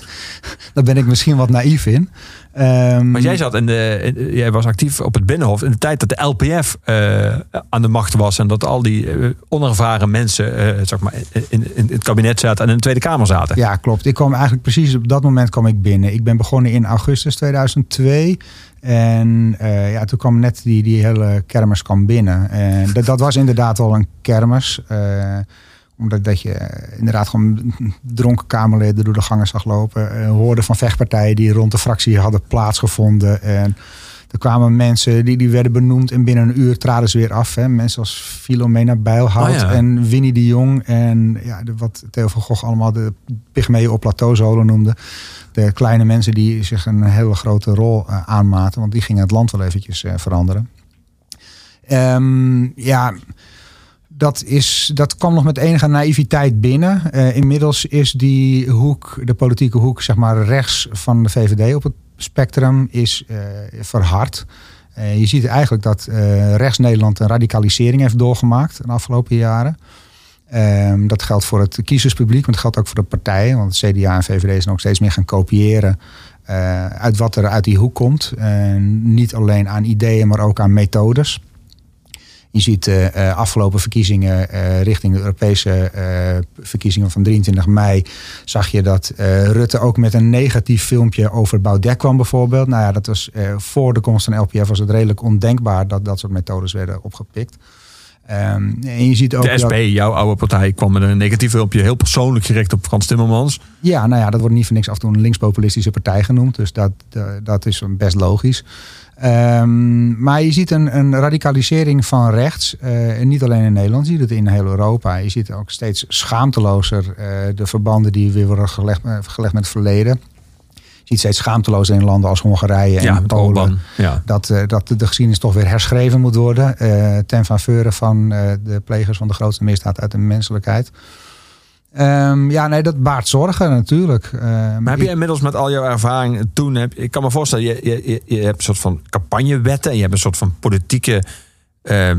daar 0.73 0.83
ben 0.83 0.97
ik 0.97 1.05
misschien 1.05 1.35
wat 1.37 1.49
naïef 1.49 1.85
in. 1.85 2.09
Ehm, 2.53 3.11
Want 3.11 3.23
jij 3.23 3.37
zat 3.37 3.53
in 3.53 3.65
de, 3.65 3.99
in- 4.15 4.33
jij 4.35 4.51
was 4.51 4.65
actief 4.65 4.99
op 5.01 5.13
het 5.13 5.25
Binnenhof 5.25 5.63
in 5.63 5.71
de 5.71 5.77
tijd 5.77 5.99
dat 5.99 6.09
de 6.09 6.23
LPF 6.23 6.77
eh, 6.83 7.35
aan 7.69 7.81
de 7.81 7.87
macht 7.87 8.13
was 8.13 8.39
en 8.39 8.47
dat 8.47 8.65
al 8.65 8.81
die 8.81 9.11
eh, 9.11 9.29
onervaren 9.49 10.11
mensen 10.11 10.57
eh, 10.77 10.85
zeg 10.85 10.99
maar, 10.99 11.13
in, 11.49 11.75
in 11.75 11.87
het 11.91 12.03
kabinet 12.03 12.39
zaten 12.39 12.63
en 12.63 12.69
in 12.69 12.75
de 12.75 12.81
Tweede 12.81 12.99
Kamer 12.99 13.27
zaten. 13.27 13.55
Ja, 13.57 13.75
klopt. 13.75 14.05
Ik 14.05 14.13
kwam 14.13 14.31
eigenlijk 14.33 14.61
precies 14.63 14.95
op 14.95 15.07
dat 15.07 15.23
moment 15.23 15.49
kwam 15.49 15.65
ik 15.67 15.81
binnen. 15.81 16.13
Ik 16.13 16.23
ben 16.23 16.37
begonnen 16.37 16.71
in 16.71 16.85
augustus 16.85 17.35
2002. 17.35 18.37
En 18.81 19.55
ja, 19.91 20.05
toen 20.05 20.17
kwam 20.19 20.39
net 20.39 20.61
die, 20.63 20.83
die 20.83 21.05
hele 21.05 21.43
kermis 21.47 21.81
kwam 21.81 22.05
binnen. 22.05 22.49
En 22.49 22.93
dat, 22.93 23.05
dat 23.05 23.19
was 23.19 23.35
inderdaad 23.35 23.77
wel 23.77 23.95
een 23.95 24.07
kermis. 24.21 24.81
Omdat 25.97 26.23
dat 26.23 26.41
je 26.41 26.51
eh, 26.51 26.97
inderdaad 26.97 27.27
gewoon 27.27 27.73
dronken 28.01 28.47
Kamerleden 28.47 29.03
door 29.03 29.13
de 29.13 29.21
gangen 29.21 29.47
zag 29.47 29.65
lopen. 29.65 30.21
eh, 30.21 30.29
hoorde 30.29 30.63
van 30.63 30.75
vechtpartijen 30.75 31.35
die 31.35 31.51
rond 31.51 31.71
de 31.71 31.77
fractie 31.77 32.19
hadden 32.19 32.41
plaatsgevonden. 32.47 33.41
En 33.41 33.77
er 34.31 34.39
kwamen 34.39 34.75
mensen 34.75 35.25
die, 35.25 35.37
die 35.37 35.49
werden 35.49 35.71
benoemd 35.71 36.11
en 36.11 36.23
binnen 36.23 36.49
een 36.49 36.59
uur 36.59 36.77
traden 36.77 37.09
ze 37.09 37.17
weer 37.17 37.33
af. 37.33 37.55
Hè. 37.55 37.69
Mensen 37.69 37.99
als 37.99 38.21
Filomena 38.21 38.95
Bijlhout 38.95 39.49
Oh 39.49 39.55
ja. 39.55 39.71
en 39.71 40.03
Winnie 40.03 40.33
de 40.33 40.45
Jong. 40.45 40.83
En 40.83 41.39
ja, 41.43 41.63
de, 41.63 41.75
wat 41.75 42.03
Theo 42.11 42.27
van 42.27 42.41
Gogh 42.41 42.63
allemaal 42.63 42.91
de 42.91 43.13
pygmeeën 43.51 43.89
op 43.89 43.99
plateauzolen 43.99 44.65
noemde. 44.65 44.95
De 45.51 45.71
kleine 45.71 46.05
mensen 46.05 46.33
die 46.33 46.63
zich 46.63 46.85
een 46.85 47.03
hele 47.03 47.35
grote 47.35 47.73
rol 47.73 48.05
eh, 48.07 48.23
aanmaten. 48.25 48.79
Want 48.79 48.91
die 48.91 49.01
gingen 49.01 49.21
het 49.21 49.31
land 49.31 49.51
wel 49.51 49.61
eventjes 49.61 50.05
veranderen. 50.15 50.69
Ehm, 51.87 52.63
ja, 52.75 53.13
dat, 54.17 54.43
is, 54.43 54.91
dat 54.93 55.17
kwam 55.17 55.33
nog 55.33 55.43
met 55.43 55.57
enige 55.57 55.87
naïviteit 55.87 56.61
binnen. 56.61 57.11
Eh, 57.11 57.35
inmiddels 57.35 57.85
is 57.85 58.11
die 58.11 58.69
hoek, 58.69 59.21
de 59.23 59.33
politieke 59.33 59.77
hoek, 59.77 60.01
zeg 60.01 60.15
maar 60.15 60.43
rechts 60.43 60.87
van 60.91 61.23
de 61.23 61.29
VVD 61.29 61.75
op 61.75 61.83
het 61.83 61.93
spectrum, 62.17 62.87
is 62.91 63.23
eh, 63.27 63.37
verhard. 63.79 64.45
Eh, 64.93 65.19
je 65.19 65.25
ziet 65.25 65.45
eigenlijk 65.45 65.83
dat 65.83 66.07
rechts 66.55 66.77
Nederland 66.77 67.19
een 67.19 67.27
radicalisering 67.27 68.01
heeft 68.01 68.19
doorgemaakt 68.19 68.77
de 68.85 68.91
afgelopen 68.91 69.35
jaren. 69.35 69.77
Ehm, 70.49 71.07
dat 71.07 71.23
geldt 71.23 71.45
voor 71.45 71.59
het 71.59 71.79
kiezerspubliek, 71.83 72.41
maar 72.41 72.51
dat 72.51 72.61
geldt 72.61 72.77
ook 72.77 72.87
voor 72.87 72.95
de 72.95 73.03
partijen. 73.03 73.57
Want 73.57 73.77
CDA 73.77 74.15
en 74.15 74.23
VVD 74.23 74.63
zijn 74.63 74.73
ook 74.73 74.79
steeds 74.79 74.99
meer 74.99 75.11
gaan 75.11 75.25
kopiëren 75.25 75.99
uit 76.97 77.17
wat 77.17 77.35
er 77.35 77.47
uit 77.47 77.63
die 77.63 77.77
hoek 77.77 77.95
komt. 77.95 78.33
Niet 79.03 79.35
alleen 79.35 79.69
aan 79.69 79.83
ideeën, 79.83 80.27
maar 80.27 80.39
ook 80.39 80.59
aan 80.59 80.73
methodes. 80.73 81.41
Je 82.57 82.63
ziet 82.63 82.87
eh, 82.87 83.37
afgelopen 83.37 83.79
verkiezingen 83.79 84.49
eh, 84.49 84.81
richting 84.81 85.13
de 85.13 85.19
Europese 85.19 85.91
verkiezingen 86.61 87.11
van 87.11 87.23
23 87.23 87.65
mei. 87.65 88.03
Zag 88.45 88.67
je 88.67 88.81
dat 88.81 89.13
Rutte 89.51 89.79
ook 89.79 89.97
met 89.97 90.13
een 90.13 90.29
negatief 90.29 90.83
filmpje 90.83 91.31
over 91.31 91.61
Baudet 91.61 91.97
kwam 91.97 92.15
bijvoorbeeld. 92.15 92.67
Nou 92.67 92.81
ja, 92.81 92.91
dat 92.91 93.05
was 93.05 93.29
voor 93.57 93.93
de 93.93 93.99
komst 93.99 94.25
van 94.25 94.39
LPF 94.39 94.67
was 94.67 94.79
het 94.79 94.89
redelijk 94.89 95.21
ondenkbaar 95.23 95.87
dat 95.87 96.05
dat 96.05 96.19
soort 96.19 96.31
methodes 96.31 96.73
werden 96.73 97.03
opgepikt. 97.03 97.57
Ehm, 98.27 98.71
en 98.81 99.05
je 99.09 99.15
ziet 99.15 99.35
ook 99.35 99.43
De 99.43 99.57
SP, 99.61 99.69
dat- 99.69 99.91
jouw 99.91 100.11
oude 100.11 100.35
partij, 100.35 100.73
kwam 100.73 100.91
met 100.91 101.01
een 101.01 101.17
negatief 101.17 101.51
filmpje 101.51 101.81
heel 101.81 101.95
persoonlijk 101.95 102.45
gericht 102.45 102.73
op 102.73 102.85
Frans 102.85 103.05
Timmermans. 103.05 103.59
Ja, 103.79 104.07
nou 104.07 104.21
ja, 104.21 104.29
dat 104.29 104.39
wordt 104.39 104.55
niet 104.55 104.65
voor 104.65 104.75
niks 104.75 104.87
af 104.89 104.93
en 104.93 104.99
toe 104.99 105.13
een 105.13 105.21
linkspopulistische 105.21 105.91
partij 105.91 106.23
genoemd. 106.23 106.55
Dus 106.55 106.73
dat, 106.73 106.91
dat 107.43 107.65
is 107.65 107.83
best 107.87 108.15
logisch. 108.15 108.63
Ehm, 109.19 110.23
maar 110.23 110.41
je 110.41 110.51
ziet 110.51 110.71
een, 110.71 110.97
een 110.97 111.15
radicalisering 111.15 112.05
van 112.05 112.29
rechts. 112.29 112.77
en 112.79 113.27
niet 113.27 113.43
alleen 113.43 113.63
in 113.63 113.73
Nederland, 113.73 114.05
je 114.05 114.11
ziet 114.11 114.21
het 114.21 114.31
in 114.31 114.47
heel 114.47 114.65
Europa. 114.65 115.15
Je 115.15 115.29
ziet 115.29 115.51
ook 115.51 115.71
steeds 115.71 116.05
schaamtelozer 116.07 117.13
eh, 117.17 117.25
de 117.55 117.67
verbanden 117.67 118.11
die 118.11 118.31
weer 118.31 118.47
worden 118.47 118.69
gelegd, 118.69 119.01
eh, 119.03 119.17
gelegd 119.21 119.53
met 119.53 119.63
het 119.63 119.71
verleden. 119.71 120.21
Je 120.73 121.13
ziet 121.13 121.19
steeds 121.19 121.37
schaamtelozer 121.37 121.95
in 121.95 122.03
landen 122.03 122.29
als 122.29 122.41
Hongarije 122.41 122.97
en 122.97 123.03
Ja, 123.03 123.21
Polen. 123.27 123.79
Ja. 123.97 124.21
Dat, 124.25 124.53
dat 124.67 124.87
de 124.87 125.07
geschiedenis 125.07 125.39
toch 125.39 125.53
weer 125.53 125.67
herschreven 125.67 126.21
moet 126.21 126.35
worden. 126.35 126.75
ten 127.25 127.45
faveur 127.45 127.93
van 127.93 128.29
de 128.29 128.81
plegers 128.85 129.17
van 129.17 129.27
de 129.27 129.33
grootste 129.33 129.63
misdaad 129.63 130.01
uit 130.01 130.11
de 130.11 130.17
menselijkheid. 130.17 130.91
Ehm, 131.93 132.49
ja, 132.51 132.67
nee, 132.67 132.83
dat 132.83 133.03
baart 133.03 133.27
zorgen 133.27 133.69
natuurlijk. 133.69 134.29
Ehm, 134.33 134.43
Maar 134.83 134.91
heb 134.93 134.97
ik- 134.97 135.03
je 135.05 135.09
inmiddels 135.11 135.41
met 135.41 135.55
al 135.55 135.71
jouw 135.71 135.83
ervaring 135.83 136.49
toen, 136.53 136.75
heb, 136.75 136.93
ik 136.93 137.11
kan 137.11 137.23
me 137.23 137.31
voorstellen, 137.31 137.65
je, 137.65 137.79
je, 137.83 138.21
je, 138.25 138.41
hebt 138.41 138.57
een 138.57 138.63
soort 138.63 138.79
van 138.79 139.01
campagnewetten 139.09 139.89
en 139.91 139.95
je 139.95 140.01
hebt 140.01 140.13
een 140.13 140.19
soort 140.19 140.37
van 140.37 140.53
politieke, 140.59 141.23
eh, 141.81 142.11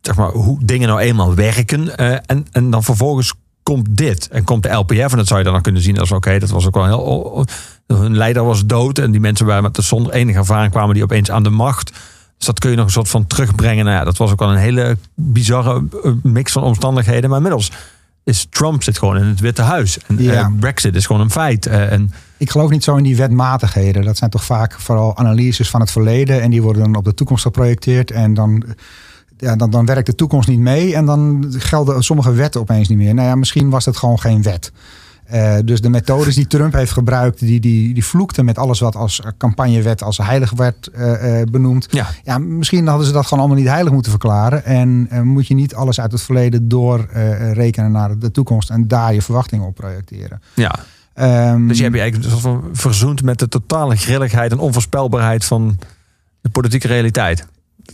zeg 0.00 0.16
maar, 0.16 0.30
hoe 0.30 0.58
dingen 0.64 0.88
nou 0.88 1.00
eenmaal 1.00 1.34
werken. 1.34 1.96
eh, 1.96 2.12
en, 2.26 2.46
en 2.52 2.70
dan 2.70 2.82
vervolgens 2.82 3.34
komt 3.62 3.96
dit 3.96 4.28
en 4.28 4.44
komt 4.44 4.62
de 4.62 4.68
LPF 4.72 5.10
en 5.10 5.16
dat 5.16 5.26
zou 5.26 5.38
je 5.38 5.44
dan 5.50 5.60
kunnen 5.62 5.82
zien 5.82 5.98
als 5.98 6.10
oké, 6.12 6.38
dat 6.38 6.50
was 6.50 6.66
ook 6.66 6.74
wel 6.74 6.84
heel, 6.86 6.98
oh, 7.00 7.34
oh, 7.34 7.44
hun 7.86 8.16
leider 8.16 8.44
was 8.44 8.66
dood 8.66 8.98
en 8.98 9.10
die 9.10 9.20
mensen 9.20 9.46
waren 9.46 9.62
met 9.62 9.78
zonder 9.82 10.12
enige 10.12 10.38
ervaring 10.38 10.72
kwamen 10.72 10.94
die 10.94 11.02
opeens 11.02 11.30
aan 11.30 11.42
de 11.42 11.50
macht. 11.50 11.92
Dus 12.36 12.46
dat 12.46 12.58
kun 12.58 12.70
je 12.70 12.76
nog 12.76 12.86
een 12.86 12.92
soort 12.92 13.08
van 13.08 13.26
terugbrengen. 13.26 13.84
Nou 13.84 13.96
ja, 13.96 14.04
dat 14.04 14.16
was 14.16 14.30
ook 14.32 14.38
wel 14.38 14.50
een 14.50 14.56
hele 14.56 14.96
bizarre 15.14 15.84
eh, 16.04 16.12
mix 16.22 16.52
van 16.52 16.62
omstandigheden. 16.62 17.28
Maar 17.28 17.36
inmiddels 17.38 17.70
is 18.24 18.46
Trump 18.50 18.82
zit 18.82 18.98
gewoon 18.98 19.16
in 19.16 19.24
het 19.26 19.40
Witte 19.40 19.62
Huis. 19.62 19.98
En 20.06 20.22
Ja. 20.22 20.32
eh, 20.32 20.46
Brexit 20.60 20.94
is 20.94 21.06
gewoon 21.06 21.22
een 21.22 21.30
feit. 21.30 21.66
Eh, 21.66 21.92
en 21.92 22.12
Ik 22.36 22.50
geloof 22.50 22.70
niet 22.70 22.84
zo 22.84 22.96
in 22.96 23.02
die 23.04 23.16
wetmatigheden. 23.16 24.02
Dat 24.04 24.16
zijn 24.16 24.30
toch 24.30 24.44
vaak 24.44 24.80
vooral 24.80 25.16
analyses 25.16 25.70
van 25.70 25.80
het 25.80 25.90
verleden. 25.90 26.40
En 26.42 26.50
die 26.50 26.62
worden 26.62 26.82
dan 26.82 26.96
op 26.96 27.04
de 27.04 27.14
toekomst 27.14 27.42
geprojecteerd. 27.42 28.10
En 28.10 28.34
dan, 28.34 28.64
ja, 29.38 29.56
dan, 29.56 29.70
dan 29.70 29.86
werkt 29.86 30.06
de 30.06 30.14
toekomst 30.14 30.48
niet 30.48 30.58
mee. 30.58 30.94
En 30.94 31.06
dan 31.06 31.44
gelden 31.58 32.02
sommige 32.02 32.32
wetten 32.32 32.60
opeens 32.60 32.88
niet 32.88 32.98
meer. 32.98 33.14
Nou 33.14 33.28
ja, 33.28 33.34
misschien 33.34 33.70
was 33.70 33.84
het 33.84 33.96
gewoon 33.96 34.20
geen 34.20 34.42
wet. 34.42 34.72
Eh, 35.24 35.56
dus 35.64 35.80
de 35.80 35.88
methodes 35.88 36.34
die 36.34 36.46
Trump 36.46 36.72
heeft 36.72 36.92
gebruikt, 36.92 37.38
die, 37.38 37.60
die, 37.60 37.94
die 37.94 38.04
vloekten 38.04 38.44
met 38.44 38.58
alles 38.58 38.80
wat 38.80 38.96
als 38.96 39.22
campagnewet, 39.38 40.02
als 40.02 40.18
heilig 40.18 40.50
werd 40.50 40.86
eh, 40.86 41.40
eh, 41.40 41.46
benoemd. 41.50 41.86
ja, 41.90 42.06
Ja, 42.24 42.38
misschien 42.38 42.86
hadden 42.86 43.06
ze 43.06 43.12
dat 43.12 43.24
gewoon 43.24 43.38
allemaal 43.38 43.58
niet 43.58 43.68
heilig 43.68 43.92
moeten 43.92 44.10
verklaren. 44.10 44.64
En 44.64 45.08
moet 45.22 45.46
je 45.46 45.54
niet 45.54 45.74
alles 45.74 46.00
uit 46.00 46.12
het 46.12 46.22
verleden 46.22 46.68
doorrekenen 46.68 47.92
naar 47.92 48.18
de 48.18 48.30
toekomst 48.30 48.70
en 48.70 48.88
daar 48.88 49.14
je 49.14 49.22
verwachtingen 49.22 49.66
op 49.66 49.74
projecteren. 49.74 50.42
ja. 50.54 50.74
Ehm, 51.14 51.66
Dus 51.66 51.76
je 51.76 51.82
hebt 51.82 51.94
je 51.94 52.00
eigenlijk 52.00 52.62
verzoend 52.72 53.22
met 53.22 53.38
de 53.38 53.48
totale 53.48 53.96
grilligheid 53.96 54.52
en 54.52 54.58
onvoorspelbaarheid 54.58 55.44
van 55.44 55.78
de 56.40 56.48
politieke 56.48 56.86
realiteit. 56.86 57.46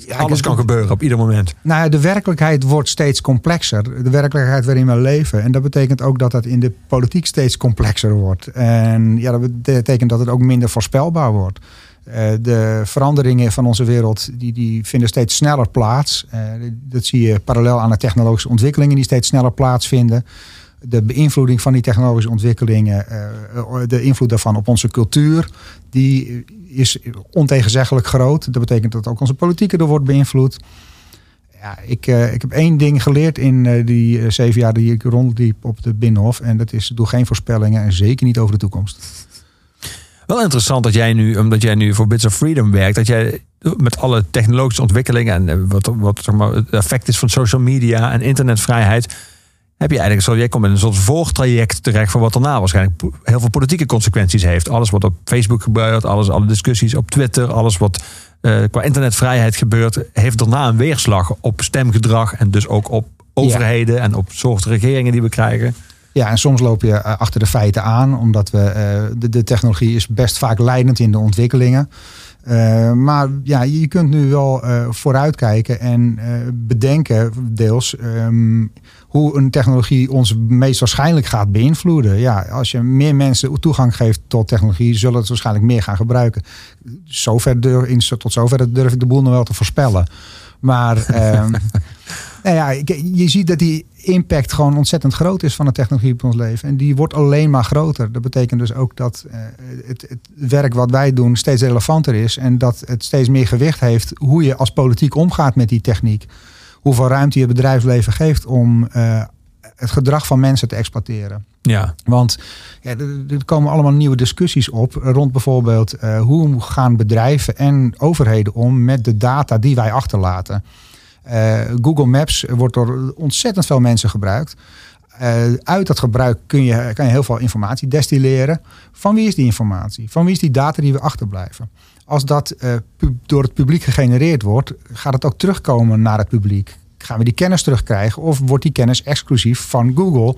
Ja, 0.07 0.17
Alles 0.17 0.41
kan 0.41 0.57
gebeuren 0.57 0.91
op 0.91 1.03
ieder 1.03 1.19
moment. 1.19 1.55
Nou 1.63 1.83
ja, 1.83 1.89
de 1.89 2.01
werkelijkheid 2.01 2.63
wordt 2.63 2.89
steeds 2.89 3.21
complexer. 3.21 4.03
De 4.03 4.11
werkelijkheid 4.11 4.65
waarin 4.65 4.87
we 4.87 4.97
leven. 4.97 5.43
En 5.43 5.53
dat 5.53 5.63
betekent 5.63 6.03
ook 6.03 6.19
dat 6.19 6.31
dat 6.31 6.47
in 6.47 6.61
de 6.61 6.73
politiek 6.87 7.27
steeds 7.27 7.57
complexer 7.57 8.13
wordt. 8.13 8.47
En 8.47 9.19
ja, 9.19 9.31
dat 9.31 9.63
betekent 9.63 10.11
dat 10.11 10.19
het 10.19 10.29
ook 10.29 10.41
minder 10.41 10.69
voorspelbaar 10.69 11.33
wordt. 11.33 11.59
Eh, 12.05 12.33
de 12.41 12.83
veranderingen 12.85 13.53
van 13.53 13.67
onze 13.67 13.85
wereld 13.85 14.29
die, 14.41 14.53
die 14.53 14.87
vinden 14.87 15.09
steeds 15.09 15.37
sneller 15.37 15.69
plaats. 15.69 16.27
Eh, 16.31 16.41
dat 16.73 17.05
zie 17.05 17.21
je 17.21 17.39
parallel 17.39 17.81
aan 17.81 17.91
de 17.91 17.97
technologische 17.97 18.49
ontwikkelingen 18.49 18.95
die 18.95 19.05
steeds 19.05 19.29
sneller 19.29 19.53
plaatsvinden. 19.53 20.25
De 20.83 21.03
beïnvloeding 21.03 21.61
van 21.61 21.73
die 21.73 21.83
technologische 21.83 22.31
ontwikkelingen, 22.31 23.09
eh, 23.09 23.81
de 23.87 24.03
invloed 24.03 24.29
daarvan 24.29 24.57
op 24.57 24.69
onze 24.69 24.89
cultuur, 24.89 25.49
die 25.91 26.45
is 26.67 26.99
ontegenzeggelijk 27.31 28.07
groot. 28.07 28.53
Dat 28.53 28.63
betekent 28.63 28.93
dat 28.93 29.07
ook 29.07 29.21
onze 29.21 29.35
politiek 29.35 29.73
erdoor 29.73 29.89
wordt 29.89 30.05
beïnvloed. 30.05 30.59
Ja, 31.61 31.79
ik, 31.87 32.07
eh, 32.07 32.33
ik 32.33 32.41
heb 32.41 32.51
één 32.51 32.77
ding 32.77 33.03
geleerd 33.03 33.39
in 33.39 33.67
eh, 33.67 33.87
die 33.87 34.21
eh, 34.21 34.31
zeven 34.31 34.61
jaar 34.61 34.73
die 34.73 34.93
ik 34.93 35.03
rondliep 35.03 35.65
op 35.65 35.83
de 35.83 35.95
Binnenhof. 35.95 36.41
En 36.41 36.57
dat 36.57 36.73
is, 36.73 36.93
doe 36.95 37.07
geen 37.07 37.27
voorspellingen 37.27 37.83
en 37.83 37.93
zeker 37.93 38.27
niet 38.27 38.39
over 38.39 38.53
de 38.53 38.59
toekomst. 38.59 39.27
Wel 40.27 40.43
interessant 40.43 40.85
dat 40.85 40.95
jij 40.95 41.13
nu, 41.13 41.37
omdat 41.37 41.63
jij 41.63 41.75
nu 41.75 41.95
voor 41.95 42.07
Bits 42.07 42.25
of 42.25 42.35
Freedom 42.35 42.71
werkt, 42.71 42.95
dat 42.95 43.07
jij 43.07 43.41
met 43.77 43.97
alle 43.97 44.25
technologische 44.31 44.83
ontwikkelingen 44.83 45.35
en 45.35 45.49
eh, 45.49 45.65
wat, 45.69 45.91
wat 45.97 46.27
het 46.55 46.71
effect 46.71 47.09
is 47.09 47.19
van 47.19 47.29
social 47.29 47.61
media 47.61 48.13
en 48.13 48.21
internetvrijheid, 48.21 49.17
heb 49.81 49.91
je 49.91 49.99
eigenlijk 49.99 50.27
zo, 50.27 50.37
jij 50.37 50.49
komt 50.49 50.65
in 50.65 50.71
een 50.71 50.79
soort 50.79 50.97
voortraject 50.97 51.83
terecht 51.83 52.13
van 52.13 52.21
wat 52.21 52.33
daarna 52.33 52.59
waarschijnlijk 52.59 53.03
heel 53.23 53.41
veel 53.41 53.51
politieke 53.51 53.87
consequenties 53.87 54.43
heeft. 54.43 54.69
Alles 54.69 54.91
wat 54.91 55.05
op 55.05 55.15
Facebook 55.25 55.63
gebeurt, 55.63 56.05
alles, 56.05 56.31
alle 56.31 56.47
discussies 56.47 56.95
op 56.95 57.11
Twitter, 57.11 57.53
alles 57.53 57.79
wat 57.79 58.03
eh, 58.41 58.63
qua 58.71 58.83
internetvrijheid 58.83 59.57
gebeurt, 59.57 59.99
heeft 60.13 60.39
daarna 60.39 60.69
een 60.69 60.77
weerslag 60.77 61.35
op 61.41 61.61
stemgedrag 61.61 62.35
en 62.35 62.51
dus 62.51 62.69
ook 62.69 62.91
op 62.91 63.07
overheden 63.35 64.01
en 64.01 64.15
op 64.15 64.27
soort 64.33 64.65
regeringen 64.65 65.13
die 65.13 65.23
we 65.23 65.29
krijgen. 65.29 65.75
Ja, 66.13 66.31
en 66.31 66.39
soms 66.39 66.61
loop 66.61 66.83
je 66.83 66.93
eh, 66.93 67.19
achter 67.19 67.41
de 67.41 67.47
feiten 67.47 67.83
aan, 67.83 68.19
omdat 68.19 68.51
we, 68.51 68.61
eh, 68.61 69.03
de, 69.17 69.29
de 69.29 69.45
technologie 69.45 69.95
is 69.95 70.07
best 70.07 70.39
vaak 70.39 70.59
leidend 70.59 70.99
in 70.99 71.13
de 71.13 71.19
ontwikkelingen. 71.19 71.91
Maar 72.95 73.29
ja, 73.43 73.63
je 73.63 73.87
kunt 73.87 74.11
nu 74.11 74.31
wel 74.31 74.63
vooruitkijken 74.91 75.81
en 75.81 76.19
bedenken, 76.55 77.33
deels, 77.55 77.97
ehm, 77.97 78.65
hoe 79.11 79.37
een 79.37 79.51
technologie 79.51 80.11
ons 80.11 80.35
meest 80.49 80.81
waarschijnlijk 80.81 81.27
gaat 81.27 81.53
beïnvloeden. 81.53 82.19
Ja, 82.19 82.41
als 82.41 82.71
je 82.71 82.81
meer 82.81 83.15
mensen 83.15 83.61
toegang 83.61 83.97
geeft 83.97 84.21
tot 84.27 84.49
technologie, 84.49 84.99
zullen 84.99 85.19
het 85.19 85.29
waarschijnlijk 85.29 85.67
meer 85.67 85.83
gaan 85.83 85.97
gebruiken. 85.97 86.43
Zover 87.05 87.61
durf, 87.61 87.87
in, 87.87 87.99
tot 87.99 88.33
zover 88.33 88.73
durf 88.73 88.93
ik 88.93 89.01
de 89.01 89.07
boel 89.07 89.23
nog 89.23 89.33
wel 89.33 89.45
te 89.45 89.55
voorspellen. 89.55 90.07
Maar 90.61 91.07
ehm, 91.07 91.51
nou 92.43 92.57
ja, 92.57 92.71
je 93.15 93.29
ziet 93.29 93.47
dat 93.47 93.59
die 93.59 93.87
impact 93.97 94.53
gewoon 94.53 94.77
ontzettend 94.77 95.15
groot 95.15 95.43
is 95.43 95.55
van 95.55 95.67
de 95.67 95.73
technologie 95.73 96.13
op 96.13 96.25
ons 96.25 96.37
leven. 96.37 96.69
En 96.69 96.77
die 96.77 96.97
wordt 96.97 97.15
alleen 97.15 97.51
maar 97.51 97.65
groter. 97.65 98.13
Dat 98.13 98.23
betekent 98.23 98.61
dus 98.61 98.75
ook 98.75 98.97
dat 98.97 99.27
eh, 99.31 99.41
het, 99.87 100.07
het 100.09 100.29
werk 100.35 100.75
wat 100.75 100.91
wij 100.91 101.13
doen 101.13 101.37
steeds 101.37 101.63
relevanter 101.63 102.15
is. 102.15 102.37
En 102.37 102.59
dat 102.59 102.83
het 102.87 103.05
steeds 103.05 103.29
meer 103.29 103.47
gewicht 103.47 103.81
heeft 103.81 104.13
hoe 104.19 104.43
je 104.43 104.57
als 104.57 104.71
politiek 104.71 105.15
omgaat 105.15 105.55
met 105.55 105.69
die 105.69 105.81
techniek. 105.81 106.27
Hoeveel 106.81 107.09
ruimte 107.09 107.39
je 107.39 107.45
het 107.45 107.55
bedrijfsleven 107.55 108.13
geeft 108.13 108.47
om 108.47 108.87
eh, 108.87 109.25
het 109.77 109.91
gedrag 109.91 110.27
van 110.27 110.41
mensen 110.41 110.69
te 110.69 110.77
exploiteren. 110.77 111.45
Ja, 111.63 111.95
Want 112.05 112.39
ja, 112.83 112.95
er, 113.29 113.45
komen 113.45 113.73
allemaal 113.73 113.93
nieuwe 113.93 114.17
discussies 114.17 114.69
op 114.69 114.95
rond 114.95 115.33
bijvoorbeeld 115.33 115.93
eh, 115.93 116.21
hoe 116.21 116.61
gaan 116.61 116.97
bedrijven 116.97 117.57
en 117.57 117.95
overheden 117.99 118.55
om 118.55 118.85
met 118.85 119.05
de 119.05 119.17
data 119.17 119.59
die 119.59 119.75
wij 119.75 119.93
achterlaten. 119.93 120.65
Eh, 121.23 121.61
Google 121.83 122.07
Maps 122.07 122.45
wordt 122.49 122.75
door 122.75 123.13
ontzettend 123.17 123.67
veel 123.67 123.81
mensen 123.81 124.11
gebruikt. 124.11 124.57
Uit 125.63 125.87
dat 125.87 125.99
gebruik 125.99 126.39
kun 126.47 126.65
je, 126.65 126.91
kan 126.95 127.05
je 127.05 127.11
heel 127.11 127.23
veel 127.23 127.39
informatie 127.39 127.89
destilleren. 127.89 128.61
Van 128.93 129.15
wie 129.15 129.27
is 129.27 129.35
die 129.35 129.45
informatie? 129.45 130.11
Van 130.11 130.25
wie 130.25 130.33
is 130.33 130.39
die 130.39 130.51
data 130.51 130.83
die 130.83 130.93
we 130.93 131.01
achterblijven? 131.01 131.71
Als 132.11 132.25
dat 132.25 132.51
eh, 132.51 132.75
door 133.27 133.43
het 133.43 133.55
publiek 133.55 133.83
gegenereerd 133.83 134.43
wordt, 134.43 134.73
gaat 134.93 135.13
het 135.13 135.25
ook 135.25 135.39
terugkomen 135.39 136.03
naar 136.03 136.19
het 136.19 136.29
publiek. 136.29 136.77
Gaan 136.99 137.19
we 137.19 137.25
die 137.25 137.33
kennis 137.33 137.63
terugkrijgen 137.63 138.23
of 138.23 138.39
wordt 138.39 138.63
die 138.63 138.73
kennis 138.73 139.03
exclusief 139.03 139.61
van 139.61 139.93
Google? 139.97 140.37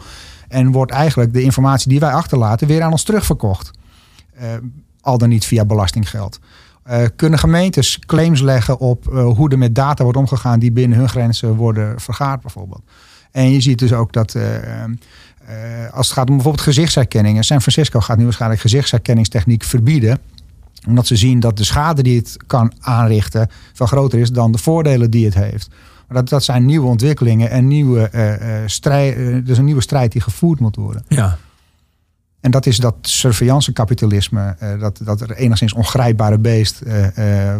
En 0.48 0.72
wordt 0.72 0.92
eigenlijk 0.92 1.32
de 1.32 1.42
informatie 1.42 1.88
die 1.88 2.00
wij 2.00 2.12
achterlaten 2.12 2.66
weer 2.66 2.82
aan 2.82 2.90
ons 2.90 3.02
terugverkocht? 3.02 3.70
Eh, 4.34 4.48
al 5.00 5.18
dan 5.18 5.28
niet 5.28 5.44
via 5.44 5.64
belastinggeld. 5.64 6.40
Eh, 6.82 7.04
kunnen 7.16 7.38
gemeentes 7.38 7.98
claims 7.98 8.40
leggen 8.40 8.78
op 8.78 9.04
hoe 9.04 9.50
er 9.50 9.58
met 9.58 9.74
data 9.74 10.02
wordt 10.02 10.18
omgegaan 10.18 10.58
die 10.58 10.72
binnen 10.72 10.98
hun 10.98 11.08
grenzen 11.08 11.54
worden 11.54 12.00
vergaard 12.00 12.40
bijvoorbeeld. 12.40 12.82
En 13.30 13.50
je 13.50 13.60
ziet 13.60 13.78
dus 13.78 13.92
ook 13.92 14.12
dat 14.12 14.36
als 15.92 16.06
het 16.06 16.16
gaat 16.16 16.28
om 16.28 16.34
bijvoorbeeld 16.34 16.64
gezichtsherkenningen. 16.64 17.44
San 17.44 17.60
Francisco 17.60 18.00
gaat 18.00 18.18
nu 18.18 18.24
waarschijnlijk 18.24 18.60
gezichtsherkenningstechniek 18.60 19.62
verbieden. 19.64 20.18
Omdat 20.86 21.06
ze 21.06 21.16
zien 21.16 21.40
dat 21.40 21.56
de 21.56 21.64
schade 21.64 22.02
die 22.02 22.18
het 22.18 22.36
kan 22.46 22.72
aanrichten 22.80 23.48
veel 23.72 23.86
groter 23.86 24.18
is 24.18 24.30
dan 24.30 24.52
de 24.52 24.58
voordelen 24.58 25.10
die 25.10 25.24
het 25.24 25.34
heeft. 25.34 25.68
Maar 26.08 26.16
dat, 26.16 26.28
dat 26.28 26.44
zijn 26.44 26.64
nieuwe 26.64 26.86
ontwikkelingen 26.86 27.50
en 27.50 27.68
nieuwe, 27.68 28.08
eh, 28.08 28.62
eh, 28.62 28.68
strijd, 28.68 29.16
eh, 29.16 29.36
dus 29.44 29.58
een 29.58 29.64
nieuwe 29.64 29.80
strijd 29.80 30.12
die 30.12 30.20
gevoerd 30.20 30.60
moet 30.60 30.76
worden. 30.76 31.04
ja. 31.08 31.38
En 32.40 32.50
dat 32.50 32.66
is 32.66 32.76
dat 32.76 32.94
surveillance-kapitalisme, 33.00 34.56
eh, 34.58 34.80
dat, 34.80 35.00
dat 35.04 35.20
er 35.20 35.32
enigszins 35.32 35.72
ongrijpbare 35.72 36.38
beest 36.38 36.82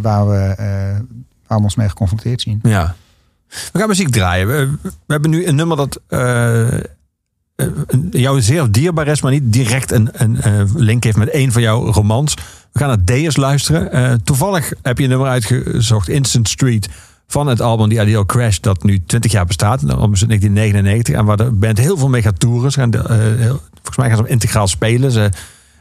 waar, 0.01 0.29
we, 0.29 0.55
waar 1.47 1.59
we 1.59 1.63
ons 1.63 1.77
mee 1.77 1.89
geconfronteerd 1.89 2.41
zien. 2.41 2.59
Ja. 2.63 2.95
We 3.73 3.79
gaan 3.79 3.89
muziek 3.89 4.09
draaien. 4.09 4.47
We, 4.47 4.71
we 4.83 5.13
hebben 5.13 5.31
nu 5.31 5.47
een 5.47 5.55
nummer 5.55 5.77
dat 5.77 6.01
jou 8.11 8.41
zeer 8.41 8.71
dierbaar 8.71 9.07
is, 9.09 9.23
maar 9.23 9.33
niet 9.33 9.53
direct 9.53 9.91
een, 9.91 10.09
een 10.13 10.41
eh, 10.41 10.63
link 10.75 11.05
heeft 11.05 11.17
met 11.17 11.35
een 11.35 11.53
van 11.53 11.63
jouw 11.63 11.93
romans. 11.93 12.35
We 12.73 12.79
gaan 12.79 12.89
naar 12.89 13.05
Deus 13.05 13.37
luisteren. 13.37 13.93
Eh, 13.93 14.13
toevallig 14.25 14.73
heb 14.83 14.99
je 14.99 15.05
een 15.05 15.11
nummer 15.11 15.29
uitgezocht, 15.29 16.09
Instant 16.09 16.49
Street, 16.49 16.89
van 17.27 17.47
het 17.47 17.61
album 17.61 17.89
The 17.89 18.03
Ideal 18.03 18.27
Crash, 18.27 18.59
dat 18.59 18.83
nu 18.83 19.03
20 19.07 19.33
jaar 19.33 19.47
bestaat. 19.47 19.81
Uit 19.81 19.99
1999 19.99 21.15
en 21.15 21.25
waar 21.25 21.37
de 21.37 21.51
band 21.51 21.79
heel 21.79 21.97
veel 21.97 22.09
mee 22.09 22.23
gaat 22.23 22.41
toeren. 22.41 22.73
Gaan 22.73 22.93
eh, 22.93 23.07
volgens 23.73 23.97
mij 23.97 24.09
gaan 24.09 24.25
ze 24.25 24.31
integraal 24.31 24.69
spelen. 24.69 25.11
Ze, 25.11 25.31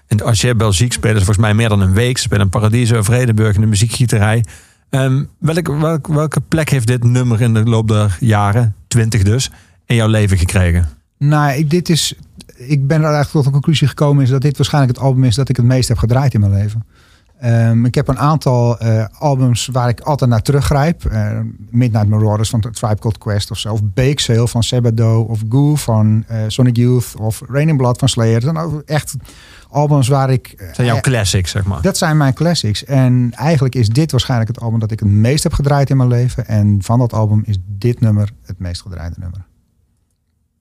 in 0.08 0.18
de 0.18 0.24
Archer 0.24 0.56
Belgique 0.56 0.94
spelen 0.94 1.20
ze 1.20 1.26
volgens 1.26 1.46
mij 1.46 1.54
meer 1.54 1.70
dan 1.70 1.82
een 1.82 1.94
week. 1.94 2.18
Ze 2.18 2.24
spelen 2.24 2.44
in 2.44 2.50
Paradiso, 2.50 3.02
Vredenburg 3.02 3.56
in 3.56 3.62
de 3.62 3.68
muziekgieterij. 3.68 4.44
Ehm, 4.90 5.24
welke, 5.38 5.78
welke, 5.78 6.14
welke 6.14 6.42
plek 6.42 6.70
heeft 6.70 6.88
dit 6.88 7.04
nummer 7.04 7.42
in 7.42 7.54
de 7.54 7.64
loop 7.64 7.88
der 7.88 8.18
jaren, 8.20 8.76
20 8.88 9.24
dus, 9.24 9.52
in 9.86 9.96
jouw 9.96 10.08
leven 10.08 10.38
gekregen? 10.38 11.01
Nou, 11.24 11.54
ik, 11.54 11.70
dit 11.70 11.90
is, 11.90 12.16
ik 12.56 12.88
ben 12.88 12.98
er 12.98 13.14
eigenlijk 13.14 13.32
tot 13.32 13.44
de 13.44 13.52
conclusie 13.52 13.88
gekomen 13.88 14.24
is 14.24 14.30
dat 14.30 14.42
dit 14.42 14.58
waarschijnlijk 14.58 14.98
het 14.98 15.06
album 15.06 15.24
is 15.24 15.36
dat 15.36 15.50
ik 15.50 15.56
het 15.56 15.66
meest 15.66 15.88
heb 15.88 15.98
gedraaid 15.98 16.34
in 16.34 16.40
mijn 16.40 16.52
leven. 16.52 16.86
Ehm, 17.40 17.86
ik 17.86 17.96
heb 17.96 18.08
een 18.08 18.20
aantal 18.20 18.80
eh, 18.80 19.06
albums 19.20 19.70
waar 19.72 19.90
ik 19.90 20.00
altijd 20.00 20.30
naar 20.30 20.42
teruggrijp. 20.42 21.06
Eh, 21.06 21.40
Midnight 21.70 22.08
Marauders 22.08 22.50
van 22.50 22.60
Tribe 22.60 23.00
Called 23.00 23.18
Quest 23.18 23.52
of 23.52 23.58
zo. 23.58 23.72
Of 23.72 23.80
Bake 23.84 24.22
Sale 24.22 24.48
van 24.48 24.64
Sabado. 24.64 25.22
Of 25.22 25.42
Goo 25.50 25.76
van 25.76 26.24
eh, 26.28 26.38
Sonic 26.48 26.76
Youth. 26.76 27.14
Of 27.18 27.42
Rain 27.48 27.70
in 27.70 27.78
Blood 27.78 28.00
van 28.00 28.10
Slayer. 28.10 28.40
Dat 28.40 28.54
zijn 28.54 28.66
ook 28.66 28.82
echt 28.86 29.16
albums 29.70 30.08
waar 30.08 30.30
ik... 30.30 30.58
Dat 30.58 30.76
zijn 30.76 30.88
jouw 30.88 31.00
classics, 31.00 31.52
zeg 31.52 31.66
maar. 31.66 31.82
dat 31.82 31.98
zijn 31.98 32.18
mijn 32.18 32.34
classics. 32.34 32.86
En 32.86 33.32
eigenlijk 33.36 33.76
is 33.76 33.90
dit 33.90 34.12
waarschijnlijk 34.12 34.50
het 34.50 34.60
album 34.60 34.80
dat 34.80 34.92
ik 34.92 35.00
het 35.00 35.10
meest 35.10 35.44
heb 35.44 35.54
gedraaid 35.54 35.90
in 35.90 35.98
mijn 35.98 36.10
leven. 36.10 36.48
En 36.48 36.78
van 36.82 37.00
dat 37.00 37.14
album 37.14 37.42
is 37.46 37.58
dit 37.66 38.00
nummer 38.00 38.30
het 38.46 38.60
meest 38.60 38.82
gedraaide 38.82 39.16
nummer. 39.20 39.50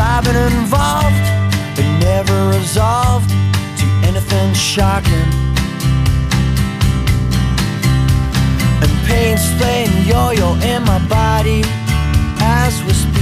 I've 0.00 0.24
been 0.24 0.36
involved, 0.36 1.26
but 1.76 1.84
never 2.00 2.48
resolved 2.48 3.28
to 3.28 3.86
anything 4.08 4.54
shocking. 4.54 5.28
And 8.82 8.90
pain's 9.06 9.46
playing 9.58 9.92
yo-yo 10.06 10.54
in 10.72 10.82
my 10.84 10.98
body 11.06 11.62
as 12.40 12.82
we 12.84 12.92
speak. 12.92 13.19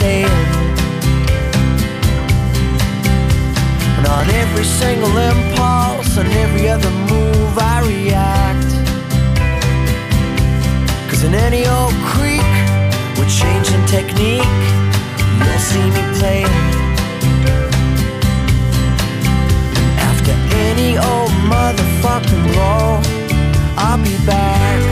stand. 0.00 0.32
And 3.98 4.06
on 4.16 4.26
every 4.42 4.64
single 4.64 5.14
impulse 5.30 6.16
and 6.16 6.28
every 6.44 6.68
other 6.68 6.92
move 7.12 7.52
I 7.74 7.76
react. 7.92 8.70
Cause 11.08 11.22
in 11.24 11.34
any 11.34 11.62
old 11.76 11.96
creek, 12.12 12.52
we're 13.16 13.32
changing 13.42 13.82
technique. 13.96 14.56
You'll 15.44 15.64
see 15.72 15.86
me 15.96 16.02
playing. 16.18 16.64
After 20.08 20.34
any 20.68 20.90
old 21.10 21.32
motherfucking 21.52 22.42
blow, 22.52 23.02
I'll 23.76 24.02
be 24.02 24.16
back. 24.24 24.89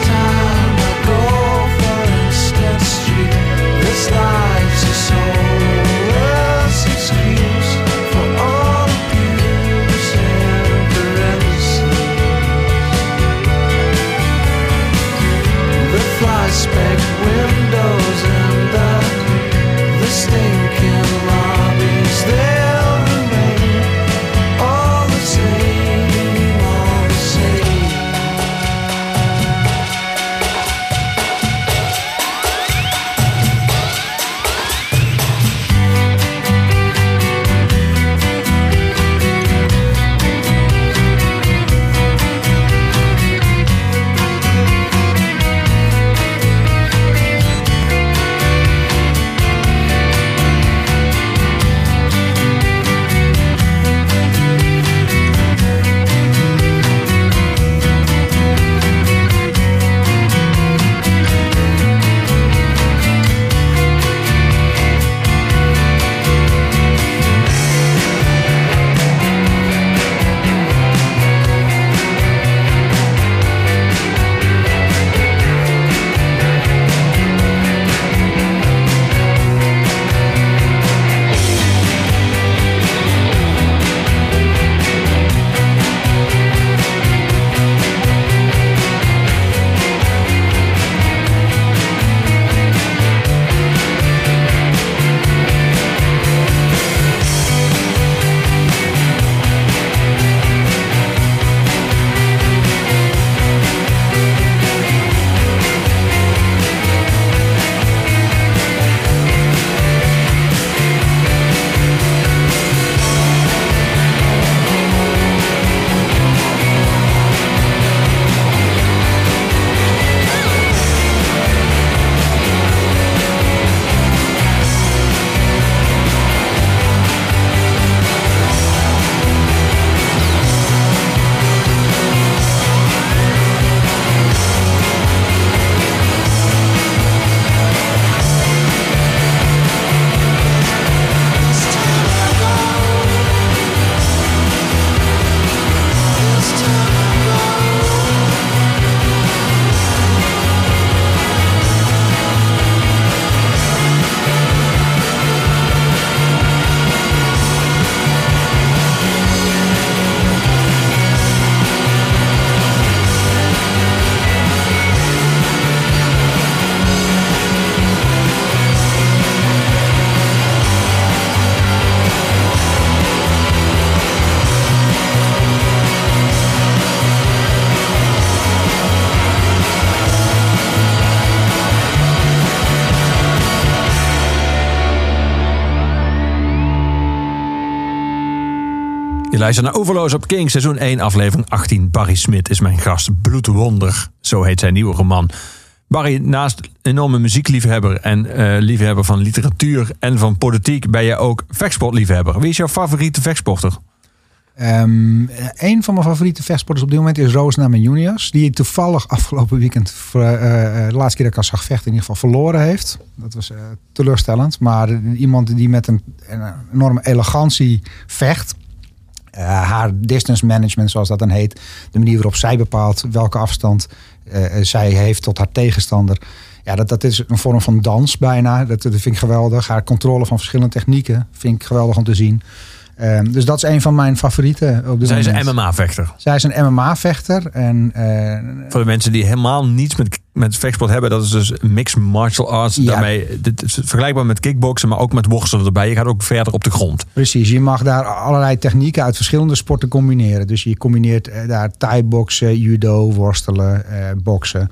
Time 0.00 0.76
I 0.78 0.92
go 1.06 1.22
for 1.78 2.00
Instead 2.26 2.80
Street. 2.80 3.34
This 3.82 4.10
life's 4.10 4.82
a 4.82 4.94
soulless 5.06 5.43
luistert 189.44 189.66
naar 189.66 189.80
Overloos 189.80 190.14
op 190.14 190.26
King, 190.26 190.50
seizoen 190.50 190.78
1, 190.78 191.00
aflevering 191.00 191.50
18. 191.50 191.90
Barry 191.90 192.14
Smit 192.14 192.50
is 192.50 192.60
mijn 192.60 192.78
gast. 192.78 193.20
Bloedwonder, 193.22 194.08
zo 194.20 194.42
heet 194.42 194.60
zijn 194.60 194.72
nieuwe 194.72 194.94
roman. 194.94 195.30
Barry, 195.88 196.16
naast 196.16 196.60
enorme 196.82 197.18
muziekliefhebber 197.18 198.00
en 198.00 198.26
eh, 198.26 198.60
liefhebber 198.60 199.04
van 199.04 199.18
literatuur 199.18 199.90
en 199.98 200.18
van 200.18 200.38
politiek, 200.38 200.90
ben 200.90 201.04
je 201.04 201.16
ook 201.16 201.44
vechtsportliefhebber. 201.48 202.40
Wie 202.40 202.48
is 202.48 202.56
jouw 202.56 202.68
favoriete 202.68 203.20
vechtsporter? 203.20 203.76
Ehm, 204.54 205.20
een 205.54 205.82
van 205.82 205.94
mijn 205.94 206.06
favoriete 206.06 206.42
vechtsporters 206.42 206.84
op 206.84 206.90
dit 206.90 206.98
moment 206.98 207.18
is 207.18 207.32
Roos 207.32 207.54
Juniors. 207.54 208.30
Die 208.30 208.50
toevallig 208.50 209.08
afgelopen 209.08 209.58
weekend, 209.58 209.94
eh, 210.12 210.20
de 210.88 210.94
laatste 210.94 211.16
keer 211.16 211.24
dat 211.24 211.26
ik 211.26 211.34
haar 211.34 211.44
zag 211.44 211.64
vechten, 211.64 211.86
in 211.86 211.92
ieder 211.92 212.06
geval 212.06 212.30
verloren 212.30 212.60
heeft. 212.60 212.98
Dat 213.14 213.34
was 213.34 213.52
teleurstellend. 213.92 214.60
Maar 214.60 215.02
iemand 215.14 215.56
die 215.56 215.68
met 215.68 215.86
een 215.86 216.02
enorme 216.72 217.00
elegantie 217.06 217.82
vecht. 218.06 218.54
Eh, 219.34 219.62
haar 219.62 219.90
distance 219.94 220.46
management, 220.46 220.90
zoals 220.90 221.08
dat 221.08 221.18
dan 221.18 221.28
heet. 221.28 221.60
De 221.90 221.98
manier 221.98 222.14
waarop 222.14 222.34
zij 222.34 222.56
bepaalt 222.56 223.04
welke 223.10 223.38
afstand 223.38 223.88
eh, 224.24 224.58
eh, 224.58 224.64
zij 224.64 224.90
heeft 224.90 225.22
tot 225.22 225.38
haar 225.38 225.52
tegenstander. 225.52 226.18
Ja, 226.64 226.74
dat, 226.74 226.88
dat 226.88 227.04
is 227.04 227.22
een 227.26 227.38
vorm 227.38 227.60
van 227.60 227.80
dans 227.80 228.18
bijna. 228.18 228.64
Dat, 228.64 228.82
dat 228.82 228.92
vind 228.92 229.14
ik 229.14 229.16
geweldig. 229.16 229.68
Haar 229.68 229.84
controle 229.84 230.26
van 230.26 230.36
verschillende 230.36 230.72
technieken 230.72 231.28
vind 231.32 231.54
ik 231.54 231.66
geweldig 231.66 231.96
om 231.96 232.04
te 232.04 232.14
zien. 232.14 232.42
Ehm, 232.96 233.32
dus 233.32 233.44
dat 233.44 233.56
is 233.56 233.62
een 233.62 233.80
van 233.80 233.94
mijn 233.94 234.16
favorieten 234.16 234.84
op 234.90 234.98
dit 235.00 235.08
Zij 235.08 235.18
is 235.18 235.26
een 235.26 235.44
MMA-vechter. 235.44 236.12
Zij 236.16 236.34
is 236.34 236.42
een 236.42 236.64
MMA-vechter. 236.64 237.46
En 237.52 237.90
eh, 237.94 238.70
Voor 238.70 238.80
de 238.80 238.86
mensen 238.86 239.12
die 239.12 239.24
helemaal 239.24 239.66
niets 239.66 239.96
met, 239.96 240.18
met 240.32 240.56
vechtsport 240.56 240.90
hebben, 240.90 241.10
dat 241.10 241.22
is 241.22 241.30
dus 241.30 241.52
mixed 241.60 242.02
martial 242.02 242.50
arts. 242.50 242.76
Ja. 242.76 242.84
Daarmee, 242.84 243.40
dit 243.40 243.62
is 243.62 243.74
vergelijkbaar 243.74 244.26
met 244.26 244.40
kickboksen, 244.40 244.88
maar 244.88 244.98
ook 244.98 245.12
met 245.12 245.26
worstelen 245.26 245.66
erbij. 245.66 245.88
Je 245.88 245.94
gaat 245.94 246.06
ook 246.06 246.22
verder 246.22 246.52
op 246.52 246.64
de 246.64 246.70
grond. 246.70 247.04
precies, 247.12 247.50
je 247.50 247.60
mag 247.60 247.82
daar 247.82 248.04
allerlei 248.04 248.58
technieken 248.58 249.02
uit 249.02 249.16
verschillende 249.16 249.54
sporten 249.54 249.88
combineren. 249.88 250.46
Dus 250.46 250.62
je 250.62 250.76
combineert 250.76 251.28
eh, 251.28 251.48
daar 251.48 251.70
thai-boksen, 251.70 252.58
judo, 252.58 253.12
worstelen, 253.12 253.86
eh, 253.86 254.10
boksen. 254.22 254.70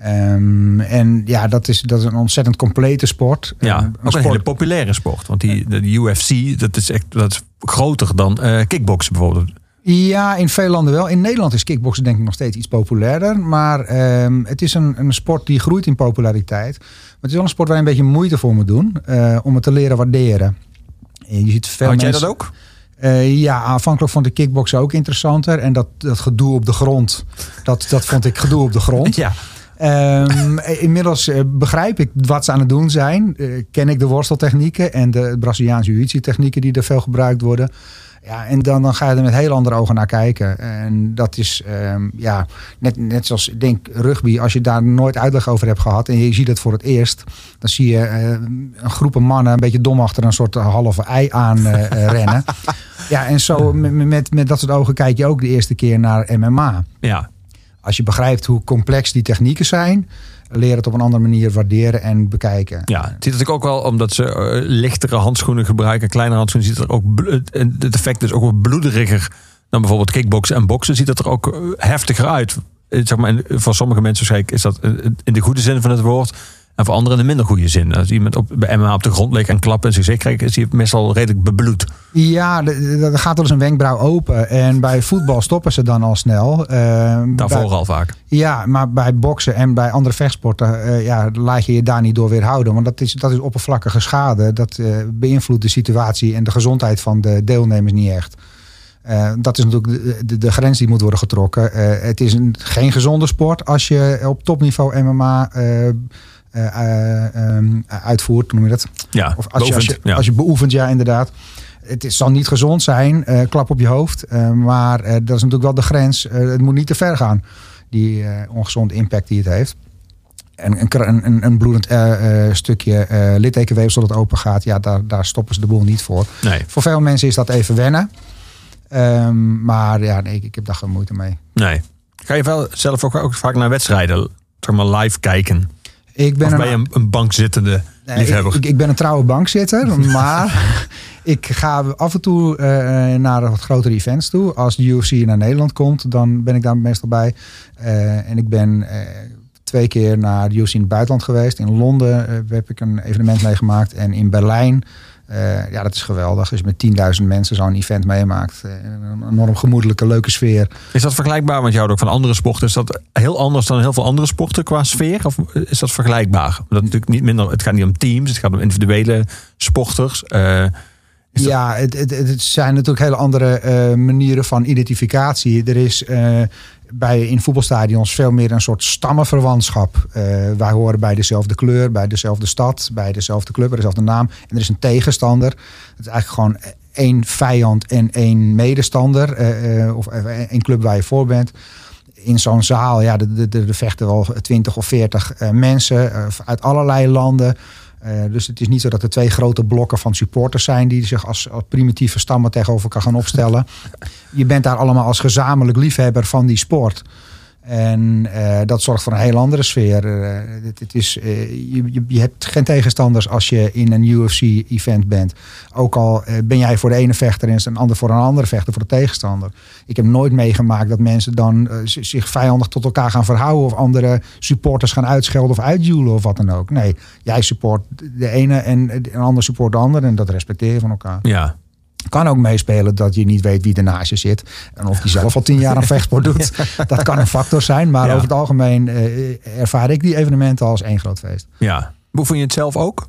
Ehm, 0.00 0.80
en 0.80 1.22
ja, 1.26 1.48
dat 1.48 1.68
is, 1.68 1.80
dat 1.80 1.98
is 1.98 2.04
een 2.04 2.14
ontzettend 2.14 2.56
complete 2.56 3.06
sport. 3.06 3.54
Ja, 3.58 3.78
Eh, 3.78 4.06
ook 4.06 4.14
een 4.14 4.22
hele 4.22 4.40
populaire 4.40 4.92
sport. 4.92 5.26
Want 5.26 5.40
die, 5.40 5.68
de, 5.68 5.80
UFC, 5.80 6.58
dat 6.58 6.76
is 6.76 6.90
echt 6.90 7.04
dat 7.08 7.32
is 7.32 7.42
groter 7.58 8.16
dan 8.16 8.38
eh 8.42 8.66
kickboksen 8.66 9.12
bijvoorbeeld. 9.12 9.50
Ja, 9.82 10.36
in 10.36 10.48
veel 10.48 10.68
landen 10.68 10.92
wel. 10.94 11.08
In 11.08 11.20
Nederland 11.20 11.52
is 11.52 11.64
kickboksen 11.64 12.04
denk 12.04 12.18
ik 12.18 12.24
nog 12.24 12.34
steeds 12.34 12.56
iets 12.56 12.66
populairder. 12.66 13.38
Maar 13.38 13.80
ehm, 13.80 14.44
het 14.44 14.62
is 14.62 14.74
een, 14.74 14.94
een 14.98 15.12
sport 15.12 15.46
die 15.46 15.58
groeit 15.60 15.86
in 15.86 15.94
populariteit. 15.94 16.78
Maar 16.78 16.88
het 17.20 17.30
is 17.30 17.32
wel 17.36 17.42
een 17.42 17.48
sport 17.48 17.68
waar 17.68 17.76
je 17.76 17.82
een 17.82 17.88
beetje 17.88 18.04
moeite 18.10 18.38
voor 18.38 18.54
moet 18.54 18.66
doen. 18.66 18.96
eh, 19.04 19.38
om 19.42 19.54
het 19.54 19.62
te 19.62 19.72
leren 19.72 19.96
waarderen. 19.96 20.56
En 21.28 21.44
je 21.44 21.50
ziet 21.50 21.66
veel 21.66 21.88
Had 21.88 22.00
jij 22.00 22.10
dat 22.10 22.24
ook? 22.24 22.52
Eh, 22.96 23.38
ja, 23.38 23.62
aanvankelijk 23.62 24.12
vond 24.12 24.26
ik 24.26 24.34
kickboksen 24.34 24.78
ook 24.78 24.92
interessanter. 24.92 25.58
En 25.58 25.72
dat, 25.72 25.86
dat 25.98 26.18
gedoe 26.20 26.54
op 26.54 26.66
de 26.66 26.72
grond, 26.72 27.24
dat, 27.62 27.86
dat 27.90 28.04
vond 28.04 28.24
ik 28.24 28.38
gedoe 28.38 28.62
op 28.62 28.72
de 28.72 28.80
grond. 28.80 29.16
Ja. 29.24 29.32
Ehm, 29.80 30.58
inmiddels 30.86 31.28
eh, 31.28 31.40
begrijp 31.46 32.00
ik 32.00 32.10
wat 32.14 32.44
ze 32.44 32.52
aan 32.52 32.58
het 32.58 32.68
doen 32.68 32.90
zijn. 32.90 33.36
Eh, 33.36 33.46
ken 33.70 33.88
ik 33.88 33.98
de 33.98 34.06
worsteltechnieken 34.06 34.92
en 34.92 35.10
de 35.10 35.36
Braziliaanse 35.40 35.92
jiu 35.92 36.20
technieken 36.20 36.60
die 36.60 36.72
er 36.72 36.82
veel 36.82 37.00
gebruikt 37.00 37.40
worden. 37.40 37.70
Ja, 38.24 38.46
en 38.46 38.58
dan, 38.58 38.82
dan 38.82 38.94
ga 38.94 39.10
je 39.10 39.16
er 39.16 39.22
met 39.22 39.34
heel 39.34 39.52
andere 39.52 39.74
ogen 39.74 39.94
naar 39.94 40.06
kijken. 40.06 40.58
En 40.58 41.14
dat 41.14 41.36
is 41.36 41.62
ehm, 41.66 42.08
ja, 42.16 42.46
net, 42.78 42.96
net 42.96 43.26
zoals 43.26 43.48
ik 43.48 43.60
denk 43.60 43.88
rugby, 43.92 44.40
als 44.40 44.52
je 44.52 44.60
daar 44.60 44.82
nooit 44.82 45.16
uitleg 45.16 45.48
over 45.48 45.66
hebt 45.66 45.80
gehad 45.80 46.08
en 46.08 46.18
je 46.18 46.34
ziet 46.34 46.48
het 46.48 46.60
voor 46.60 46.72
het 46.72 46.82
eerst, 46.82 47.24
dan 47.58 47.68
zie 47.68 47.88
je 47.88 47.98
eh, 47.98 48.30
een 48.30 48.90
groepen 48.90 49.22
mannen 49.22 49.52
een 49.52 49.58
beetje 49.58 49.80
dom 49.80 50.00
achter 50.00 50.24
een 50.24 50.32
soort 50.32 50.54
halve 50.54 51.02
ei 51.02 51.28
aan 51.30 51.66
eh, 51.66 52.04
eh, 52.04 52.10
rennen. 52.16 52.44
Ja, 53.08 53.26
en 53.26 53.40
zo 53.40 53.72
met, 53.72 53.92
met, 53.92 54.34
met 54.34 54.48
dat 54.48 54.58
soort 54.58 54.72
ogen 54.72 54.94
kijk 54.94 55.16
je 55.16 55.26
ook 55.26 55.40
de 55.40 55.48
eerste 55.48 55.74
keer 55.74 55.98
naar 55.98 56.38
MMA. 56.38 56.84
Ja. 57.00 57.30
Als 57.80 57.96
je 57.96 58.02
begrijpt 58.02 58.46
hoe 58.46 58.64
complex 58.64 59.12
die 59.12 59.22
technieken 59.22 59.66
zijn, 59.66 60.08
leer 60.48 60.76
het 60.76 60.86
op 60.86 60.94
een 60.94 61.00
andere 61.00 61.22
manier 61.22 61.50
waarderen 61.50 62.02
en 62.02 62.28
bekijken. 62.28 62.82
Ja, 62.84 63.00
het 63.00 63.08
ziet 63.10 63.32
natuurlijk 63.32 63.50
ook 63.50 63.62
wel 63.62 63.78
omdat 63.78 64.12
ze 64.12 64.24
eh, 64.24 64.60
lichtere 64.64 65.16
handschoenen 65.16 65.64
gebruiken, 65.64 66.08
kleinere 66.08 66.36
handschoenen, 66.36 66.74
ziet 66.74 66.84
er 66.84 66.90
ook 66.90 67.20
en 67.52 67.76
het 67.78 67.94
effect 67.94 68.22
is 68.22 68.32
ook 68.32 68.42
wel 68.42 68.52
bloederiger 68.52 69.30
dan 69.70 69.80
bijvoorbeeld 69.80 70.10
kickboksen 70.10 70.56
en 70.56 70.66
boksen. 70.66 70.96
Ziet 70.96 71.08
het 71.08 71.18
er 71.18 71.28
ook 71.28 71.54
eh, 71.54 71.60
heftiger 71.76 72.26
uit. 72.26 72.56
Eh, 72.88 73.00
Zeg 73.04 73.18
maar, 73.18 73.40
voor 73.48 73.74
sommige 73.74 74.00
mensen 74.00 74.44
is 74.46 74.62
dat 74.62 74.78
eh, 74.78 74.90
in 75.24 75.32
de 75.32 75.40
goede 75.40 75.60
zin 75.60 75.80
van 75.80 75.90
het 75.90 76.00
woord. 76.00 76.34
En 76.74 76.84
voor 76.86 76.94
anderen 76.94 77.18
in 77.18 77.24
de 77.24 77.28
minder 77.28 77.46
goede 77.46 77.68
zin. 77.68 77.94
Als 77.94 78.10
iemand 78.10 78.36
op, 78.36 78.50
bij 78.54 78.76
MMA 78.76 78.94
op 78.94 79.02
de 79.02 79.10
grond 79.10 79.32
ligt 79.32 79.48
en 79.48 79.58
klapt 79.58 79.84
en 79.84 79.92
zich 79.92 80.04
zeker 80.04 80.20
krijgt, 80.20 80.42
is 80.42 80.56
hij 80.56 80.66
meestal 80.70 81.12
redelijk 81.12 81.42
bebloed. 81.42 81.86
Ja, 82.12 82.64
er 82.64 83.18
gaat 83.18 83.34
wel 83.36 83.44
eens 83.44 83.50
een 83.50 83.58
wenkbrauw 83.58 83.98
open. 83.98 84.48
En 84.48 84.80
bij 84.80 85.02
voetbal 85.02 85.40
stoppen 85.42 85.72
ze 85.72 85.82
dan 85.82 86.02
al 86.02 86.16
snel. 86.16 86.66
Eh, 86.66 86.78
Daarvoor 87.36 87.58
bij- 87.68 87.68
al 87.76 87.84
vaak. 87.84 88.14
Ja, 88.26 88.66
maar 88.66 88.92
bij 88.92 89.14
boksen 89.14 89.54
en 89.54 89.74
bij 89.74 89.90
andere 89.90 90.14
vechtsporten 90.14 90.82
eh, 90.84 91.04
ja, 91.04 91.30
laat 91.32 91.64
je 91.64 91.72
je 91.72 91.82
daar 91.82 92.00
niet 92.00 92.14
door 92.14 92.28
weerhouden. 92.28 92.72
Want 92.74 92.84
dat 92.84 93.00
is, 93.00 93.12
dat 93.12 93.30
is 93.32 93.38
oppervlakkige 93.38 94.00
schade. 94.00 94.52
Dat 94.52 94.78
eh, 94.78 94.86
beïnvloedt 95.12 95.62
de 95.62 95.68
situatie 95.68 96.34
en 96.34 96.44
de 96.44 96.50
gezondheid 96.50 97.00
van 97.00 97.20
de 97.20 97.44
deelnemers 97.44 97.92
niet 97.92 98.10
echt. 98.10 98.34
Dat 99.38 99.58
is 99.58 99.64
natuurlijk 99.64 99.92
de, 100.04 100.18
de, 100.26 100.38
de 100.38 100.52
grens 100.52 100.78
die 100.78 100.88
moet 100.88 101.00
worden 101.00 101.18
getrokken. 101.18 101.70
Het 102.02 102.20
is 102.20 102.32
een, 102.32 102.54
geen 102.58 102.92
gezonde 102.92 103.26
sport 103.26 103.64
als 103.64 103.88
je 103.88 104.20
op 104.24 104.42
topniveau 104.44 105.02
MMA 105.02 105.50
eh, 106.50 106.66
eh, 106.66 107.34
ehm, 107.56 107.80
uitvoert, 107.86 108.50
hoe 108.50 108.60
noem 108.60 108.68
je 108.68 108.74
dat? 108.76 108.86
Ja, 109.10 109.34
Of 109.36 109.48
als 109.48 109.68
je, 109.68 109.74
als, 109.74 109.84
je, 109.84 109.88
beoefend, 109.90 110.08
ja. 110.08 110.14
als 110.14 110.26
je 110.26 110.32
beoefent, 110.32 110.72
ja, 110.72 110.86
inderdaad. 110.88 111.30
Het 111.80 112.04
is, 112.04 112.16
zal 112.16 112.30
niet 112.30 112.48
gezond 112.48 112.82
zijn, 112.82 113.24
eh, 113.24 113.48
klap 113.48 113.70
op 113.70 113.80
je 113.80 113.86
hoofd. 113.86 114.30
maar 114.54 115.00
eh, 115.00 115.12
dat 115.12 115.36
is 115.36 115.42
natuurlijk 115.42 115.62
wel 115.62 115.74
de 115.74 115.82
grens. 115.82 116.26
Eh, 116.26 116.48
het 116.48 116.60
moet 116.60 116.74
niet 116.74 116.86
te 116.86 116.94
ver 116.94 117.16
gaan, 117.16 117.44
die 117.88 118.24
eh, 118.24 118.54
ongezonde 118.54 118.94
impact 118.94 119.28
die 119.28 119.38
het 119.38 119.46
heeft. 119.48 119.76
En 120.54 120.80
een, 120.80 121.08
een, 121.26 121.44
een, 121.44 121.58
bloedend 121.58 121.86
eh, 121.86 122.46
eh, 122.48 122.54
stukje 122.54 122.98
eh 122.98 123.34
littekenweefsel 123.38 124.06
dat 124.06 124.16
open 124.16 124.38
gaat, 124.38 124.64
ja, 124.64 124.78
daar, 124.78 125.06
daar 125.06 125.24
stoppen 125.24 125.54
ze 125.54 125.60
de 125.60 125.66
boel 125.66 125.82
niet 125.82 126.02
voor. 126.02 126.24
Nee, 126.42 126.62
Voor 126.66 126.82
veel 126.82 127.00
mensen 127.00 127.28
is 127.28 127.34
dat 127.34 127.48
even 127.48 127.74
wennen. 127.74 128.10
Ehm, 128.88 129.64
maar 129.64 130.02
ja, 130.02 130.20
nee, 130.20 130.34
ik, 130.34 130.42
ik 130.42 130.54
heb 130.54 130.64
daar 130.64 130.74
geen 130.74 130.90
moeite 130.90 131.12
mee. 131.12 131.38
nee. 131.52 131.80
Ga 132.24 132.34
je 132.34 132.42
wel 132.42 132.66
zelf 132.72 133.04
ook, 133.04 133.14
ook 133.14 133.34
vaak 133.34 133.54
naar 133.54 133.68
wedstrijden, 133.68 134.28
zeg 134.60 134.74
maar 134.74 134.86
live 134.86 135.20
kijken? 135.20 135.70
Ik 136.12 136.36
ben 136.36 136.46
Of 136.46 136.52
een- 136.52 136.58
ben 136.58 136.72
een, 136.72 136.86
een 136.90 137.10
bankzittende 137.10 137.82
liefhebber? 138.04 138.54
ik, 138.56 138.64
ik, 138.64 138.70
ik 138.70 138.76
ben 138.76 138.88
een 138.88 138.94
trouwe 138.94 139.24
bankzitter, 139.24 139.98
maar 140.10 140.86
ik 141.22 141.46
ga 141.46 141.80
af 141.96 142.14
en 142.14 142.20
toe 142.20 142.56
eh, 142.56 142.66
naar 143.18 143.40
wat 143.40 143.60
grotere 143.60 143.94
events 143.94 144.28
toe. 144.30 144.54
Als 144.54 144.76
de 144.76 144.82
UFC 144.84 145.10
naar 145.12 145.36
Nederland 145.36 145.72
komt, 145.72 146.10
dan 146.10 146.42
ben 146.42 146.54
ik 146.54 146.62
daar 146.62 146.76
meestal 146.76 147.08
bij. 147.08 147.34
Eh, 147.74 148.30
en 148.30 148.38
ik 148.38 148.48
ben 148.48 148.82
eh, 148.88 148.98
twee 149.64 149.88
keer 149.88 150.18
naar 150.18 150.48
de 150.48 150.54
UFC 150.54 150.74
in 150.74 150.80
het 150.80 150.88
buitenland 150.88 151.22
geweest. 151.22 151.58
In 151.58 151.76
Londen 151.76 152.44
heb 152.48 152.70
ik 152.70 152.80
een 152.80 152.98
evenement 152.98 153.42
meegemaakt 153.42 153.94
en 153.94 154.12
in 154.12 154.30
Berlijn. 154.30 154.82
Eh, 155.30 155.70
ja, 155.70 155.82
dat 155.82 155.94
is 155.94 156.02
geweldig. 156.02 156.50
Als 156.50 156.60
je 156.60 156.66
met 156.66 156.78
10.000 157.22 157.26
mensen 157.28 157.56
zo'n 157.56 157.74
event 157.74 158.04
meemaakt. 158.04 158.60
Eh, 158.64 158.70
een 158.72 159.28
enorm 159.30 159.56
gemoedelijke, 159.56 160.06
leuke 160.06 160.30
sfeer. 160.30 160.70
Is 160.92 161.02
dat 161.02 161.14
vergelijkbaar? 161.14 161.70
Je 161.70 161.76
houdt 161.76 161.92
ook 161.92 161.98
van 161.98 162.08
andere 162.08 162.34
sporten. 162.34 162.66
Is 162.66 162.72
dat 162.72 163.00
heel 163.12 163.38
anders 163.38 163.66
dan 163.66 163.80
heel 163.80 163.92
veel 163.92 164.04
andere 164.04 164.26
sporten 164.26 164.64
qua 164.64 164.84
sfeer? 164.84 165.26
Of 165.26 165.36
is 165.52 165.78
dat 165.78 165.90
vergelijkbaar? 165.90 166.58
Dat 166.68 166.82
natuurlijk 166.82 167.10
niet 167.10 167.22
minder, 167.22 167.50
het 167.50 167.62
gaat 167.62 167.74
niet 167.74 167.84
om 167.84 167.98
teams, 167.98 168.30
het 168.30 168.38
gaat 168.38 168.52
om 168.52 168.60
individuele 168.60 169.24
sporters. 169.56 170.24
Eh, 170.24 170.60
dat- 171.32 171.44
Ja, 171.44 171.74
het, 171.74 171.98
het, 171.98 172.10
het 172.10 172.42
zijn 172.42 172.74
natuurlijk 172.74 173.04
hele 173.04 173.16
andere 173.16 173.96
manieren 173.96 174.44
van 174.44 174.64
identificatie. 174.64 175.64
Er 175.64 175.76
is 175.76 176.04
bij, 176.92 177.26
in 177.26 177.40
voetbalstadions 177.40 178.14
veel 178.14 178.30
meer 178.30 178.52
een 178.52 178.60
soort 178.60 178.82
stammenverwantschap. 178.84 180.06
Eh, 180.12 180.22
wij 180.56 180.70
horen 180.70 181.00
bij 181.00 181.14
dezelfde 181.14 181.54
kleur, 181.54 181.92
bij 181.92 182.06
dezelfde 182.06 182.46
stad, 182.46 182.90
bij 182.92 183.12
dezelfde 183.12 183.52
club, 183.52 183.66
bij 183.68 183.76
dezelfde 183.76 184.00
naam. 184.02 184.28
En 184.48 184.56
er 184.56 184.60
is 184.62 184.68
een 184.68 184.78
tegenstander. 184.78 185.48
Het 185.50 185.98
is 185.98 186.06
eigenlijk 186.06 186.28
gewoon 186.34 186.74
één 186.92 187.24
vijand 187.24 187.86
en 187.86 188.10
één 188.10 188.54
medestander. 188.54 189.32
eh, 189.32 189.84
eh, 189.86 189.96
of 189.96 190.06
één 190.06 190.62
club 190.62 190.82
waar 190.82 190.96
je 190.96 191.02
voor 191.02 191.26
bent. 191.26 191.50
In 192.14 192.38
zo'n 192.38 192.62
zaal, 192.62 193.00
ja, 193.02 193.18
er- 193.50 193.74
vechten 193.74 194.06
wel 194.06 194.26
twintig 194.40 194.76
of 194.76 194.86
veertig 194.86 195.32
mensen 195.52 196.12
uit 196.44 196.62
allerlei 196.62 197.08
landen. 197.08 197.56
Eh, 198.00 198.24
dus 198.30 198.46
het 198.46 198.60
is 198.60 198.68
niet 198.68 198.80
zo 198.80 198.88
dat 198.88 199.02
er 199.02 199.08
twee 199.08 199.30
grote 199.30 199.64
blokken 199.64 199.98
van 199.98 200.14
supporters 200.14 200.64
zijn 200.64 200.88
die 200.88 201.06
zich 201.06 201.26
als, 201.26 201.50
als 201.50 201.62
primitieve 201.68 202.18
stammen 202.18 202.50
tegenover 202.50 202.84
elkaar 202.84 203.02
gaan 203.02 203.14
opstellen. 203.14 203.66
Je 204.30 204.44
bent 204.44 204.64
daar 204.64 204.76
allemaal 204.76 205.04
als 205.04 205.20
gezamenlijk 205.20 205.78
liefhebber 205.78 206.24
van 206.24 206.46
die 206.46 206.56
sport. 206.56 207.02
En 207.60 208.26
eh, 208.32 208.60
dat 208.66 208.82
zorgt 208.82 209.02
voor 209.02 209.12
een 209.12 209.18
heel 209.18 209.36
andere 209.36 209.62
sfeer. 209.62 210.22
Eh, 210.22 210.38
het, 210.78 210.94
is, 210.94 211.18
eh, 211.18 211.50
je, 211.74 212.04
je, 212.08 212.20
hebt 212.20 212.46
geen 212.46 212.64
tegenstanders 212.64 213.28
als 213.28 213.48
je 213.48 213.70
in 213.72 213.92
een 213.92 214.04
UFC-event 214.04 215.08
bent. 215.08 215.34
Ook 215.74 215.96
al 215.96 216.22
ben 216.44 216.58
jij 216.58 216.76
voor 216.76 216.90
de 216.90 216.96
ene 216.96 217.14
vechter 217.14 217.48
en 217.48 217.58
een 217.64 217.76
ander 217.76 217.96
voor 217.96 218.10
een 218.10 218.16
andere 218.16 218.46
vechter 218.46 218.72
voor 218.72 218.82
de 218.82 218.88
tegenstander. 218.88 219.50
Ik 219.86 219.96
heb 219.96 220.04
nooit 220.04 220.32
meegemaakt 220.32 220.88
dat 220.88 220.98
mensen 220.98 221.34
dan 221.34 221.68
zich 221.84 222.28
vijandig 222.28 222.68
tot 222.68 222.84
elkaar 222.84 223.10
gaan 223.10 223.24
verhouden. 223.24 223.64
Of 223.64 223.74
andere 223.74 224.22
supporters 224.38 224.92
gaan 224.92 225.06
uitschelden 225.06 225.50
of 225.50 225.60
uitjoelen 225.60 226.14
of 226.14 226.22
wat 226.22 226.36
dan 226.36 226.50
ook. 226.50 226.70
Nee, 226.70 226.96
jij 227.22 227.42
support 227.42 227.84
de 228.16 228.28
ene 228.28 228.56
en 228.56 228.90
een 229.12 229.20
ander 229.20 229.42
support 229.42 229.72
de 229.72 229.78
ander. 229.78 230.04
En 230.04 230.14
dat 230.14 230.30
respecteer 230.30 230.72
je 230.72 230.80
van 230.80 230.90
elkaar. 230.90 231.18
ja. 231.22 231.56
Kan 232.10 232.28
ook 232.28 232.36
meespelen 232.36 232.94
dat 232.94 233.14
je 233.14 233.24
niet 233.24 233.40
weet 233.40 233.62
wie 233.64 233.74
ernaast 233.74 234.10
je 234.10 234.16
zit. 234.16 234.42
En 234.74 234.86
of 234.86 235.00
die 235.00 235.10
zelf 235.10 235.36
al 235.36 235.42
tien 235.42 235.58
jaar 235.58 235.76
aan 235.76 235.82
vechtsport 235.96 236.24
doet. 236.24 236.52
Dat 236.86 237.02
kan 237.02 237.18
een 237.18 237.26
factor 237.26 237.62
zijn. 237.62 237.90
Maar 237.90 238.06
Ja. 238.06 238.10
over 238.12 238.22
het 238.28 238.32
algemeen 238.32 238.88
eh, 238.88 239.58
ervaar 239.60 239.90
ik 239.90 240.00
die 240.02 240.16
evenementen 240.16 240.66
als 240.66 240.82
één 240.82 241.00
groot 241.00 241.18
feest. 241.18 241.46
ja. 241.58 241.92
Beoefen 242.12 242.36
je 242.36 242.42
het 242.42 242.52
zelf 242.52 242.76
ook? 242.76 243.08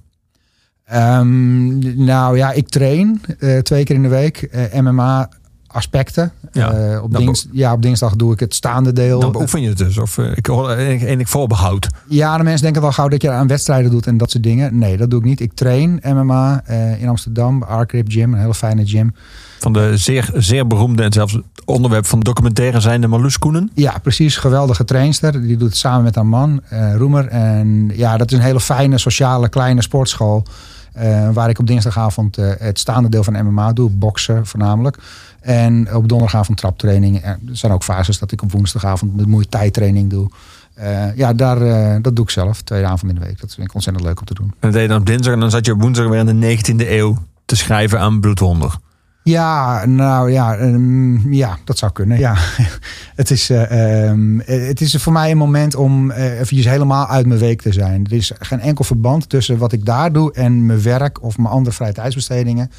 Ehm, 0.85 2.03
nou 2.05 2.37
ja, 2.37 2.51
ik 2.51 2.69
train 2.69 3.21
eh, 3.39 3.57
twee 3.57 3.83
keer 3.83 3.95
in 3.95 4.01
de 4.01 4.07
week. 4.07 4.37
eh, 4.41 4.79
MMA 4.81 5.29
aspecten. 5.71 6.31
Ja. 6.51 6.71
Eh, 6.71 7.03
op, 7.03 7.11
Dan 7.11 7.25
dings, 7.25 7.47
ja, 7.51 7.73
op 7.73 7.81
dinsdag 7.81 8.15
doe 8.15 8.33
ik 8.33 8.39
het 8.39 8.55
staande 8.55 8.93
deel. 8.93 9.19
Dan 9.19 9.31
beoefen 9.31 9.61
je 9.61 9.67
het 9.67 9.77
dus? 9.77 9.97
Of 9.97 10.17
eh, 10.17 10.37
ik 10.37 10.45
hoor 10.45 10.75
enig 10.75 11.29
voorbehoud. 11.29 11.87
Ja, 12.07 12.37
de 12.37 12.43
mensen 12.43 12.63
denken 12.63 12.81
wel 12.81 12.91
gauw 12.91 13.07
dat 13.07 13.21
je 13.21 13.29
aan 13.29 13.47
wedstrijden 13.47 13.91
doet 13.91 14.07
en 14.07 14.17
dat 14.17 14.31
soort 14.31 14.43
dingen. 14.43 14.77
Nee, 14.77 14.97
dat 14.97 15.09
doe 15.09 15.19
ik 15.19 15.25
niet. 15.25 15.39
Ik 15.39 15.53
train 15.53 16.01
MMA 16.03 16.61
eh, 16.65 17.01
in 17.01 17.07
Amsterdam, 17.07 17.63
Arcrip 17.63 18.11
Gym, 18.11 18.33
een 18.33 18.39
hele 18.39 18.53
fijne 18.53 18.85
gym. 18.85 19.15
Van 19.59 19.73
de 19.73 19.97
zeer, 19.97 20.29
zeer 20.35 20.67
beroemde 20.67 21.03
en 21.03 21.13
zelfs 21.13 21.39
onderwerp 21.65 22.05
van 22.05 22.19
documentaire 22.19 22.79
zijn 22.79 23.01
de 23.01 23.07
Marloes 23.07 23.39
Koenen. 23.39 23.71
Ja, 23.73 23.97
precies. 24.01 24.37
Geweldige 24.37 24.85
trainster. 24.85 25.41
Die 25.41 25.57
doet 25.57 25.69
het 25.69 25.77
samen 25.77 26.03
met 26.03 26.15
haar 26.15 26.25
man, 26.25 26.61
Roemer. 26.97 27.27
En 27.27 27.91
ja, 27.95 28.17
dat 28.17 28.31
is 28.31 28.37
een 28.37 28.43
hele 28.43 28.59
fijne, 28.59 28.97
sociale, 28.97 29.49
kleine 29.49 29.81
sportschool. 29.81 30.45
Eh, 30.91 31.29
waar 31.29 31.49
ik 31.49 31.59
op 31.59 31.67
dinsdagavond 31.67 32.37
eh, 32.37 32.49
het 32.57 32.79
staande 32.79 33.09
deel 33.09 33.23
van 33.23 33.45
MMA 33.45 33.73
doe. 33.73 33.89
Boksen 33.89 34.45
voornamelijk. 34.45 34.97
En 35.39 35.95
op 35.95 36.09
donderdagavond 36.09 36.57
traptraining. 36.57 37.23
Er 37.23 37.37
zijn 37.51 37.71
ook 37.71 37.83
fases 37.83 38.19
dat 38.19 38.31
ik 38.31 38.41
op 38.41 38.51
woensdagavond 38.51 39.17
de 39.17 39.27
Muay 39.27 39.45
Thai 39.49 39.71
training 39.71 40.09
doe. 40.09 40.29
Eh, 40.73 41.15
ja, 41.15 41.33
daar, 41.33 41.59
dat 42.01 42.15
doe 42.15 42.25
ik 42.25 42.31
zelf. 42.31 42.61
Twee 42.61 42.85
avonden 42.85 43.15
in 43.17 43.21
de 43.21 43.27
week. 43.27 43.39
Dat 43.39 43.53
vind 43.53 43.67
ik 43.67 43.73
ontzettend 43.73 44.05
leuk 44.05 44.19
om 44.19 44.25
te 44.25 44.33
doen. 44.33 44.45
En 44.45 44.55
dat 44.59 44.71
deed 44.71 44.81
je 44.81 44.87
dan 44.87 44.99
op 44.99 45.05
dinsdag 45.05 45.33
en 45.33 45.39
dan 45.39 45.49
zat 45.49 45.65
je 45.65 45.71
op 45.71 45.81
woensdag 45.81 46.07
weer 46.07 46.27
in 46.27 46.39
de 46.39 46.57
19e 46.57 46.89
eeuw 46.89 47.17
te 47.45 47.55
schrijven 47.55 47.99
aan 47.99 48.19
Bloedwonder. 48.19 48.77
Ja, 49.23 49.85
nou 49.85 50.31
ja, 50.31 50.55
ehm, 50.55 51.33
ja, 51.33 51.57
dat 51.63 51.77
zou 51.77 51.91
kunnen. 51.91 52.19
Ja. 52.19 52.35
het, 53.21 53.31
is, 53.31 53.49
eh, 53.49 54.07
ehm, 54.09 54.39
eh, 54.39 54.67
het 54.67 54.81
is 54.81 54.95
voor 54.95 55.13
mij 55.13 55.31
een 55.31 55.37
moment 55.37 55.75
om 55.75 56.11
eh 56.11 56.39
eventjes 56.39 56.65
helemaal 56.65 57.07
uit 57.07 57.25
mijn 57.25 57.39
week 57.39 57.61
te 57.61 57.73
zijn. 57.73 58.05
Er 58.05 58.13
is 58.13 58.31
geen 58.39 58.59
enkel 58.59 58.83
verband 58.83 59.29
tussen 59.29 59.57
wat 59.57 59.71
ik 59.71 59.85
daar 59.85 60.11
doe 60.11 60.33
en 60.33 60.65
mijn 60.65 60.81
werk 60.81 61.23
of 61.23 61.37
mijn 61.37 61.53
andere 61.53 61.75
vrije 61.75 61.93
tijdsbestedingen. 61.93 62.71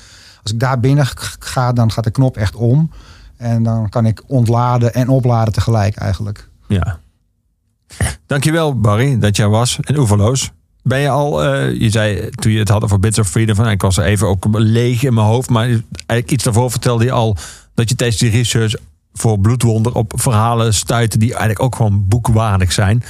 Als 0.42 0.52
ik 0.52 0.60
daar 0.60 0.80
binnen 0.80 1.06
ga, 1.38 1.72
dan 1.72 1.92
gaat 1.92 2.04
de 2.04 2.10
knop 2.10 2.36
echt 2.36 2.54
om. 2.54 2.90
En 3.36 3.62
dan 3.62 3.88
kan 3.88 4.06
ik 4.06 4.22
ontladen 4.26 4.94
en 4.94 5.08
opladen 5.08 5.52
tegelijk 5.52 5.96
eigenlijk. 5.96 6.48
Ja. 6.68 6.98
Dankjewel 8.26 8.80
Barry 8.80 9.18
dat 9.18 9.36
jij 9.36 9.48
was 9.48 9.78
in 9.80 9.98
Oeverloos. 9.98 10.52
Ben 10.82 10.98
je 10.98 11.08
al, 11.08 11.44
eh, 11.44 11.80
je 11.80 11.90
zei 11.90 12.30
toen 12.30 12.52
je 12.52 12.58
het 12.58 12.68
had 12.68 12.84
over 12.84 13.00
Bits 13.00 13.18
of 13.18 13.28
Freedom, 13.28 13.56
van, 13.56 13.68
ik 13.68 13.82
was 13.82 13.96
er 13.96 14.04
even 14.04 14.26
ook 14.26 14.46
leeg 14.50 15.04
in 15.04 15.14
mijn 15.14 15.26
hoofd, 15.26 15.50
maar 15.50 15.64
eigenlijk 15.64 16.30
iets 16.30 16.44
daarvoor 16.44 16.70
vertelde 16.70 17.04
je 17.04 17.12
al 17.12 17.36
dat 17.74 17.88
je 17.88 17.94
tijdens 17.94 18.20
die 18.20 18.30
research 18.30 18.74
voor 19.12 19.38
Bloedwonder 19.38 19.94
op 19.94 20.12
verhalen 20.16 20.74
stuitte 20.74 21.18
die 21.18 21.30
eigenlijk 21.30 21.62
ook 21.62 21.76
gewoon 21.76 22.08
boekwaardig 22.08 22.72
zijn. 22.72 23.02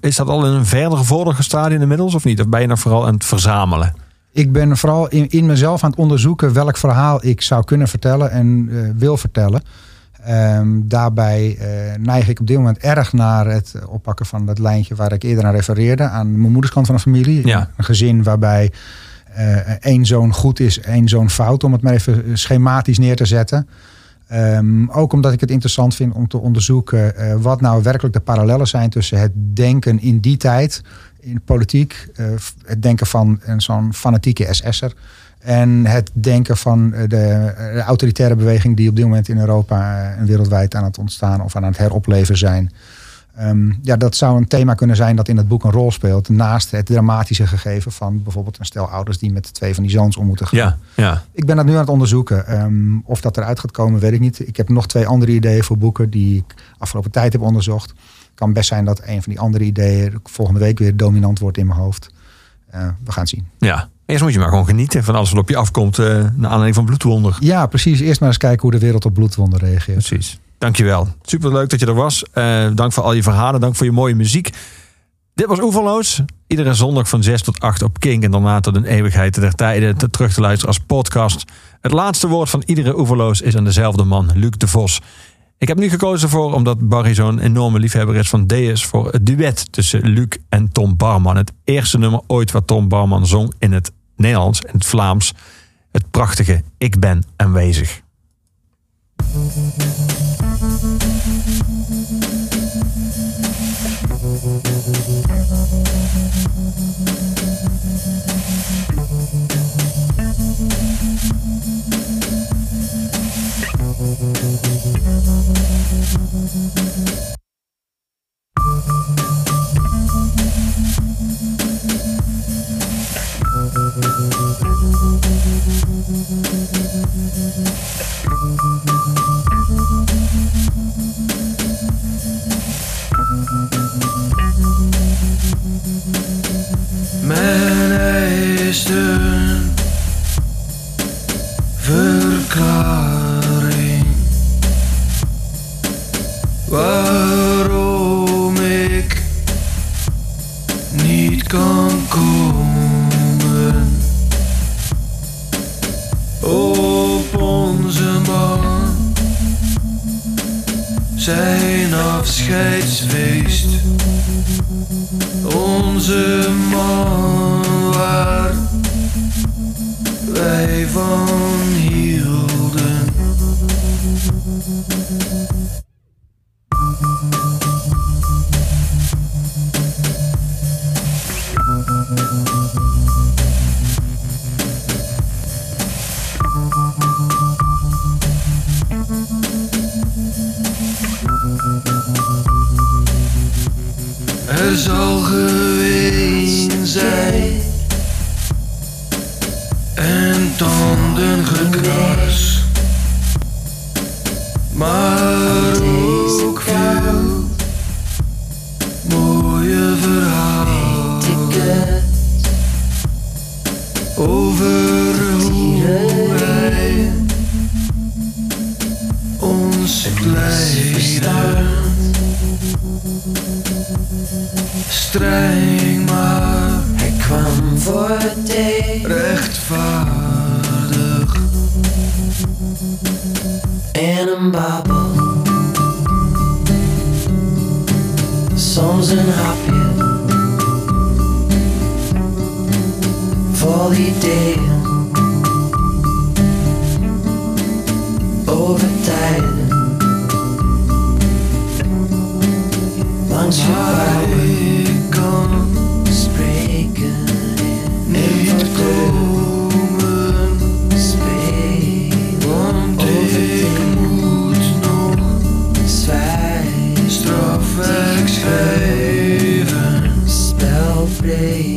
Is 0.00 0.16
dat 0.16 0.28
al 0.28 0.46
in 0.46 0.52
een 0.52 0.66
verder 0.66 0.98
gevorderd 0.98 1.44
stadium 1.44 1.82
inmiddels 1.82 2.14
of 2.14 2.24
niet? 2.24 2.40
Of 2.40 2.48
ben 2.48 2.60
je 2.60 2.66
nog 2.66 2.78
vooral 2.78 3.06
aan 3.06 3.14
het 3.14 3.24
verzamelen? 3.24 3.94
Ik 4.32 4.52
ben 4.52 4.76
vooral 4.76 5.08
in, 5.08 5.28
in 5.28 5.46
mezelf 5.46 5.84
aan 5.84 5.90
het 5.90 5.98
onderzoeken 5.98 6.52
welk 6.52 6.76
verhaal 6.76 7.26
ik 7.26 7.42
zou 7.42 7.64
kunnen 7.64 7.88
vertellen 7.88 8.30
en 8.30 8.68
eh, 8.70 8.90
wil 8.96 9.16
vertellen. 9.16 9.62
Ehm, 10.26 10.80
daarbij 10.84 11.56
eh, 11.58 11.68
neig 11.98 12.28
ik 12.28 12.40
op 12.40 12.46
dit 12.46 12.56
moment 12.56 12.78
erg 12.78 13.12
naar 13.12 13.46
het 13.46 13.74
oppakken 13.88 14.26
van 14.26 14.46
dat 14.46 14.58
lijntje 14.58 14.94
waar 14.94 15.12
ik 15.12 15.22
eerder 15.22 15.44
aan 15.44 15.54
refereerde. 15.54 16.02
Aan 16.02 16.40
mijn 16.40 16.52
moederskant 16.52 16.86
van 16.86 16.94
de 16.94 17.00
familie. 17.00 17.46
Ja. 17.46 17.70
Een 17.76 17.84
gezin 17.84 18.22
waarbij 18.22 18.72
eh, 19.34 19.56
één 19.80 20.06
zoon 20.06 20.32
goed 20.32 20.60
is, 20.60 20.80
één 20.80 21.08
zoon 21.08 21.30
fout. 21.30 21.64
Om 21.64 21.72
het 21.72 21.82
maar 21.82 21.92
even 21.92 22.38
schematisch 22.38 22.98
neer 22.98 23.16
te 23.16 23.24
zetten. 23.24 23.68
Ehm, 24.28 24.88
ook 24.88 25.12
omdat 25.12 25.32
ik 25.32 25.40
het 25.40 25.50
interessant 25.50 25.94
vind 25.94 26.14
om 26.14 26.28
te 26.28 26.38
onderzoeken 26.38 27.16
eh, 27.16 27.34
wat 27.34 27.60
nou 27.60 27.82
werkelijk 27.82 28.14
de 28.14 28.20
parallellen 28.20 28.66
zijn 28.66 28.90
tussen 28.90 29.20
het 29.20 29.32
denken 29.34 30.00
in 30.00 30.20
die 30.20 30.36
tijd, 30.36 30.82
in 31.20 31.40
politiek, 31.44 32.08
het 32.64 32.82
denken 32.82 33.06
van 33.06 33.40
een 33.44 33.60
zo'n 33.60 33.94
fanatieke 33.94 34.46
SS'er 34.50 34.92
en 35.46 35.86
het 35.86 36.10
denken 36.12 36.56
van 36.56 36.92
eh, 36.92 37.00
de, 37.00 37.52
de 37.74 37.82
autoritaire 37.86 38.36
beweging 38.36 38.76
die 38.76 38.88
op 38.88 38.96
dit 38.96 39.04
moment 39.04 39.28
in 39.28 39.38
Europa 39.38 39.98
eh, 39.98 40.18
en 40.18 40.26
wereldwijd 40.26 40.74
aan 40.74 40.84
het 40.84 40.98
ontstaan 40.98 41.42
of 41.42 41.56
aan 41.56 41.62
het 41.62 41.78
heropleven 41.78 42.36
zijn. 42.36 42.72
Ehm, 43.36 43.72
ja, 43.82 43.96
dat 43.96 44.16
zou 44.16 44.36
een 44.36 44.48
thema 44.48 44.74
kunnen 44.74 44.96
zijn 44.96 45.16
dat 45.16 45.28
in 45.28 45.36
het 45.36 45.48
boek 45.48 45.64
een 45.64 45.70
rol 45.70 45.92
speelt. 45.92 46.28
Naast 46.28 46.70
het 46.70 46.86
dramatische 46.86 47.46
gegeven 47.46 47.92
van 47.92 48.22
bijvoorbeeld 48.22 48.58
een 48.58 48.64
stel 48.64 48.88
ouders 48.88 49.18
die 49.18 49.32
met 49.32 49.54
twee 49.54 49.74
van 49.74 49.82
die 49.82 49.92
zoons 49.92 50.16
om 50.16 50.26
moeten 50.26 50.46
gaan. 50.46 50.58
Ja, 50.58 50.78
ja. 50.94 51.22
Ik 51.32 51.46
ben 51.46 51.56
dat 51.56 51.64
nu 51.64 51.72
aan 51.72 51.78
het 51.78 51.88
onderzoeken. 51.88 52.46
Ehm, 52.46 52.98
of 53.04 53.20
dat 53.20 53.36
eruit 53.36 53.60
gaat 53.60 53.70
komen, 53.70 54.00
weet 54.00 54.12
ik 54.12 54.20
niet. 54.20 54.48
Ik 54.48 54.56
heb 54.56 54.68
nog 54.68 54.86
twee 54.86 55.06
andere 55.06 55.32
ideeën 55.32 55.64
voor 55.64 55.78
boeken 55.78 56.10
die 56.10 56.36
ik 56.36 56.54
afgelopen 56.78 57.10
tijd 57.10 57.32
heb 57.32 57.42
onderzocht. 57.42 57.88
Het 57.88 58.34
kan 58.34 58.52
best 58.52 58.68
zijn 58.68 58.84
dat 58.84 59.00
een 59.04 59.22
van 59.22 59.32
die 59.32 59.40
andere 59.40 59.64
ideeën 59.64 60.20
volgende 60.24 60.60
week 60.60 60.78
weer 60.78 60.96
dominant 60.96 61.38
wordt 61.38 61.58
in 61.58 61.66
mijn 61.66 61.78
hoofd. 61.78 62.10
Eh, 62.66 62.88
we 63.04 63.12
gaan 63.12 63.22
het 63.22 63.28
zien. 63.28 63.46
ja. 63.58 63.88
Eerst 64.06 64.22
moet 64.22 64.32
je 64.32 64.38
maar 64.38 64.48
gewoon 64.48 64.66
genieten 64.66 65.04
van 65.04 65.14
alles 65.14 65.30
wat 65.30 65.40
op 65.40 65.48
je 65.48 65.56
afkomt 65.56 65.98
eh 65.98 66.06
naar 66.06 66.30
aanleiding 66.50 66.74
van 66.74 66.84
Bloedwonder. 66.84 67.36
Ja, 67.40 67.66
precies. 67.66 68.00
Eerst 68.00 68.20
maar 68.20 68.28
eens 68.28 68.38
kijken 68.38 68.62
hoe 68.62 68.70
de 68.70 68.78
wereld 68.78 69.04
op 69.04 69.14
bloedwonden 69.14 69.58
reageert. 69.58 70.06
Precies. 70.06 70.38
Dankjewel. 70.58 71.08
Super 71.22 71.52
leuk 71.52 71.68
dat 71.70 71.80
je 71.80 71.86
er 71.86 71.94
was. 71.94 72.24
Eh, 72.32 72.66
dank 72.74 72.92
voor 72.92 73.02
al 73.02 73.12
je 73.12 73.22
verhalen. 73.22 73.60
Dank 73.60 73.76
voor 73.76 73.86
je 73.86 73.92
mooie 73.92 74.14
muziek. 74.14 74.50
Dit 75.34 75.46
was 75.46 75.60
Oeverloos. 75.60 76.22
Iedere 76.46 76.74
zondag 76.74 77.08
van 77.08 77.22
6 77.22 77.42
tot 77.42 77.60
8 77.60 77.82
op 77.82 78.00
Kink. 78.00 78.22
En 78.22 78.30
daarna 78.30 78.60
tot 78.60 78.76
een 78.76 78.84
eeuwigheid 78.84 79.34
der 79.34 79.54
tijden 79.54 79.96
te 79.96 80.10
terug 80.10 80.32
te 80.34 80.40
luisteren 80.40 80.74
als 80.74 80.84
podcast. 80.86 81.44
Het 81.80 81.92
laatste 81.92 82.28
woord 82.28 82.50
van 82.50 82.62
iedere 82.66 82.98
Oeverloos 82.98 83.40
is 83.40 83.56
aan 83.56 83.64
dezelfde 83.64 84.04
man, 84.04 84.30
Luc 84.34 84.50
de 84.50 84.68
Vos. 84.68 85.00
Ik 85.58 85.68
heb 85.68 85.78
nu 85.78 85.88
gekozen 85.88 86.28
voor, 86.28 86.54
omdat 86.54 86.88
Barry 86.88 87.14
zo'n 87.14 87.38
enorme 87.38 87.78
liefhebber 87.78 88.16
is 88.16 88.28
van 88.28 88.46
Deus, 88.46 88.84
voor 88.84 89.12
het 89.12 89.26
duet 89.26 89.72
tussen 89.72 90.08
Luc 90.08 90.28
en 90.48 90.72
Tom 90.72 90.96
Barman. 90.96 91.36
Het 91.36 91.52
eerste 91.64 91.98
nummer 91.98 92.20
ooit 92.26 92.50
wat 92.50 92.66
Tom 92.66 92.88
Barman 92.88 93.26
zong 93.26 93.52
in 93.58 93.72
het 93.72 93.92
Nederlands 94.16 94.62
en 94.62 94.72
het 94.72 94.86
Vlaams. 94.86 95.32
Het 95.92 96.10
prachtige 96.10 96.62
Ik 96.78 96.98
ben 96.98 97.22
aanwezig. 97.36 98.02
Mijn 137.22 137.90
verklaring 141.76 143.15
waarom 146.76 148.56
ik 148.56 149.22
niet 151.04 151.42
kan 151.42 151.90
komen 152.08 153.98
op 156.40 157.40
onze 157.40 158.20
man 158.26 158.60
zijn 161.14 161.94
afscheidsfeest 161.94 163.68
onze 165.54 166.48
man 166.70 167.62
waar 167.92 168.54
wij 170.32 170.86
van 170.92 171.28
hielden. 171.88 172.36
Er 194.46 194.76
zal 194.76 195.18
geween 195.18 196.86
zijn 196.86 197.62
en 199.94 200.52
tanden 200.56 201.46
gekras, 201.46 202.45
maar 204.76 205.76
ook 206.42 206.60
veel 206.60 207.44
mooie 209.08 209.94
verhalen 210.00 211.20
over 214.16 215.14
hoe 215.42 216.28
wij 216.28 217.12
ons 219.40 220.08
leiden. 220.24 221.66
Streng 224.88 226.10
maar, 226.10 226.82
hij 226.92 227.12
kwam 227.18 227.78
voor 227.78 228.18
thee. 228.44 229.06
Rechtvaardig 229.06 230.25
in 233.96 234.28
een 234.28 234.50
babbel. 234.50 235.10
Soms 238.54 239.10
een 239.10 239.32
hapje 239.32 239.84
vol 243.52 243.92
ideeën 243.92 244.82
over 248.46 248.88
tijden. 249.04 249.68
Langs 253.28 253.62
pray. 271.26 271.75